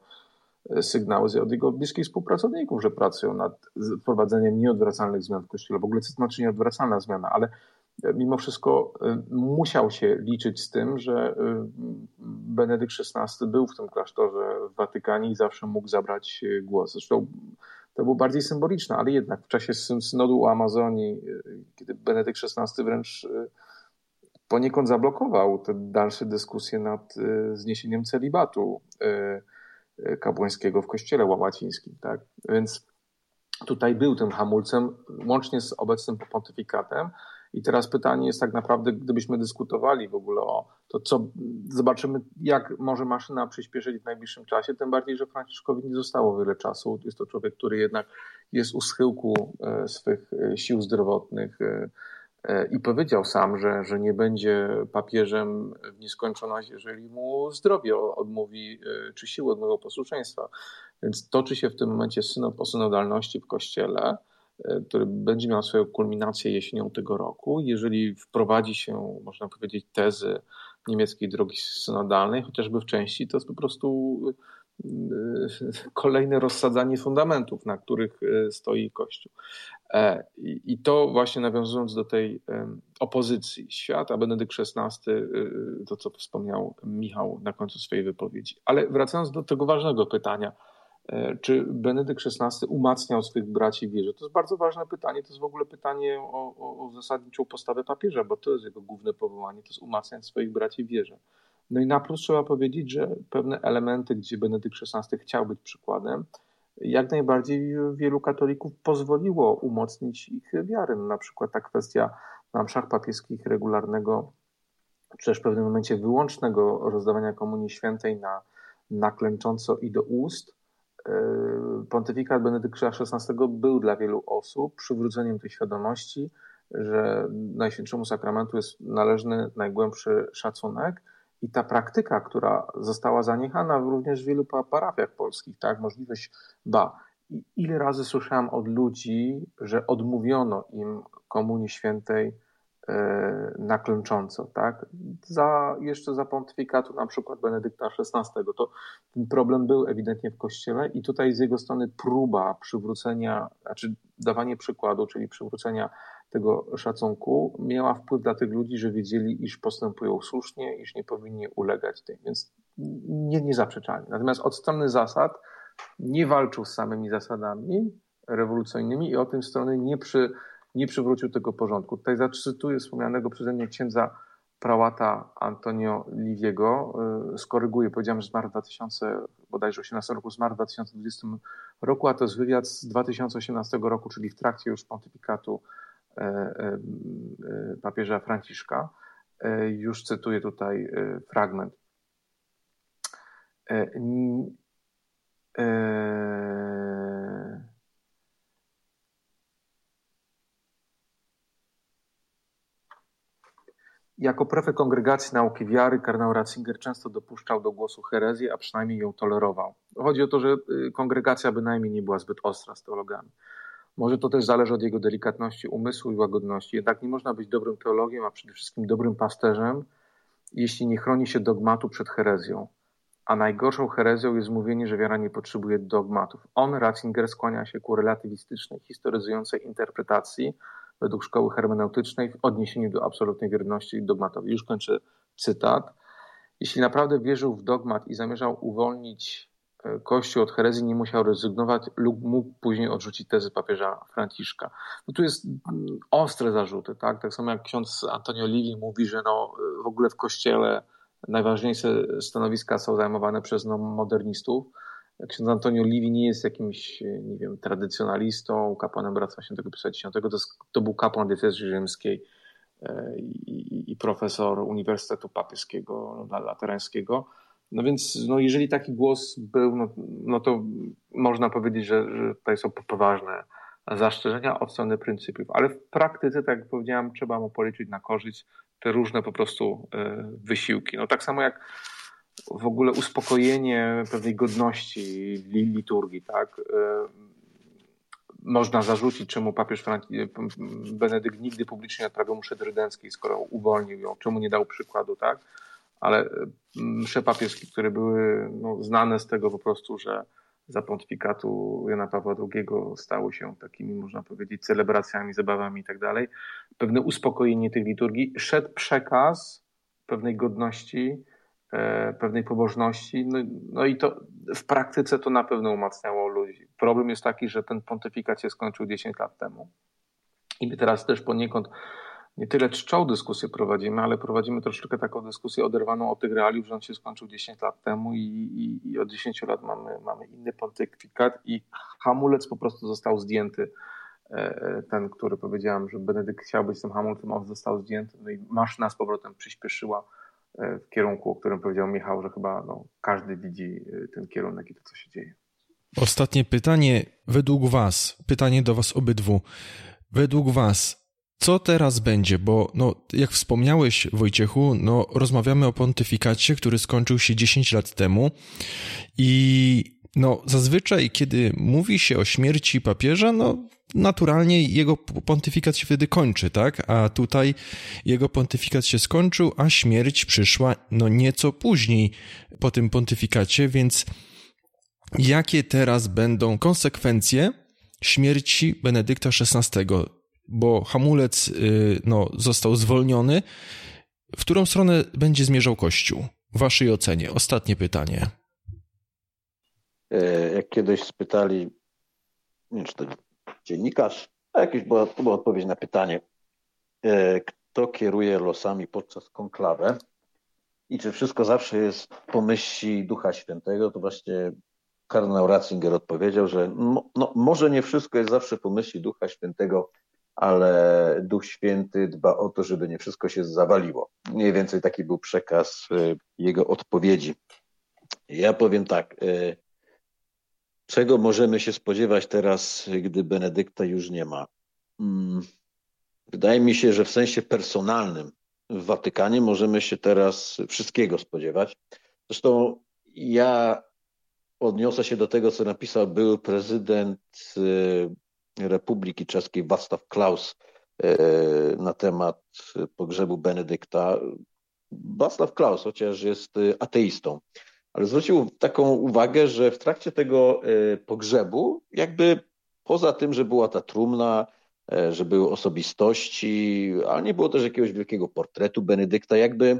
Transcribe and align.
sygnały 0.81 1.41
od 1.41 1.51
jego 1.51 1.71
bliskich 1.71 2.05
współpracowników, 2.05 2.81
że 2.81 2.91
pracują 2.91 3.33
nad 3.33 3.69
wprowadzeniem 4.01 4.59
nieodwracalnych 4.59 5.23
zmian 5.23 5.43
w 5.43 5.47
kościele. 5.47 5.79
W 5.79 5.83
ogóle 5.83 6.01
to 6.01 6.07
znaczy 6.07 6.41
nieodwracalna 6.41 6.99
zmiana, 6.99 7.29
ale 7.29 7.49
mimo 8.03 8.37
wszystko 8.37 8.93
y, 9.29 9.35
musiał 9.35 9.91
się 9.91 10.17
liczyć 10.19 10.61
z 10.61 10.69
tym, 10.69 10.99
że 10.99 11.31
y, 11.31 11.35
Benedykt 12.47 12.93
XVI 13.15 13.47
był 13.47 13.67
w 13.67 13.75
tym 13.77 13.87
klasztorze 13.87 14.69
w 14.69 14.75
Watykanie 14.75 15.31
i 15.31 15.35
zawsze 15.35 15.67
mógł 15.67 15.87
zabrać 15.87 16.45
głos. 16.63 16.91
Zresztą 16.91 17.27
to 17.93 18.03
było 18.03 18.15
bardziej 18.15 18.41
symboliczne, 18.41 18.95
ale 18.95 19.11
jednak 19.11 19.43
w 19.43 19.47
czasie 19.47 19.73
synodu 20.01 20.43
o 20.43 20.51
Amazonii, 20.51 21.21
kiedy 21.75 21.93
Benedykt 21.95 22.39
XVI 22.43 22.83
wręcz 22.83 23.27
poniekąd 24.47 24.87
zablokował 24.87 25.59
te 25.59 25.73
dalsze 25.75 26.25
dyskusje 26.25 26.79
nad 26.79 27.13
zniesieniem 27.53 28.03
celibatu 28.03 28.81
kapłańskiego 30.19 30.81
w 30.81 30.87
kościele 30.87 31.25
łacińskim. 31.25 31.95
Tak? 32.01 32.21
Więc 32.49 32.87
tutaj 33.65 33.95
był 33.95 34.15
tym 34.15 34.31
hamulcem, 34.31 34.97
łącznie 35.25 35.61
z 35.61 35.73
obecnym 35.77 36.17
pontyfikatem, 36.31 37.09
i 37.53 37.61
teraz 37.61 37.89
pytanie 37.89 38.27
jest 38.27 38.39
tak 38.39 38.53
naprawdę, 38.53 38.93
gdybyśmy 38.93 39.37
dyskutowali 39.37 40.09
w 40.09 40.15
ogóle 40.15 40.41
o 40.41 40.67
to, 40.87 40.99
co 40.99 41.27
zobaczymy, 41.69 42.19
jak 42.41 42.73
może 42.79 43.05
maszyna 43.05 43.47
przyspieszyć 43.47 44.01
w 44.01 44.05
najbliższym 44.05 44.45
czasie, 44.45 44.73
tym 44.73 44.91
bardziej, 44.91 45.17
że 45.17 45.25
Franciszkowi 45.25 45.87
nie 45.87 45.95
zostało 45.95 46.37
wiele 46.39 46.55
czasu. 46.55 46.99
Jest 47.05 47.17
to 47.17 47.25
człowiek, 47.25 47.55
który 47.55 47.77
jednak 47.77 48.07
jest 48.51 48.75
u 48.75 48.81
schyłku 48.81 49.57
e, 49.59 49.87
swych 49.87 50.31
e, 50.33 50.57
sił 50.57 50.81
zdrowotnych 50.81 51.61
e, 51.61 51.89
i 52.71 52.79
powiedział 52.79 53.25
sam, 53.25 53.59
że, 53.59 53.83
że 53.83 53.99
nie 53.99 54.13
będzie 54.13 54.69
papieżem 54.91 55.73
w 55.93 55.99
nieskończoność, 55.99 56.69
jeżeli 56.69 57.09
mu 57.09 57.51
zdrowie 57.51 57.97
odmówi, 57.97 58.79
czy 59.15 59.27
siły 59.27 59.51
odmówią 59.51 59.77
posłuszeństwa. 59.77 60.49
Więc 61.03 61.29
toczy 61.29 61.55
się 61.55 61.69
w 61.69 61.75
tym 61.75 61.89
momencie 61.89 62.23
synod 62.23 62.59
o 62.59 62.65
synodalności 62.65 63.39
w 63.39 63.47
Kościele 63.47 64.17
który 64.87 65.05
będzie 65.05 65.47
miał 65.47 65.63
swoją 65.63 65.85
kulminację 65.85 66.51
jesienią 66.51 66.89
tego 66.89 67.17
roku. 67.17 67.59
Jeżeli 67.59 68.15
wprowadzi 68.15 68.75
się, 68.75 69.19
można 69.23 69.47
powiedzieć, 69.47 69.85
tezy 69.93 70.39
niemieckiej 70.87 71.29
drogi 71.29 71.57
synodalnej, 71.57 72.43
chociażby 72.43 72.79
w 72.79 72.85
części, 72.85 73.27
to 73.27 73.37
jest 73.37 73.47
po 73.47 73.53
prostu 73.53 74.19
e, 74.83 74.87
kolejne 75.93 76.39
rozsadzanie 76.39 76.97
fundamentów, 76.97 77.65
na 77.65 77.77
których 77.77 78.19
e, 78.23 78.51
stoi 78.51 78.91
Kościół. 78.91 79.31
I 80.43 80.79
to 80.79 81.07
właśnie 81.07 81.41
nawiązując 81.41 81.95
do 81.95 82.05
tej 82.05 82.41
opozycji 82.99 83.67
świata, 83.69 84.17
Benedykt 84.17 84.53
XVI, 84.59 85.11
to 85.87 85.97
co 85.97 86.09
wspomniał 86.09 86.75
Michał 86.83 87.39
na 87.43 87.53
końcu 87.53 87.79
swojej 87.79 88.03
wypowiedzi. 88.03 88.55
Ale 88.65 88.87
wracając 88.87 89.31
do 89.31 89.43
tego 89.43 89.65
ważnego 89.65 90.05
pytania, 90.05 90.51
E, 90.51 90.76
czy 91.41 91.65
Benedykt 91.67 92.21
XVI 92.25 92.67
umacniał 92.67 93.23
swych 93.23 93.45
braci 93.45 93.87
w 93.87 93.91
wierze? 93.91 94.13
To 94.13 94.25
jest 94.25 94.33
bardzo 94.33 94.57
ważne 94.57 94.85
pytanie. 94.85 95.23
To 95.23 95.27
jest 95.27 95.39
w 95.39 95.43
ogóle 95.43 95.65
pytanie 95.65 96.19
o, 96.21 96.53
o, 96.57 96.87
o 96.87 96.91
zasadniczą 96.91 97.45
postawę 97.45 97.83
papieża, 97.83 98.23
bo 98.23 98.37
to 98.37 98.51
jest 98.51 98.65
jego 98.65 98.81
główne 98.81 99.13
powołanie, 99.13 99.61
to 99.61 99.69
jest 99.69 99.81
umacniać 99.81 100.25
swoich 100.25 100.51
braci 100.51 100.83
w 100.83 100.87
wierze. 100.87 101.17
No 101.71 101.81
i 101.81 101.85
na 101.85 101.99
plus 101.99 102.21
trzeba 102.21 102.43
powiedzieć, 102.43 102.91
że 102.91 103.15
pewne 103.29 103.61
elementy, 103.61 104.15
gdzie 104.15 104.37
Benedykt 104.37 104.75
XVI 104.95 105.17
chciał 105.17 105.45
być 105.45 105.59
przykładem, 105.59 106.25
jak 106.81 107.11
najbardziej 107.11 107.75
wielu 107.93 108.19
katolików 108.19 108.71
pozwoliło 108.83 109.53
umocnić 109.53 110.29
ich 110.29 110.51
wiarę. 110.63 110.95
Na 110.95 111.17
przykład 111.17 111.51
ta 111.51 111.61
kwestia 111.61 112.09
na 112.53 112.63
mszach 112.63 112.87
papieskich 112.87 113.45
regularnego, 113.45 114.31
czy 115.19 115.25
też 115.25 115.39
w 115.39 115.41
pewnym 115.41 115.63
momencie 115.63 115.97
wyłącznego 115.97 116.89
rozdawania 116.89 117.33
Komunii 117.33 117.69
Świętej 117.69 118.19
na, 118.19 118.41
na 118.91 119.11
klęcząco 119.11 119.77
i 119.77 119.91
do 119.91 120.01
ust, 120.01 120.49
e, 120.49 120.56
pontyfikat 121.89 122.43
Benedykta 122.43 122.87
XVI 122.87 123.33
był 123.49 123.79
dla 123.79 123.95
wielu 123.95 124.23
osób 124.25 124.75
przywróceniem 124.75 125.39
tej 125.39 125.49
świadomości, 125.49 126.31
że 126.71 127.27
Najświętszemu 127.55 128.05
Sakramentu 128.05 128.57
jest 128.57 128.79
należny 128.79 129.51
najgłębszy 129.55 130.27
szacunek 130.33 131.01
i 131.41 131.49
ta 131.49 131.63
praktyka, 131.63 132.21
która 132.21 132.67
została 132.75 133.23
zaniechana 133.23 133.77
również 133.77 134.23
w 134.23 134.27
wielu 134.27 134.45
parafiach 134.45 135.11
polskich, 135.11 135.59
tak, 135.59 135.79
możliwość, 135.79 136.31
ba, 136.65 136.99
ile 137.55 137.77
razy 137.77 138.05
słyszałem 138.05 138.49
od 138.49 138.67
ludzi, 138.67 139.45
że 139.61 139.87
odmówiono 139.87 140.63
im 140.73 141.01
Komunii 141.27 141.69
Świętej 141.69 142.27
e, 142.27 142.31
na 143.59 143.79
klęcząco, 143.79 144.45
tak? 144.53 144.85
Za, 145.25 145.75
jeszcze 145.79 146.15
za 146.15 146.25
pontyfikatu 146.25 146.93
na 146.93 147.07
przykład 147.07 147.39
Benedykta 147.39 147.85
XVI, 147.99 148.45
to 148.57 148.69
ten 149.13 149.27
problem 149.27 149.67
był 149.67 149.87
ewidentnie 149.87 150.31
w 150.31 150.37
Kościele 150.37 150.87
i 150.87 151.01
tutaj 151.01 151.33
z 151.33 151.39
jego 151.39 151.57
strony 151.57 151.87
próba 152.03 152.53
przywrócenia, 152.61 153.47
znaczy 153.61 153.95
dawanie 154.19 154.57
przykładu, 154.57 155.07
czyli 155.07 155.27
przywrócenia 155.27 155.89
tego 156.29 156.77
szacunku 156.77 157.57
miała 157.59 157.93
wpływ 157.93 158.21
dla 158.21 158.35
tych 158.35 158.51
ludzi, 158.51 158.77
że 158.77 158.91
wiedzieli, 158.91 159.43
iż 159.43 159.57
postępują 159.57 160.21
słusznie, 160.21 160.77
iż 160.77 160.95
nie 160.95 161.03
powinni 161.03 161.47
ulegać 161.55 162.01
tej, 162.01 162.17
więc 162.25 162.53
nie, 163.07 163.41
nie 163.41 163.53
zaprzeczali. 163.53 164.05
Natomiast 164.09 164.41
od 164.41 164.55
strony 164.55 164.89
zasad 164.89 165.31
nie 165.99 166.27
walczył 166.27 166.65
z 166.65 166.73
samymi 166.73 167.09
zasadami 167.09 167.99
rewolucyjnymi 168.27 169.09
i 169.09 169.15
od 169.15 169.31
tej 169.31 169.43
strony 169.43 169.77
nie, 169.77 169.97
przy, 169.97 170.31
nie 170.77 170.87
przywrócił 170.87 171.29
tego 171.29 171.53
porządku. 171.53 171.97
Tutaj 171.97 172.17
zacytuję 172.17 172.79
wspomnianego 172.79 173.29
przeze 173.29 173.53
mnie 173.53 173.67
księdza 173.67 174.15
prałata 174.59 175.29
Antonio 175.35 176.05
Liviego. 176.11 176.93
Y, 177.33 177.37
skoryguję, 177.37 177.89
powiedziałem, 177.89 178.21
że 178.21 178.29
zmarł 178.29 178.47
w 178.47 178.51
2000, 178.51 179.17
bodajże 179.49 179.81
18 179.81 180.13
roku, 180.13 180.31
zmarł 180.31 180.53
w 180.53 180.57
2020 180.57 181.27
roku, 181.81 182.07
a 182.07 182.13
to 182.13 182.23
jest 182.23 182.37
wywiad 182.37 182.67
z 182.67 182.87
2018 182.87 183.77
roku, 183.81 184.09
czyli 184.09 184.29
w 184.29 184.35
trakcie 184.35 184.69
już 184.69 184.85
pontyfikatu 184.85 185.61
e, 186.17 186.21
e, 186.21 186.77
papieża 187.81 188.19
Franciszka. 188.19 188.89
Już 189.67 190.03
cytuję 190.03 190.41
tutaj 190.41 190.91
fragment. 191.29 191.73
Jako 204.17 204.45
prefekt 204.45 204.77
Kongregacji 204.77 205.33
Nauki 205.33 205.65
Wiary 205.65 205.99
kardynał 205.99 206.33
Ratzinger 206.33 206.79
często 206.79 207.09
dopuszczał 207.09 207.61
do 207.61 207.71
głosu 207.71 208.01
herezję, 208.01 208.53
a 208.53 208.57
przynajmniej 208.57 208.97
ją 208.97 209.13
tolerował. 209.13 209.73
Chodzi 209.97 210.21
o 210.21 210.27
to, 210.27 210.39
że 210.39 210.55
y, 210.87 210.91
kongregacja 210.91 211.51
bynajmniej 211.51 211.91
nie 211.91 212.01
była 212.01 212.19
zbyt 212.19 212.37
ostra 212.43 212.75
z 212.75 212.83
teologami. 212.83 213.29
Może 213.97 214.17
to 214.17 214.29
też 214.29 214.45
zależy 214.45 214.73
od 214.73 214.81
jego 214.81 214.99
delikatności 214.99 215.67
umysłu 215.67 216.11
i 216.11 216.15
łagodności. 216.15 216.75
Jednak 216.75 217.01
nie 217.01 217.09
można 217.09 217.33
być 217.33 217.47
dobrym 217.47 217.77
teologiem, 217.77 218.25
a 218.25 218.31
przede 218.31 218.53
wszystkim 218.53 218.87
dobrym 218.87 219.15
pasterzem, 219.15 219.83
jeśli 220.53 220.87
nie 220.87 220.97
chroni 220.97 221.27
się 221.27 221.39
dogmatu 221.39 221.89
przed 221.89 222.09
herezją. 222.09 222.67
A 223.25 223.35
najgorszą 223.35 223.87
herezją 223.87 224.35
jest 224.35 224.49
mówienie, 224.49 224.87
że 224.87 224.97
wiara 224.97 225.17
nie 225.17 225.29
potrzebuje 225.29 225.79
dogmatów. 225.79 226.47
On, 226.55 226.73
Ratzinger, 226.73 227.27
skłania 227.27 227.65
się 227.65 227.79
ku 227.79 227.95
relatywistycznej, 227.95 228.79
historyzującej 228.79 229.65
interpretacji 229.65 230.53
według 231.01 231.23
szkoły 231.23 231.55
hermeneutycznej 231.55 232.31
w 232.31 232.37
odniesieniu 232.41 232.91
do 232.91 233.05
absolutnej 233.05 233.49
wierności 233.49 234.05
dogmatowej. 234.05 234.51
Już 234.51 234.63
kończę 234.63 234.97
cytat. 235.35 235.93
Jeśli 236.59 236.81
naprawdę 236.81 237.19
wierzył 237.19 237.55
w 237.55 237.63
dogmat 237.63 238.07
i 238.07 238.13
zamierzał 238.13 238.57
uwolnić 238.61 239.49
Kościół 240.03 240.43
od 240.43 240.51
herezji 240.51 240.83
nie 240.83 240.95
musiał 240.95 241.23
rezygnować 241.23 241.83
lub 241.95 242.21
mógł 242.21 242.53
później 242.61 242.89
odrzucić 242.89 243.27
tezy 243.27 243.51
papieża 243.51 243.99
Franciszka. 244.13 244.69
No 245.07 245.13
tu 245.13 245.23
jest 245.23 245.45
mm, 245.45 245.99
ostre 246.11 246.51
zarzuty, 246.51 246.95
tak? 246.95 247.21
Tak 247.21 247.33
samo 247.33 247.51
jak 247.51 247.63
ksiądz 247.63 248.05
Antonio 248.11 248.45
Livi 248.45 248.77
mówi, 248.77 249.05
że 249.05 249.21
no, 249.25 249.53
w 249.83 249.87
ogóle 249.87 250.09
w 250.09 250.15
Kościele 250.15 250.83
najważniejsze 251.27 252.21
stanowiska 252.21 252.77
są 252.77 252.95
zajmowane 252.95 253.41
przez 253.41 253.65
no, 253.65 253.77
modernistów. 253.77 254.65
Ksiądz 255.29 255.49
Antonio 255.49 255.83
Livi 255.83 256.11
nie 256.11 256.27
jest 256.27 256.43
jakimś, 256.43 257.01
nie 257.01 257.37
wiem, 257.37 257.57
tradycjonalistą, 257.57 258.75
kapłanem 258.75 259.13
Bractwa 259.13 259.41
Świętego 259.41 259.71
Pisa 259.71 259.89
X. 259.89 260.01
To, 260.13 260.29
to 260.71 260.81
był 260.81 260.93
kapłan 260.93 261.27
diecezji 261.27 261.67
rzymskiej 261.67 262.23
e, 262.81 263.15
i, 263.17 263.91
i, 263.91 263.95
profesor 263.95 264.59
Uniwersytetu 264.59 265.29
Papieskiego 265.29 266.27
Laterańskiego 266.31 267.27
no 267.71 267.83
więc 267.83 268.27
no 268.27 268.39
jeżeli 268.39 268.69
taki 268.69 268.93
głos 268.93 269.39
był, 269.39 269.75
no, 269.75 269.93
no 270.23 270.39
to 270.39 270.63
można 271.15 271.49
powiedzieć, 271.49 271.85
że, 271.85 272.03
że 272.17 272.35
tutaj 272.35 272.57
są 272.57 272.71
poważne 272.71 273.43
zastrzeżenia 273.91 274.59
od 274.59 274.71
strony 274.71 274.97
pryncypiów, 274.97 275.47
ale 275.51 275.69
w 275.69 275.83
praktyce, 275.89 276.43
tak 276.43 276.59
jak 276.59 276.69
powiedziałem, 276.69 277.13
trzeba 277.13 277.39
mu 277.39 277.49
policzyć 277.49 277.89
na 277.89 277.99
korzyść 277.99 278.45
te 278.79 278.91
różne 278.91 279.23
po 279.23 279.31
prostu 279.31 279.89
e, 279.93 280.29
wysiłki. 280.43 280.97
No 280.97 281.07
tak 281.07 281.23
samo 281.23 281.41
jak 281.41 281.59
w 282.51 282.65
ogóle 282.65 282.91
uspokojenie 282.91 284.03
pewnej 284.11 284.35
godności 284.35 285.35
liturgii, 285.47 286.21
tak? 286.21 286.61
E, 286.73 287.07
można 288.43 288.81
zarzucić, 288.81 289.29
czemu 289.29 289.53
papież 289.53 289.81
Franci 289.81 290.07
Benedykt 290.93 291.39
nigdy 291.39 291.65
publicznie 291.65 292.03
nie 292.03 292.07
odprawił 292.07 292.35
mszy 292.35 292.55
trydenckiej, 292.55 293.11
skoro 293.11 293.39
uwolnił 293.39 293.99
ją, 293.99 294.15
czemu 294.19 294.39
nie 294.39 294.49
dał 294.49 294.65
przykładu, 294.65 295.15
tak? 295.15 295.39
ale 295.99 296.19
mm, 296.19 296.53
msze 296.75 297.21
papieskie, 297.21 297.67
które 297.71 297.91
były 297.91 298.49
no, 298.61 298.83
znane 298.83 299.19
z 299.19 299.27
tego 299.27 299.51
po 299.51 299.59
prostu, 299.59 299.97
że 299.97 300.23
za 300.67 300.81
pontyfikatu 300.81 301.85
Jana 301.89 302.07
Pawła 302.07 302.35
II 302.53 302.65
stały 302.95 303.33
się 303.33 303.55
takimi, 303.55 303.95
można 303.95 304.23
powiedzieć, 304.23 304.65
celebracjami, 304.65 305.33
zabawami 305.33 305.81
i 305.81 305.83
tak 305.83 305.99
dalej. 305.99 306.27
Pewne 306.77 307.01
uspokojenie 307.01 307.71
tych 307.71 307.85
liturgii, 307.85 308.33
szedł 308.37 308.73
przekaz 308.73 309.65
pewnej 310.05 310.35
godności, 310.35 311.11
e, 311.11 311.36
pewnej 312.19 312.43
pobożności, 312.43 313.25
no, 313.25 313.39
no, 313.71 313.85
i 313.85 313.97
to 313.97 314.19
w 314.55 314.65
praktyce 314.65 315.19
to 315.19 315.29
na 315.29 315.43
pewno 315.43 315.71
umacniało 315.71 316.27
ludzi. 316.27 316.67
Problem 316.79 317.09
jest 317.09 317.23
taki, 317.23 317.49
że 317.49 317.63
ten 317.63 317.81
pontyfikat 317.81 318.41
się 318.41 318.49
skończył 318.49 318.85
10 318.85 319.19
lat 319.19 319.37
temu. 319.37 319.69
I 320.59 320.67
my 320.67 320.77
teraz 320.77 321.05
też 321.05 321.21
poniekąd 321.21 321.67
nie 322.37 322.47
tyle 322.47 322.69
czczą 322.69 323.05
dyskusję 323.05 323.49
prowadzimy, 323.49 324.01
ale 324.01 324.17
prowadzimy 324.17 324.61
troszeczkę 324.61 324.97
taką 324.97 325.21
dyskusję 325.21 325.65
oderwaną 325.65 326.11
od 326.11 326.19
tych 326.19 326.33
realiów, 326.33 326.67
że 326.67 326.75
on 326.75 326.81
się 326.81 326.93
skończył 326.93 327.27
10 327.27 327.61
lat 327.61 327.83
temu 327.83 328.13
i, 328.13 328.19
i, 328.19 328.91
i 328.91 328.99
od 328.99 329.09
10 329.09 329.41
lat 329.41 329.63
mamy, 329.63 329.99
mamy 330.05 330.25
inny 330.25 330.53
pontyfikat 330.53 331.39
i 331.45 331.61
hamulec 331.99 332.47
po 332.47 332.57
prostu 332.57 332.87
został 332.87 333.19
zdjęty. 333.19 333.71
E, 334.31 334.35
e, 334.35 334.83
ten, 334.83 335.09
który 335.09 335.37
powiedziałem, 335.37 335.89
że 335.89 335.99
Benedykt 335.99 336.45
chciał 336.45 336.63
być 336.63 336.81
tym 336.81 336.91
hamulcem, 336.91 337.31
on 337.31 337.45
został 337.45 337.81
zdjęty, 337.81 338.17
no 338.21 338.29
i 338.29 338.45
maszyna 338.49 338.89
z 338.89 338.95
powrotem 338.95 339.35
przyspieszyła 339.35 339.99
e, 339.99 340.16
w 340.57 340.89
kierunku, 340.89 341.31
o 341.31 341.35
którym 341.35 341.59
powiedział 341.59 341.87
Michał, 341.87 342.21
że 342.21 342.29
chyba 342.29 342.63
no, 342.67 342.87
każdy 343.01 343.37
widzi 343.37 343.79
ten 344.15 344.27
kierunek 344.27 344.71
i 344.71 344.75
to, 344.75 344.81
co 344.83 344.95
się 344.95 345.09
dzieje. 345.09 345.33
Ostatnie 345.97 346.45
pytanie 346.45 347.05
według 347.27 347.69
Was, 347.69 348.17
pytanie 348.27 348.63
do 348.63 348.75
Was 348.75 348.93
obydwu. 348.93 349.41
Według 350.11 350.49
Was, 350.49 351.07
co 351.39 351.59
teraz 351.59 351.99
będzie? 351.99 352.39
Bo, 352.39 352.71
no, 352.73 352.95
jak 353.13 353.31
wspomniałeś, 353.31 354.07
Wojciechu, 354.13 354.75
no, 354.75 355.05
rozmawiamy 355.15 355.65
o 355.65 355.73
pontyfikacie, 355.73 356.55
który 356.55 356.79
skończył 356.79 357.19
się 357.19 357.35
10 357.35 357.71
lat 357.71 357.95
temu 357.95 358.31
i 359.17 359.96
no, 360.17 360.41
zazwyczaj, 360.45 361.09
kiedy 361.09 361.53
mówi 361.57 361.99
się 361.99 362.17
o 362.17 362.25
śmierci 362.25 362.81
papieża, 362.81 363.31
no, 363.31 363.57
naturalnie 363.95 364.63
jego 364.63 364.97
pontyfikat 364.97 365.77
się 365.77 365.85
wtedy 365.85 366.07
kończy, 366.07 366.49
tak? 366.49 366.89
A 366.89 367.09
tutaj 367.09 367.55
jego 368.05 368.29
pontyfikat 368.29 368.85
się 368.85 368.99
skończył, 368.99 369.53
a 369.57 369.69
śmierć 369.69 370.25
przyszła, 370.25 370.75
no, 370.91 371.09
nieco 371.09 371.53
później 371.53 372.11
po 372.59 372.71
tym 372.71 372.89
pontyfikacie, 372.89 373.67
więc 373.67 374.05
jakie 375.19 375.63
teraz 375.63 376.07
będą 376.07 376.57
konsekwencje 376.57 377.51
śmierci 378.03 378.75
Benedykta 378.83 379.29
XVI? 379.29 379.85
bo 380.47 380.83
hamulec 380.83 381.47
y, 381.47 382.01
no, 382.05 382.29
został 382.37 382.75
zwolniony. 382.75 383.43
W 384.37 384.41
którą 384.41 384.65
stronę 384.65 385.03
będzie 385.13 385.45
zmierzał 385.45 385.75
Kościół? 385.75 386.27
W 386.53 386.59
waszej 386.59 386.91
ocenie. 386.91 387.31
Ostatnie 387.31 387.75
pytanie. 387.75 388.27
Jak 390.55 390.69
kiedyś 390.69 391.03
spytali, 391.03 391.59
nie 392.71 392.77
wiem, 392.77 392.85
czy 392.85 392.95
to 392.95 393.05
dziennikarz, 393.65 394.29
a 394.53 394.61
jakieś 394.61 394.83
była, 394.83 395.05
to 395.05 395.23
była 395.23 395.35
odpowiedź 395.35 395.65
na 395.65 395.75
pytanie, 395.75 396.21
kto 397.45 397.87
kieruje 397.87 398.39
losami 398.39 398.87
podczas 398.87 399.29
konklawę 399.29 399.97
i 400.89 400.99
czy 400.99 401.11
wszystko 401.11 401.45
zawsze 401.45 401.77
jest 401.77 402.07
po 402.07 402.41
myśli 402.41 403.07
Ducha 403.07 403.33
Świętego, 403.33 403.91
to 403.91 403.99
właśnie 403.99 404.51
kardynał 405.07 405.47
Ratzinger 405.47 405.93
odpowiedział, 405.93 406.47
że 406.47 406.71
no, 406.75 407.09
no, 407.15 407.33
może 407.35 407.69
nie 407.69 407.81
wszystko 407.81 408.17
jest 408.17 408.29
zawsze 408.29 408.57
po 408.57 408.69
myśli 408.69 409.01
Ducha 409.01 409.27
Świętego, 409.27 409.91
ale 410.35 411.19
Duch 411.23 411.45
Święty 411.45 412.07
dba 412.07 412.37
o 412.37 412.49
to, 412.49 412.63
żeby 412.63 412.87
nie 412.87 412.97
wszystko 412.97 413.29
się 413.29 413.43
zawaliło. 413.43 414.09
Mniej 414.33 414.53
więcej 414.53 414.81
taki 414.81 415.03
był 415.03 415.17
przekaz 415.17 415.87
e, 415.91 416.15
jego 416.37 416.67
odpowiedzi. 416.67 417.35
Ja 418.29 418.53
powiem 418.53 418.85
tak, 418.85 419.15
e, 419.21 419.55
czego 420.87 421.17
możemy 421.17 421.59
się 421.59 421.73
spodziewać 421.73 422.27
teraz, 422.27 422.89
gdy 423.01 423.23
Benedykta 423.23 423.85
już 423.85 424.09
nie 424.09 424.25
ma? 424.25 424.47
Mm, 424.99 425.41
wydaje 426.27 426.59
mi 426.59 426.75
się, 426.75 426.93
że 426.93 427.05
w 427.05 427.11
sensie 427.11 427.41
personalnym 427.41 428.31
w 428.69 428.85
Watykanie 428.85 429.41
możemy 429.41 429.81
się 429.81 429.97
teraz 429.97 430.57
wszystkiego 430.67 431.17
spodziewać. 431.17 431.75
Zresztą 432.29 432.79
ja 433.15 433.83
odniosę 434.59 435.03
się 435.03 435.17
do 435.17 435.27
tego, 435.27 435.51
co 435.51 435.63
napisał 435.63 436.07
był 436.07 436.37
prezydent 436.37 437.19
e, 438.59 438.67
Republiki 438.67 439.25
Czeskiej 439.25 439.63
Václav 439.63 439.99
Klaus 440.07 440.55
e, 441.03 441.17
na 441.75 441.93
temat 441.93 442.41
pogrzebu 442.95 443.37
Benedykta. 443.37 444.19
Václav 444.91 445.53
Klaus, 445.53 445.83
chociaż 445.83 446.21
jest 446.21 446.51
ateistą, 446.79 447.39
ale 447.97 448.05
zwrócił 448.05 448.49
taką 448.59 448.89
uwagę, 448.89 449.47
że 449.47 449.71
w 449.71 449.77
trakcie 449.77 450.11
tego 450.11 450.61
e, 450.63 450.97
pogrzebu, 450.97 451.81
jakby 451.91 452.39
poza 452.83 453.13
tym, 453.13 453.33
że 453.33 453.45
była 453.45 453.67
ta 453.67 453.81
trumna, 453.81 454.47
że 455.11 455.25
były 455.25 455.49
osobistości, 455.49 456.93
ale 457.07 457.21
nie 457.21 457.33
było 457.33 457.49
też 457.49 457.63
jakiegoś 457.63 457.91
wielkiego 457.91 458.27
portretu 458.27 458.81
Benedykta, 458.81 459.37
jakby 459.37 459.79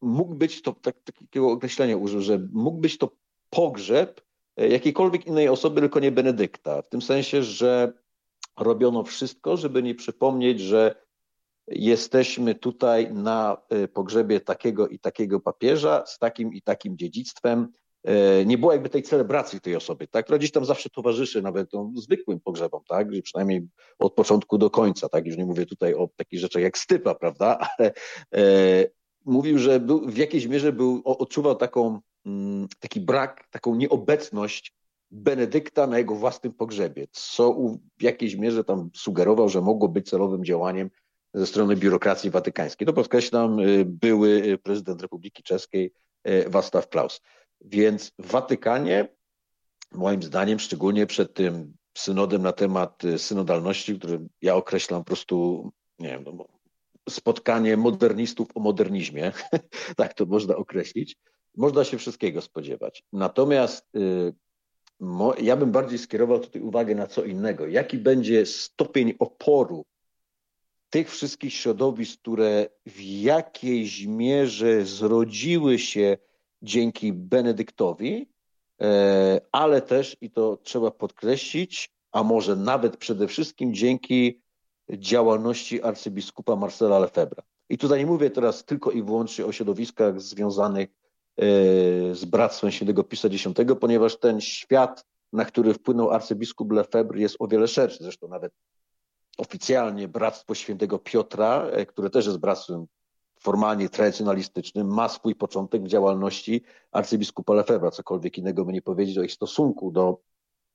mógł 0.00 0.34
być 0.34 0.62
to, 0.62 0.72
tak, 0.72 0.96
takiego 1.00 1.50
określenia 1.50 1.96
użył, 1.96 2.20
że 2.20 2.48
mógł 2.52 2.78
być 2.78 2.98
to 2.98 3.10
pogrzeb 3.50 4.20
e, 4.56 4.68
jakiejkolwiek 4.68 5.26
innej 5.26 5.48
osoby, 5.48 5.80
tylko 5.80 6.00
nie 6.00 6.12
Benedykta. 6.12 6.82
W 6.82 6.88
tym 6.88 7.02
sensie, 7.02 7.42
że 7.42 7.92
robiono 8.58 9.02
wszystko, 9.04 9.56
żeby 9.56 9.82
nie 9.82 9.94
przypomnieć, 9.94 10.60
że 10.60 11.03
jesteśmy 11.66 12.54
tutaj 12.54 13.12
na 13.12 13.56
e, 13.70 13.88
pogrzebie 13.88 14.40
takiego 14.40 14.88
i 14.88 14.98
takiego 14.98 15.40
papieża 15.40 16.06
z 16.06 16.18
takim 16.18 16.52
i 16.52 16.62
takim 16.62 16.98
dziedzictwem. 16.98 17.68
E, 18.04 18.44
nie 18.44 18.58
było 18.58 18.72
jakby 18.72 18.88
tej 18.88 19.02
celebracji 19.02 19.60
tej 19.60 19.76
osoby, 19.76 20.06
tak, 20.08 20.24
która 20.24 20.38
gdzieś 20.38 20.52
tam 20.52 20.64
zawsze 20.64 20.90
towarzyszy 20.90 21.42
nawet 21.42 21.70
tą 21.70 21.92
zwykłym 21.96 22.40
pogrzebom, 22.40 22.82
tak, 22.88 23.08
przynajmniej 23.22 23.68
od 23.98 24.14
początku 24.14 24.58
do 24.58 24.70
końca, 24.70 25.08
tak, 25.08 25.26
już 25.26 25.36
nie 25.36 25.46
mówię 25.46 25.66
tutaj 25.66 25.94
o 25.94 26.08
takich 26.16 26.40
rzeczach 26.40 26.62
jak 26.62 26.78
stypa, 26.78 27.14
prawda, 27.14 27.58
ale 27.68 27.92
mówił, 29.24 29.58
że 29.58 29.80
był, 29.80 30.06
w 30.06 30.16
jakiejś 30.16 30.46
mierze 30.46 30.72
był, 30.72 31.02
odczuwał 31.04 31.54
taką, 31.54 32.00
mm, 32.26 32.68
taki 32.80 33.00
brak, 33.00 33.48
taką 33.50 33.74
nieobecność 33.74 34.74
Benedykta 35.10 35.86
na 35.86 35.98
jego 35.98 36.14
własnym 36.14 36.52
pogrzebie, 36.52 37.06
co 37.12 37.56
w 37.98 38.02
jakiejś 38.02 38.36
mierze 38.36 38.64
tam 38.64 38.90
sugerował, 38.94 39.48
że 39.48 39.60
mogło 39.60 39.88
być 39.88 40.10
celowym 40.10 40.44
działaniem 40.44 40.90
ze 41.34 41.46
strony 41.46 41.76
biurokracji 41.76 42.30
watykańskiej. 42.30 42.86
To 42.86 42.92
podkreślam, 42.92 43.60
y, 43.60 43.84
były 43.84 44.58
prezydent 44.62 45.02
Republiki 45.02 45.42
Czeskiej 45.42 45.92
y, 46.28 46.50
Václav 46.50 46.88
Klaus. 46.88 47.20
Więc 47.60 48.12
w 48.18 48.30
Watykanie, 48.30 49.08
moim 49.92 50.22
zdaniem, 50.22 50.58
szczególnie 50.58 51.06
przed 51.06 51.34
tym 51.34 51.76
synodem 51.98 52.42
na 52.42 52.52
temat 52.52 53.04
y, 53.04 53.18
synodalności, 53.18 53.98
który 53.98 54.20
ja 54.42 54.54
określam 54.56 55.00
po 55.00 55.04
prostu, 55.04 55.70
nie 55.98 56.08
wiem, 56.08 56.24
no, 56.24 56.46
spotkanie 57.08 57.76
modernistów 57.76 58.48
o 58.54 58.60
modernizmie, 58.60 59.32
tak 59.96 60.14
to 60.14 60.26
można 60.26 60.56
określić, 60.56 61.16
można 61.56 61.84
się 61.84 61.98
wszystkiego 61.98 62.40
spodziewać. 62.40 63.02
Natomiast 63.12 63.96
y, 63.96 64.34
ja 65.38 65.56
bym 65.56 65.72
bardziej 65.72 65.98
skierował 65.98 66.40
tutaj 66.40 66.62
uwagę 66.62 66.94
na 66.94 67.06
co 67.06 67.24
innego. 67.24 67.66
Jaki 67.66 67.98
będzie 67.98 68.46
stopień 68.46 69.14
oporu 69.18 69.84
tych 70.94 71.10
wszystkich 71.10 71.54
środowisk, 71.54 72.20
które 72.20 72.66
w 72.86 73.00
jakiejś 73.02 74.06
mierze 74.06 74.84
zrodziły 74.84 75.78
się 75.78 76.18
dzięki 76.62 77.12
Benedyktowi, 77.12 78.28
e, 78.80 79.40
ale 79.52 79.82
też, 79.82 80.16
i 80.20 80.30
to 80.30 80.56
trzeba 80.62 80.90
podkreślić, 80.90 81.90
a 82.12 82.22
może 82.22 82.56
nawet 82.56 82.96
przede 82.96 83.28
wszystkim 83.28 83.74
dzięki 83.74 84.42
działalności 84.90 85.82
arcybiskupa 85.82 86.56
Marcela 86.56 86.98
Lefebvre. 86.98 87.42
I 87.68 87.78
tutaj 87.78 87.98
nie 87.98 88.06
mówię 88.06 88.30
teraz 88.30 88.64
tylko 88.64 88.90
i 88.90 89.02
wyłącznie 89.02 89.46
o 89.46 89.52
środowiskach 89.52 90.20
związanych 90.20 90.88
e, 90.88 91.44
z 92.14 92.24
Bractwem 92.24 92.70
Świętego 92.70 93.04
Pisa 93.04 93.28
X, 93.28 93.44
ponieważ 93.80 94.16
ten 94.18 94.40
świat, 94.40 95.06
na 95.32 95.44
który 95.44 95.74
wpłynął 95.74 96.10
arcybiskup 96.10 96.72
Lefebvre 96.72 97.20
jest 97.20 97.36
o 97.38 97.48
wiele 97.48 97.68
szerszy. 97.68 98.02
Zresztą 98.02 98.28
nawet 98.28 98.52
oficjalnie 99.38 100.08
Bractwo 100.08 100.54
Świętego 100.54 100.98
Piotra, 100.98 101.66
e, 101.66 101.86
które 101.86 102.10
też 102.10 102.26
jest 102.26 102.38
bractwem 102.38 102.86
formalnie 103.40 103.88
tradycjonalistycznym, 103.88 104.94
ma 104.94 105.08
swój 105.08 105.34
początek 105.34 105.82
w 105.82 105.88
działalności 105.88 106.62
arcybiskupa 106.92 107.54
Lefebvre, 107.54 107.90
cokolwiek 107.90 108.38
innego 108.38 108.64
by 108.64 108.72
nie 108.72 108.82
powiedzieć 108.82 109.18
o 109.18 109.22
ich 109.22 109.32
stosunku 109.32 109.90
do 109.90 110.20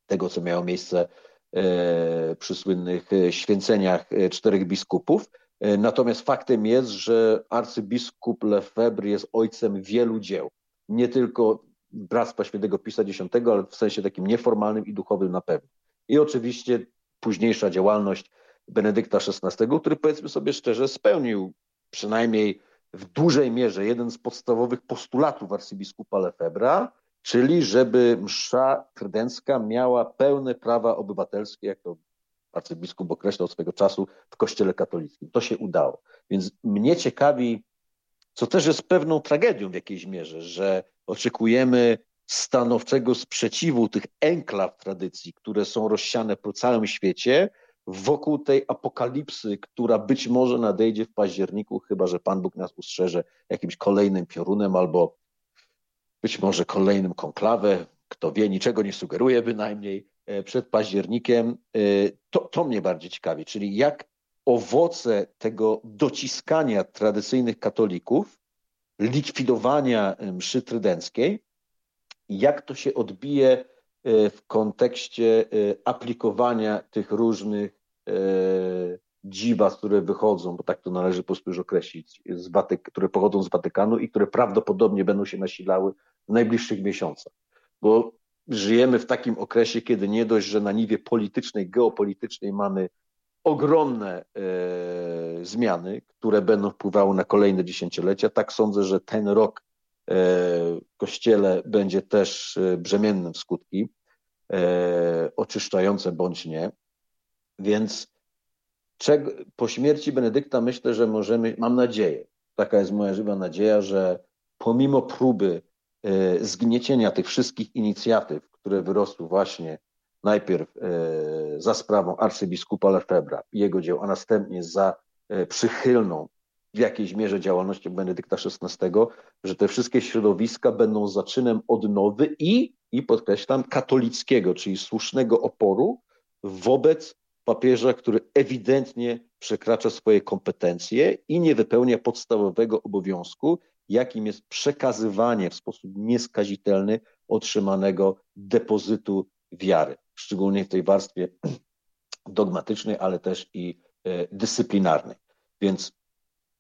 tego, 0.08 0.30
co 0.30 0.42
miało 0.42 0.64
miejsce 0.64 1.08
E, 1.56 2.36
przy 2.36 2.56
słynnych 2.56 3.14
e, 3.14 3.32
święceniach 3.32 4.10
czterech 4.32 4.68
biskupów. 4.68 5.30
Natomiast 5.78 6.22
faktem 6.22 6.66
jest, 6.66 6.90
że 6.90 7.44
arcybiskup 7.50 8.44
Lefebvre 8.44 9.10
jest 9.10 9.30
ojcem 9.34 9.82
wielu 9.82 10.20
dzieł. 10.20 10.50
Nie 10.90 11.08
tylko 11.08 11.64
Bractwa 11.92 12.44
Świętego 12.44 12.80
Pisa 12.80 13.02
X, 13.02 13.22
ale 13.52 13.64
w 13.64 13.76
sensie 13.76 14.02
takim 14.02 14.28
nieformalnym 14.28 14.86
i 14.86 14.94
duchowym 14.94 15.32
na 15.32 15.42
pewno. 15.42 15.70
I 16.08 16.20
oczywiście 16.20 16.86
późniejsza 17.20 17.70
działalność 17.70 18.32
Benedykta 18.70 19.18
XVI, 19.18 19.80
który 19.80 19.96
powiedzmy 19.96 20.30
sobie 20.30 20.54
szczerze 20.54 20.88
spełnił 20.88 21.54
przynajmniej 21.90 22.62
w 22.94 23.06
dużej 23.06 23.52
mierze 23.52 23.86
jeden 23.86 24.12
z 24.12 24.18
podstawowych 24.18 24.82
postulatów 24.82 25.54
arcybiskupa 25.54 26.18
Lefebvre'a, 26.18 26.88
czyli 27.22 27.64
żeby 27.64 28.18
msza 28.22 28.86
trydencka 28.94 29.60
miała 29.60 30.06
pełne 30.06 30.56
prawa 30.56 30.96
obywatelskie, 30.98 31.68
jak 31.68 31.80
to 31.80 31.98
arcybiskup 32.52 33.12
określał 33.12 33.48
swego 33.48 33.74
czasu 33.74 34.08
w 34.30 34.38
kościele 34.38 34.74
katolickim. 34.74 35.32
To 35.32 35.42
się 35.42 35.58
udało. 35.58 36.02
Więc 36.30 36.52
mnie 36.64 36.96
ciekawi, 36.96 37.64
co 38.34 38.48
też 38.48 38.66
jest 38.66 38.84
pewną 38.84 39.20
tragedią 39.20 39.70
w 39.70 39.74
jakiejś 39.74 40.06
mierze, 40.06 40.42
że 40.42 40.84
oczekujemy 41.08 41.98
stanowczego 42.28 43.16
sprzeciwu 43.16 43.90
tych 43.90 44.04
enklaw 44.22 44.78
tradycji, 44.78 45.34
które 45.34 45.66
są 45.66 45.88
rozsiane 45.88 46.38
po 46.38 46.54
całym 46.54 46.88
świecie, 46.88 47.50
wokół 47.92 48.40
tej 48.40 48.66
apokalipsy, 48.68 49.58
która 49.58 50.00
być 50.00 50.28
może 50.28 50.58
nadejdzie 50.58 51.06
w 51.06 51.14
październiku, 51.14 51.80
chyba 51.80 52.08
że 52.08 52.20
Pan 52.20 52.42
Bóg 52.42 52.56
nas 52.56 52.74
ustrzeże 52.78 53.24
jakimś 53.50 53.78
kolejnym 53.78 54.26
piorunem 54.26 54.76
albo 54.76 55.18
być 56.22 56.40
może 56.40 56.66
kolejnym 56.66 57.14
konklawę, 57.14 57.86
kto 58.08 58.32
wie, 58.32 58.50
niczego 58.50 58.82
nie 58.82 58.94
sugeruje 58.94 59.42
bynajmniej 59.42 60.08
e, 60.26 60.44
przed 60.44 60.68
październikiem. 60.68 61.58
E, 61.76 61.80
to, 62.30 62.40
to 62.40 62.64
mnie 62.64 62.82
bardziej 62.82 63.10
ciekawi, 63.10 63.46
czyli 63.46 63.76
jak 63.76 64.06
owoce 64.46 65.28
tego 65.38 65.82
dociskania 65.84 66.84
tradycyjnych 66.84 67.60
katolików, 67.60 68.40
likwidowania 69.00 70.16
e, 70.16 70.32
mszy 70.32 70.62
trydenckiej, 70.62 71.44
jak 72.30 72.62
to 72.62 72.76
się 72.76 72.94
odbije 72.94 73.66
w 74.06 74.38
kontekście 74.48 75.46
aplikowania 75.86 76.80
tych 76.92 77.12
różnych 77.12 77.79
dziwa, 79.24 79.72
które 79.72 80.02
wychodzą, 80.02 80.58
bo 80.58 80.64
tak 80.64 80.82
to 80.82 80.92
należy 80.92 81.24
po 81.24 81.28
prostu 81.28 81.50
już 81.50 81.60
określić, 81.60 82.22
z 82.30 82.48
Watyk 82.48 82.82
które 82.84 83.10
pochodzą 83.10 83.44
z 83.44 83.50
Watykanu 83.50 83.98
i 83.98 84.10
które 84.10 84.28
prawdopodobnie 84.28 85.06
będą 85.06 85.26
się 85.26 85.38
nasilały 85.38 85.94
w 86.28 86.34
najbliższych 86.34 86.84
miesiącach. 86.84 87.34
Bo 87.82 88.12
żyjemy 88.48 89.00
w 89.00 89.06
takim 89.06 89.38
okresie, 89.38 89.82
kiedy 89.82 90.08
nie 90.08 90.26
dość, 90.26 90.48
że 90.48 90.62
na 90.62 90.72
niwie 90.72 90.98
politycznej, 90.98 91.70
geopolitycznej 91.70 92.54
mamy 92.54 92.90
ogromne 93.44 94.26
e, 94.36 95.46
zmiany, 95.46 96.02
które 96.18 96.42
będą 96.42 96.70
wpływały 96.70 97.16
na 97.16 97.24
kolejne 97.24 97.66
dziesięciolecia, 97.66 98.30
tak 98.30 98.54
sądzę, 98.54 98.84
że 98.84 99.00
ten 99.00 99.28
rok 99.28 99.62
e, 99.62 100.14
w 100.94 100.98
Kościele 100.98 101.62
będzie 101.66 102.02
też 102.02 102.58
e, 102.58 102.78
brzemiennym 102.78 103.34
w 103.34 103.38
skutki, 103.38 103.90
e, 104.54 105.32
oczyszczające 105.36 106.12
bądź 106.12 106.46
nie. 106.46 106.72
Więc 107.60 108.08
czego, 108.98 109.32
po 109.56 109.68
śmierci 109.68 110.12
Benedykta 110.12 110.62
myślę, 110.62 110.94
że 110.94 111.08
możemy, 111.08 111.56
mam 111.58 111.76
nadzieję, 111.76 112.28
taka 112.56 112.80
jest 112.80 112.92
moja 112.92 113.14
żywa 113.14 113.36
nadzieja, 113.36 113.82
że 113.82 114.20
pomimo 114.58 115.02
próby 115.02 115.62
zgniecienia 116.42 117.12
tych 117.12 117.28
wszystkich 117.28 117.76
inicjatyw, 117.76 118.52
które 118.52 118.82
wyrosły 118.82 119.28
właśnie 119.28 119.80
najpierw 120.24 120.74
za 121.58 121.74
sprawą 121.74 122.18
arcybiskupa 122.18 122.90
Lefebvra 122.90 123.44
i 123.52 123.60
jego 123.60 123.82
dzieł, 123.82 124.02
a 124.02 124.08
następnie 124.08 124.64
za 124.64 124.96
przychylną 125.50 126.28
w 126.74 126.80
jakiejś 126.80 127.14
mierze 127.14 127.40
działalności 127.40 127.90
Benedykta 127.90 128.36
XVI, 128.36 128.92
że 129.44 129.56
te 129.56 129.68
wszystkie 129.68 130.02
środowiska 130.02 130.72
będą 130.72 131.08
zaczynem 131.08 131.60
odnowy 131.68 132.36
i, 132.40 132.74
i 132.92 133.04
podkreślam, 133.04 133.64
katolickiego, 133.64 134.54
czyli 134.54 134.78
słusznego 134.78 135.42
oporu 135.42 136.02
wobec 136.44 137.16
papieża, 137.50 137.94
który 137.94 138.20
ewidentnie 138.34 139.20
przekracza 139.40 139.90
swoje 139.90 140.22
kompetencje 140.22 141.18
i 141.28 141.40
nie 141.40 141.56
wypełnia 141.56 141.98
podstawowego 141.98 142.84
obowiązku, 142.84 143.60
jakim 143.90 144.26
jest 144.26 144.48
przekazywanie 144.48 145.50
w 145.50 145.54
sposób 145.54 145.92
nieskazitelny 145.96 147.00
otrzymanego 147.28 148.16
depozytu 148.36 149.30
wiary, 149.52 149.96
szczególnie 150.16 150.66
w 150.66 150.68
tej 150.68 150.84
warstwie 150.84 151.28
dogmatycznej, 152.40 152.98
ale 153.00 153.20
też 153.20 153.50
i 153.54 153.82
e, 154.04 154.28
dyscyplinarnej. 154.32 155.16
Więc 155.62 155.92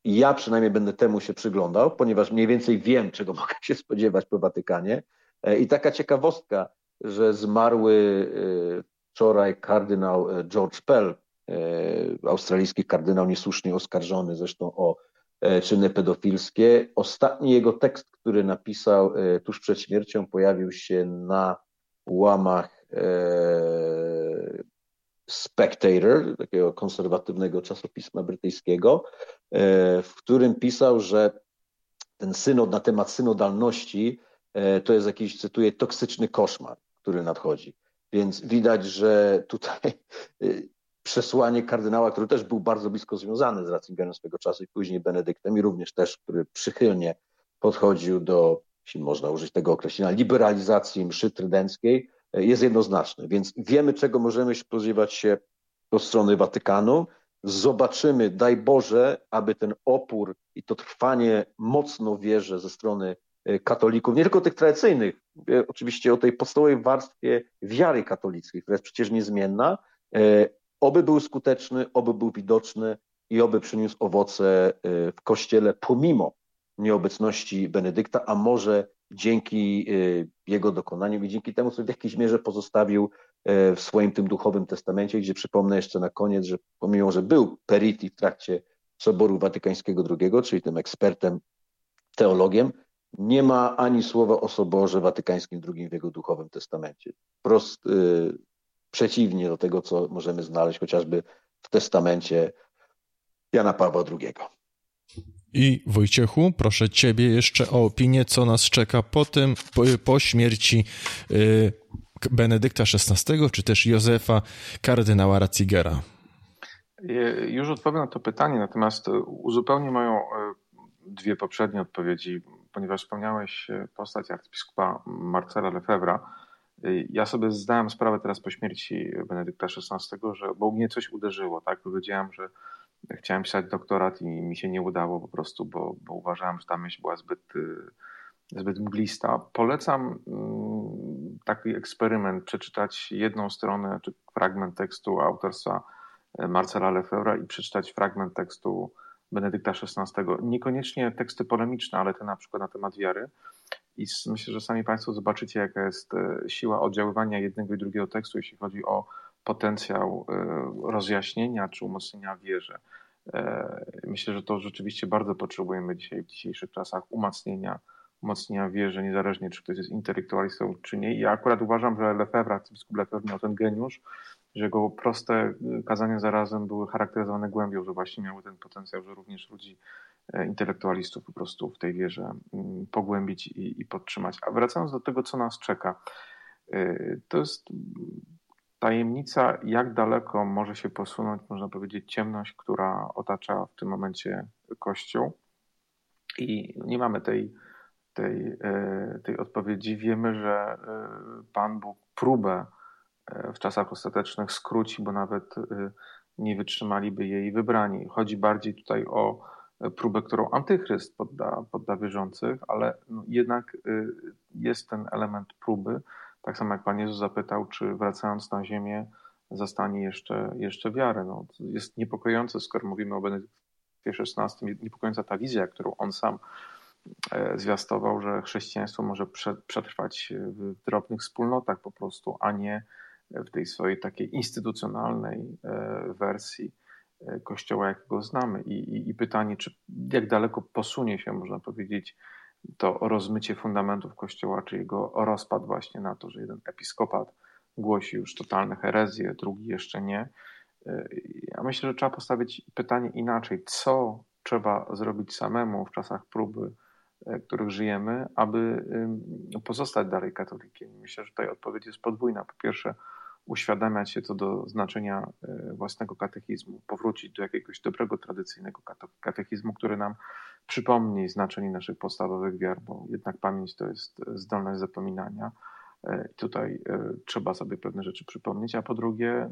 ja 0.03 0.33
przynajmniej 0.33 0.71
będę 0.71 0.93
temu 0.93 1.19
się 1.19 1.33
przyglądał, 1.33 1.95
ponieważ 1.95 2.31
mniej 2.31 2.47
więcej 2.47 2.79
wiem, 2.79 3.11
czego 3.11 3.33
mogę 3.41 3.55
się 3.61 3.75
spodziewać 3.75 4.25
po 4.25 4.39
Watykanie. 4.39 5.03
E, 5.43 5.59
I 5.59 5.67
taka 5.67 5.91
ciekawostka, 5.91 6.69
że 7.01 7.33
zmarły 7.33 7.93
e, 8.85 8.99
wczoraj 9.20 9.59
kardynał 9.61 10.39
e, 10.39 10.43
George 10.43 10.82
Pell, 10.82 11.15
australijski 12.28 12.86
kardynał 12.86 13.26
niesłusznie 13.26 13.76
oskarżony 13.76 14.36
zresztą 14.36 14.76
o 14.76 14.97
czyny 15.63 15.89
pedofilskie. 15.89 16.88
Ostatni 16.95 17.51
jego 17.51 17.74
tekst, 17.74 18.11
który 18.11 18.43
napisał 18.43 19.13
tuż 19.43 19.59
przed 19.59 19.80
śmiercią, 19.80 20.28
pojawił 20.28 20.72
się 20.72 21.05
na 21.05 21.57
łamach 22.09 22.86
Spectator, 25.30 26.38
takiego 26.38 26.74
konserwatywnego 26.74 27.61
czasopisma 27.61 28.24
brytyjskiego, 28.24 29.03
e, 29.51 30.01
w 30.01 30.15
którym 30.15 30.55
pisał, 30.55 30.99
że 30.99 31.39
ten 32.17 32.34
synod 32.34 32.72
na 32.72 32.80
temat 32.80 33.11
synodalności 33.11 34.20
e, 34.53 34.82
to 34.82 34.93
jest 34.93 35.07
jakiś, 35.07 35.41
cytuję, 35.41 35.72
toksyczny 35.72 36.28
koszmar, 36.28 36.78
który 37.01 37.24
nadchodzi. 37.24 37.74
Więc 38.14 38.41
widać, 38.41 38.86
że 38.86 39.43
tutaj 39.47 39.91
e, 40.41 40.45
przesłanie 41.03 41.64
kardynała, 41.64 42.12
który 42.12 42.28
też 42.28 42.43
był 42.43 42.60
bardzo 42.60 42.89
blisko 42.89 43.18
związany 43.18 43.66
z 43.66 43.70
Ratzingerem 43.70 44.14
swego 44.14 44.38
czasu 44.38 44.64
i 44.64 44.68
później 44.68 44.99
Benedyktem 44.99 45.57
i 45.57 45.62
również 45.62 45.93
też, 45.93 46.18
który 46.18 46.45
przychylnie 46.45 47.16
podchodził 47.60 48.20
do, 48.20 48.62
jeśli 48.86 49.01
można 49.01 49.30
użyć 49.30 49.51
tego 49.51 49.72
określenia, 49.72 50.12
liberalizacji 50.12 51.05
mszy 51.05 51.32
trydenckiej, 51.32 52.10
jest 52.34 52.64
jednoznaczny. 52.64 53.28
Więc 53.28 53.53
wiemy, 53.57 53.93
czego 53.93 54.20
możemy 54.20 54.55
spodziewać 54.55 55.14
się 55.14 55.38
po 55.89 55.99
strony 55.99 56.38
Watykanu. 56.38 57.07
Zobaczymy, 57.43 58.30
daj 58.30 58.57
Boże, 58.57 59.22
aby 59.32 59.55
ten 59.55 59.74
opór 59.86 60.36
i 60.55 60.64
to 60.64 60.76
trwanie 60.76 61.45
mocno 61.57 62.18
wierzę 62.18 62.60
ze 62.60 62.70
strony 62.70 63.16
katolików, 63.64 64.16
nie 64.16 64.24
tylko 64.24 64.41
tych 64.41 64.54
tradycyjnych, 64.54 65.22
mówię 65.36 65.64
oczywiście 65.68 66.14
o 66.14 66.18
tej 66.18 66.34
podstawowej 66.34 66.82
warstwie 66.82 67.43
wiary 67.62 68.04
katolickiej, 68.04 68.62
która 68.62 68.74
jest 68.74 68.84
przecież 68.84 69.12
niezmienna, 69.12 69.78
e, 70.16 70.50
oby 70.82 71.04
był 71.04 71.20
skuteczny, 71.20 71.86
oby 71.93 72.14
był 72.14 72.32
widoczny 72.32 72.97
i 73.30 73.41
oby 73.41 73.60
przyniósł 73.60 73.95
owoce 74.00 74.74
e, 74.84 75.12
w 75.12 75.22
Kościele 75.24 75.74
pomimo 75.74 76.34
nieobecności 76.78 77.70
Benedykta, 77.70 78.26
a 78.26 78.36
może 78.36 78.88
dzięki 79.12 79.88
jego 80.47 80.72
dokonaniom 80.72 81.26
i 81.26 81.30
dzięki 81.30 81.54
temu, 81.54 81.72
co 81.72 81.84
w 81.84 81.88
jakiejś 81.88 82.18
mierze 82.18 82.39
pozostawił 82.39 83.10
e, 83.45 83.76
w 83.76 83.82
swoim 83.82 84.12
tym 84.12 84.28
duchowym 84.28 84.66
testamencie, 84.66 85.20
gdzie 85.20 85.34
przypomnę 85.34 85.76
jeszcze 85.76 86.00
na 86.00 86.10
koniec, 86.10 86.45
że 86.45 86.58
pomimo, 86.80 87.12
że 87.12 87.22
był 87.22 87.58
periti 87.66 88.10
w 88.10 88.16
trakcie 88.16 88.62
Soboru 88.97 89.39
Watykańskiego 89.39 90.04
II, 90.20 90.32
czyli 90.43 90.62
tym 90.62 90.78
ekspertem, 90.78 91.39
teologiem, 92.16 92.72
nie 93.18 93.43
ma 93.43 93.78
ani 93.78 94.03
słowa 94.03 94.41
o 94.41 94.47
Soborze 94.47 95.01
Watykańskim 95.01 95.62
II 95.76 95.89
w 95.89 95.93
jego 95.93 96.12
duchowym 96.12 96.49
testamencie. 96.49 97.12
Prost, 97.41 97.86
y, 97.86 98.38
przeciwnie 98.91 99.47
do 99.47 99.57
tego, 99.57 99.82
co 99.82 100.07
możemy 100.12 100.43
znaleźć 100.43 100.80
chociażby 100.80 101.24
w 101.62 101.70
testamencie 101.70 102.51
Jana 103.53 103.74
Pawła 103.74 104.03
II. 104.12 104.34
I 105.53 105.84
Wojciechu, 105.88 106.51
proszę 106.57 106.89
Ciebie 106.89 107.30
jeszcze 107.30 107.70
o 107.70 107.86
opinię, 107.86 108.26
co 108.26 108.45
nas 108.45 108.62
czeka 108.62 109.03
po 109.03 109.26
tym, 109.26 109.55
po, 109.76 109.84
po 110.05 110.20
śmierci 110.20 110.86
y, 111.32 111.74
Benedykta 112.32 112.84
XVI, 112.84 113.49
czy 113.51 113.64
też 113.64 113.86
Józefa, 113.86 114.41
kardynała 114.82 115.39
Ratzigera. 115.39 116.01
Już 117.47 117.70
odpowiem 117.70 118.01
na 118.01 118.07
to 118.07 118.20
pytanie, 118.20 118.60
natomiast 118.60 119.07
uzupełnię 119.26 119.91
moją 119.91 120.20
dwie 121.05 121.36
poprzednie 121.36 121.82
odpowiedzi, 121.82 122.41
ponieważ 122.80 123.03
wspomniałeś 123.03 123.69
e, 123.69 123.88
postać 123.95 124.32
arcybiskupa 124.32 125.03
Marcela 125.05 125.69
Lefebvra. 125.69 126.19
E, 126.84 126.89
ja 127.09 127.25
sobie 127.25 127.51
zdałem 127.51 127.89
sprawę 127.89 128.19
teraz 128.19 128.39
po 128.39 128.49
śmierci 128.49 129.11
Benedykta 129.30 129.65
XVI, 129.65 130.17
że 130.34 130.47
bo 130.57 130.71
mnie 130.71 130.89
coś 130.89 131.09
uderzyło, 131.09 131.61
tak? 131.61 131.82
Powiedziałem, 131.82 132.34
że 132.34 132.49
chciałem 133.11 133.43
pisać 133.43 133.65
doktorat 133.65 134.21
i 134.21 134.25
mi 134.25 134.57
się 134.57 134.69
nie 134.69 134.82
udało 134.82 135.19
po 135.19 135.27
prostu, 135.27 135.65
bo, 135.65 135.95
bo 136.01 136.13
uważałem, 136.13 136.59
że 136.59 136.65
ta 136.65 136.77
myśl 136.77 137.01
była 137.01 137.15
zbyt, 137.15 137.55
y, 137.55 137.75
zbyt 138.51 138.80
mglista. 138.80 139.39
Polecam 139.53 140.19
mm, 140.27 141.38
taki 141.45 141.69
eksperyment, 141.75 142.43
przeczytać 142.43 143.11
jedną 143.11 143.49
stronę 143.49 143.99
czy 144.03 144.13
fragment 144.34 144.77
tekstu 144.77 145.19
autorstwa 145.21 145.84
e, 146.38 146.47
Marcela 146.47 146.91
Lefebvra 146.91 147.38
i 147.38 147.47
przeczytać 147.47 147.93
fragment 147.93 148.34
tekstu 148.34 148.93
Benedykta 149.32 149.71
XVI. 149.71 150.23
Niekoniecznie 150.41 151.11
teksty 151.11 151.45
polemiczne, 151.45 151.99
ale 151.99 152.13
te 152.13 152.25
na 152.25 152.36
przykład 152.36 152.61
na 152.61 152.67
temat 152.67 152.97
wiary. 152.97 153.30
I 153.97 154.05
myślę, 154.27 154.53
że 154.53 154.61
sami 154.61 154.84
Państwo 154.84 155.13
zobaczycie, 155.13 155.59
jaka 155.59 155.86
jest 155.86 156.13
e, 156.13 156.49
siła 156.49 156.82
oddziaływania 156.82 157.39
jednego 157.39 157.73
i 157.73 157.77
drugiego 157.77 158.07
tekstu, 158.07 158.38
jeśli 158.38 158.57
chodzi 158.57 158.86
o 158.86 159.07
potencjał 159.43 160.25
e, 160.30 160.91
rozjaśnienia 160.91 161.67
czy 161.67 161.86
umocnienia 161.86 162.38
wierze. 162.38 162.80
Myślę, 164.03 164.34
że 164.34 164.43
to 164.43 164.59
rzeczywiście 164.59 165.07
bardzo 165.07 165.36
potrzebujemy 165.36 165.95
dzisiaj 165.95 166.23
w 166.23 166.25
dzisiejszych 166.25 166.71
czasach 166.71 167.03
umacnienia, 167.09 167.80
umocnienia 168.21 168.69
wierzy, 168.69 169.03
niezależnie 169.03 169.49
czy 169.49 169.63
ktoś 169.63 169.77
jest 169.77 169.89
intelektualistą 169.89 170.75
czy 170.82 170.97
nie. 170.97 171.19
ja 171.19 171.32
akurat 171.32 171.61
uważam, 171.61 171.97
że 171.97 172.13
Lefebvre, 172.13 172.55
arcybiskup 172.55 172.97
Lefebvre 172.97 173.30
miał 173.30 173.39
ten 173.39 173.55
geniusz, 173.55 174.01
że 174.56 174.64
jego 174.64 174.89
proste 174.89 175.54
kazania 175.86 176.20
zarazem 176.20 176.68
były 176.68 176.88
charakteryzowane 176.88 177.50
głębią, 177.50 177.84
że 177.84 177.93
właśnie 177.93 178.24
miały 178.24 178.43
ten 178.43 178.58
potencjał, 178.58 179.04
że 179.04 179.14
również 179.14 179.50
ludzi 179.50 179.80
e, 180.34 180.45
intelektualistów 180.45 181.24
po 181.24 181.34
prostu 181.34 181.70
w 181.70 181.78
tej 181.78 181.93
wierze 181.93 182.32
mm, 182.54 182.86
pogłębić 182.91 183.47
i, 183.47 183.82
i 183.82 183.86
podtrzymać. 183.86 184.38
A 184.47 184.52
wracając 184.52 184.91
do 184.91 185.00
tego, 185.00 185.24
co 185.24 185.38
nas 185.38 185.60
czeka, 185.60 186.02
to 187.28 187.38
jest 187.38 187.70
tajemnica, 188.80 189.58
jak 189.64 189.93
daleko 189.93 190.45
może 190.45 190.76
się 190.76 190.89
posunąć, 190.89 191.41
można 191.50 191.70
powiedzieć, 191.70 192.14
ciemność, 192.14 192.54
która 192.54 193.10
otacza 193.16 193.66
w 193.66 193.76
tym 193.76 193.89
momencie 193.89 194.47
Kościół. 194.80 195.34
I 196.38 196.80
nie 196.86 196.97
mamy 196.97 197.21
tej, 197.21 197.54
tej, 198.13 198.58
e, 198.62 199.20
tej 199.24 199.38
odpowiedzi. 199.38 199.97
Wiemy, 199.97 200.36
że 200.36 200.58
e, 200.58 200.78
Pan 201.54 201.80
Bóg 201.80 201.97
próbę 202.16 202.51
e, 202.51 202.66
w 203.54 203.60
czasach 203.60 203.92
ostatecznych 203.92 204.51
skróci, 204.51 205.04
bo 205.04 205.12
nawet 205.12 205.56
nie 206.38 206.56
wytrzymaliby 206.56 207.28
jej 207.28 207.51
wybrani. 207.51 208.08
Chodzi 208.10 208.38
bardziej 208.38 208.76
tutaj 208.76 209.06
o 209.06 209.39
próbę, 209.96 210.22
którą 210.22 210.50
antychryst 210.50 211.18
podda, 211.18 211.64
podda 211.72 211.97
wierzących, 211.97 212.60
ale 212.68 212.97
no 213.10 213.24
jednak 213.28 213.78
jest 214.56 214.89
ten 214.89 215.06
element 215.12 215.54
próby, 215.66 216.01
tak 216.42 216.58
samo 216.58 216.74
jak 216.74 216.84
Pan 216.84 217.00
Jezus 217.00 217.18
zapytał, 217.18 217.66
czy 217.66 217.96
wracając 217.96 218.51
na 218.51 218.66
ziemię 218.66 219.06
zastanie 219.51 220.04
jeszcze, 220.04 220.51
jeszcze 220.58 220.92
wiarę. 220.92 221.26
No, 221.26 221.46
jest 221.60 221.97
niepokojące, 221.97 222.60
skoro 222.60 222.88
mówimy 222.88 223.16
o 223.16 223.22
Benedykcie 223.22 223.51
XVI, 224.06 224.66
niepokojąca 224.84 225.24
ta 225.24 225.38
wizja, 225.38 225.68
którą 225.68 225.96
on 225.97 226.12
sam 226.12 226.39
e, 227.32 227.58
zwiastował, 227.58 228.22
że 228.22 228.42
chrześcijaństwo 228.42 229.04
może 229.04 229.28
przetrwać 229.68 230.34
w 230.39 230.76
drobnych 230.86 231.20
wspólnotach 231.20 231.80
po 231.80 231.92
prostu, 231.92 232.38
a 232.39 232.51
nie 232.51 232.84
w 233.32 233.51
tej 233.51 233.66
swojej 233.66 234.00
takiej 234.00 234.36
instytucjonalnej 234.36 235.58
e, 235.64 236.14
wersji 236.20 236.72
e, 237.28 237.39
Kościoła, 237.39 237.88
jakiego 237.88 238.22
znamy. 238.22 238.62
I, 238.62 238.74
i, 238.74 239.10
I, 239.10 239.14
pytanie, 239.14 239.58
czy 239.58 239.72
jak 240.14 240.28
daleko 240.28 240.62
posunie 240.62 241.20
się, 241.20 241.34
można 241.34 241.60
powiedzieć, 241.60 242.18
to 242.78 242.97
rozmycie 243.01 243.56
fundamentów 243.56 244.16
Kościoła, 244.16 244.62
czy 244.62 244.78
jego 244.78 245.12
rozpad 245.16 245.66
właśnie 245.66 246.01
na 246.01 246.16
to, 246.16 246.30
że 246.30 246.42
jeden 246.42 246.60
episkopat 246.66 247.36
głosi 247.78 248.18
już 248.18 248.36
totalne 248.36 248.76
herezje, 248.76 249.36
drugi 249.42 249.66
jeszcze 249.66 250.01
nie. 250.01 250.30
Ja 251.58 251.64
myślę, 251.64 251.89
że 251.89 251.96
trzeba 251.96 252.10
postawić 252.10 252.62
pytanie 252.74 253.12
inaczej. 253.14 253.64
Co 253.66 254.24
trzeba 254.43 254.96
zrobić 254.96 255.36
samemu 255.36 255.86
w 255.86 255.92
czasach 255.92 256.26
próby 256.26 256.72
których 257.47 257.70
żyjemy, 257.70 258.26
aby 258.36 258.86
pozostać 259.64 260.08
dalej 260.08 260.34
katolikiem. 260.34 260.89
Myślę, 261.01 261.26
że 261.26 261.30
tutaj 261.30 261.50
odpowiedź 261.50 261.86
jest 261.86 262.01
podwójna. 262.01 262.46
Po 262.46 262.54
pierwsze, 262.64 262.96
uświadamiać 263.50 264.12
się 264.12 264.21
co 264.21 264.36
do 264.36 264.70
znaczenia 264.70 265.30
własnego 265.74 266.16
katechizmu, 266.16 266.82
powrócić 266.88 267.34
do 267.34 267.43
jakiegoś 267.43 267.82
dobrego, 267.82 268.17
tradycyjnego 268.17 268.82
katechizmu, 269.20 269.74
który 269.74 269.97
nam 269.97 270.16
przypomni 270.67 271.30
znaczenie 271.30 271.71
naszych 271.71 271.97
podstawowych 271.97 272.58
wiar, 272.58 272.82
bo 272.82 273.05
jednak 273.09 273.38
pamięć 273.38 273.76
to 273.76 273.88
jest 273.88 274.21
zdolność 274.34 274.80
zapominania. 274.80 275.51
Tutaj 276.36 276.84
trzeba 277.26 277.54
sobie 277.54 277.78
pewne 277.78 278.04
rzeczy 278.04 278.26
przypomnieć, 278.26 278.76
a 278.76 278.82
po 278.82 278.96
drugie 278.96 279.50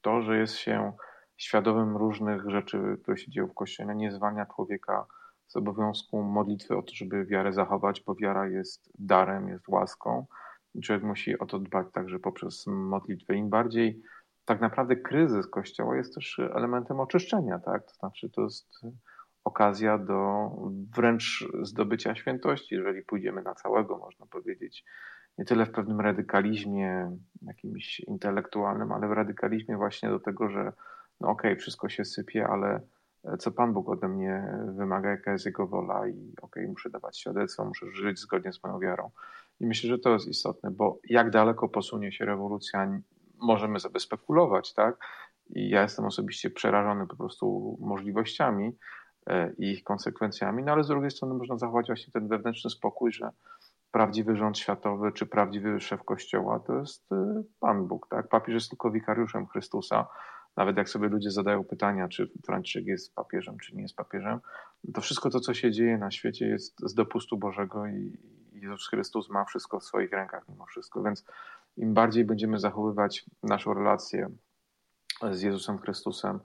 to, 0.00 0.22
że 0.22 0.38
jest 0.38 0.54
się 0.54 0.92
świadomym 1.36 1.96
różnych 1.96 2.50
rzeczy, 2.50 2.98
które 3.02 3.18
się 3.18 3.30
dzieją 3.30 3.46
w 3.46 3.54
Kościele, 3.54 3.96
nie 3.96 4.12
zwalnia 4.12 4.46
człowieka 4.46 5.06
z 5.46 5.56
obowiązku 5.56 6.22
modlitwy 6.22 6.76
o 6.76 6.82
to, 6.82 6.94
żeby 6.94 7.24
wiarę 7.24 7.52
zachować, 7.52 8.02
bo 8.06 8.14
wiara 8.14 8.48
jest 8.48 8.90
darem, 8.98 9.48
jest 9.48 9.68
łaską. 9.68 10.26
Człowiek 10.82 11.04
musi 11.04 11.38
o 11.38 11.46
to 11.46 11.58
dbać 11.58 11.86
także 11.92 12.18
poprzez 12.18 12.66
modlitwę. 12.66 13.34
Im 13.34 13.50
bardziej 13.50 14.02
tak 14.44 14.60
naprawdę 14.60 14.96
kryzys 14.96 15.46
Kościoła 15.46 15.96
jest 15.96 16.14
też 16.14 16.38
elementem 16.38 17.00
oczyszczenia, 17.00 17.58
tak? 17.58 17.86
To 17.86 17.94
znaczy 17.94 18.30
to 18.30 18.42
jest 18.42 18.80
okazja 19.44 19.98
do 19.98 20.50
wręcz 20.96 21.48
zdobycia 21.62 22.14
świętości, 22.14 22.74
jeżeli 22.74 23.02
pójdziemy 23.02 23.42
na 23.42 23.54
całego, 23.54 23.98
można 23.98 24.26
powiedzieć, 24.26 24.84
nie 25.38 25.44
tyle 25.44 25.66
w 25.66 25.70
pewnym 25.70 26.00
radykalizmie 26.00 27.16
jakimś 27.42 28.00
intelektualnym, 28.00 28.92
ale 28.92 29.08
w 29.08 29.12
radykalizmie 29.12 29.76
właśnie 29.76 30.08
do 30.08 30.20
tego, 30.20 30.50
że 30.50 30.72
no 31.20 31.28
okej, 31.28 31.52
okay, 31.52 31.60
wszystko 31.60 31.88
się 31.88 32.04
sypie, 32.04 32.46
ale 32.46 32.80
co 33.38 33.50
Pan 33.50 33.72
Bóg 33.72 33.88
ode 33.88 34.08
mnie 34.08 34.58
wymaga, 34.76 35.10
jaka 35.10 35.32
jest 35.32 35.46
Jego 35.46 35.66
wola 35.66 36.08
i 36.08 36.12
okej, 36.12 36.34
okay, 36.42 36.68
muszę 36.68 36.90
dawać 36.90 37.18
świadectwo, 37.18 37.64
muszę 37.64 37.86
żyć 37.90 38.18
zgodnie 38.18 38.52
z 38.52 38.62
moją 38.62 38.78
wiarą. 38.78 39.10
I 39.60 39.66
myślę, 39.66 39.90
że 39.90 39.98
to 39.98 40.10
jest 40.10 40.28
istotne, 40.28 40.70
bo 40.70 40.98
jak 41.04 41.30
daleko 41.30 41.68
posunie 41.68 42.12
się 42.12 42.24
rewolucja, 42.24 43.00
możemy 43.38 43.80
sobie 43.80 44.00
spekulować, 44.00 44.72
tak? 44.72 44.96
I 45.50 45.68
ja 45.68 45.82
jestem 45.82 46.04
osobiście 46.04 46.50
przerażony 46.50 47.06
po 47.06 47.16
prostu 47.16 47.78
możliwościami 47.80 48.76
e, 49.26 49.52
i 49.58 49.72
ich 49.72 49.84
konsekwencjami, 49.84 50.62
no 50.62 50.72
ale 50.72 50.84
z 50.84 50.88
drugiej 50.88 51.10
strony 51.10 51.34
można 51.34 51.58
zachować 51.58 51.86
właśnie 51.86 52.12
ten 52.12 52.28
wewnętrzny 52.28 52.70
spokój, 52.70 53.12
że 53.12 53.30
prawdziwy 53.90 54.36
rząd 54.36 54.58
światowy 54.58 55.12
czy 55.12 55.26
prawdziwy 55.26 55.80
szef 55.80 56.04
kościoła 56.04 56.60
to 56.60 56.78
jest 56.78 57.12
e, 57.12 57.42
Pan 57.60 57.86
Bóg, 57.86 58.08
tak? 58.10 58.28
Papież 58.28 58.54
jest 58.54 58.70
tylko 58.70 58.90
wikariuszem 58.90 59.46
Chrystusa, 59.46 60.06
nawet 60.56 60.76
jak 60.76 60.88
sobie 60.88 61.08
ludzie 61.08 61.30
zadają 61.30 61.64
pytania, 61.64 62.08
czy 62.08 62.30
Franciszek 62.46 62.86
jest 62.86 63.14
papieżem, 63.14 63.58
czy 63.58 63.76
nie 63.76 63.82
jest 63.82 63.96
papieżem, 63.96 64.40
to 64.94 65.00
wszystko 65.00 65.30
to, 65.30 65.40
co 65.40 65.54
się 65.54 65.72
dzieje 65.72 65.98
na 65.98 66.10
świecie 66.10 66.46
jest 66.46 66.80
z 66.80 66.94
dopustu 66.94 67.36
Bożego 67.38 67.86
i 67.86 68.18
Jezus 68.62 68.88
Chrystus 68.88 69.30
ma 69.30 69.44
wszystko 69.44 69.80
w 69.80 69.84
swoich 69.84 70.12
rękach 70.12 70.48
mimo 70.48 70.66
wszystko. 70.66 71.02
Więc 71.02 71.24
im 71.76 71.94
bardziej 71.94 72.24
będziemy 72.24 72.58
zachowywać 72.58 73.24
naszą 73.42 73.74
relację 73.74 74.30
z 75.30 75.42
Jezusem 75.42 75.78
Chrystusem, 75.78 76.40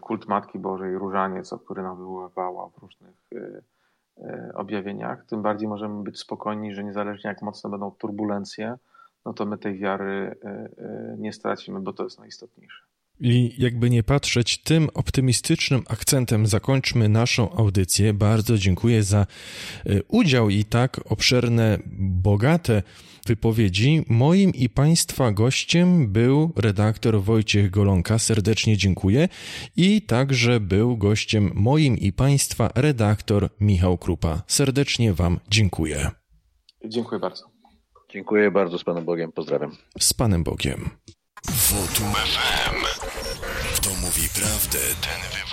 kult 0.00 0.28
Matki 0.28 0.58
Bożej, 0.58 0.98
różaniec, 0.98 1.52
o 1.52 1.58
który 1.58 1.82
nawoływała 1.82 2.68
w 2.68 2.78
różnych 2.78 3.14
e, 3.34 3.62
e, 4.18 4.52
objawieniach, 4.54 5.24
tym 5.24 5.42
bardziej 5.42 5.68
możemy 5.68 6.02
być 6.02 6.18
spokojni, 6.18 6.74
że 6.74 6.84
niezależnie 6.84 7.28
jak 7.28 7.42
mocno 7.42 7.70
będą 7.70 7.90
turbulencje, 7.90 8.78
no 9.24 9.32
to 9.32 9.46
my 9.46 9.58
tej 9.58 9.78
wiary 9.78 10.36
e, 10.44 10.68
nie 11.18 11.32
stracimy, 11.32 11.80
bo 11.80 11.92
to 11.92 12.04
jest 12.04 12.18
najistotniejsze. 12.18 12.84
I 13.20 13.54
jakby 13.58 13.90
nie 13.90 14.02
patrzeć, 14.02 14.58
tym 14.58 14.88
optymistycznym 14.94 15.82
akcentem 15.88 16.46
zakończmy 16.46 17.08
naszą 17.08 17.52
audycję. 17.52 18.12
Bardzo 18.12 18.58
dziękuję 18.58 19.02
za 19.02 19.26
e, 19.86 20.02
udział 20.02 20.50
i 20.50 20.64
tak 20.64 21.00
obszerne, 21.04 21.78
bogate 21.98 22.82
wypowiedzi. 23.26 24.04
Moim 24.08 24.54
i 24.54 24.68
Państwa 24.68 25.32
gościem 25.32 26.12
był 26.12 26.52
redaktor 26.56 27.22
Wojciech 27.22 27.70
Golonka. 27.70 28.18
Serdecznie 28.18 28.76
dziękuję. 28.76 29.28
I 29.76 30.02
także 30.02 30.60
był 30.60 30.96
gościem 30.96 31.50
moim 31.54 31.98
i 31.98 32.12
Państwa 32.12 32.70
redaktor 32.74 33.48
Michał 33.60 33.98
Krupa. 33.98 34.42
Serdecznie 34.46 35.14
Wam 35.14 35.40
dziękuję. 35.48 36.10
Dziękuję 36.84 37.20
bardzo. 37.20 37.44
Dziękuję 38.12 38.50
bardzo 38.50 38.78
z 38.78 38.84
Panem 38.84 39.04
Bogiem. 39.04 39.32
Pozdrawiam. 39.32 39.76
Z 40.00 40.14
Panem 40.14 40.44
Bogiem. 40.44 40.90
Wotum 41.46 42.12
FM. 42.14 42.87
Kto 44.38 45.47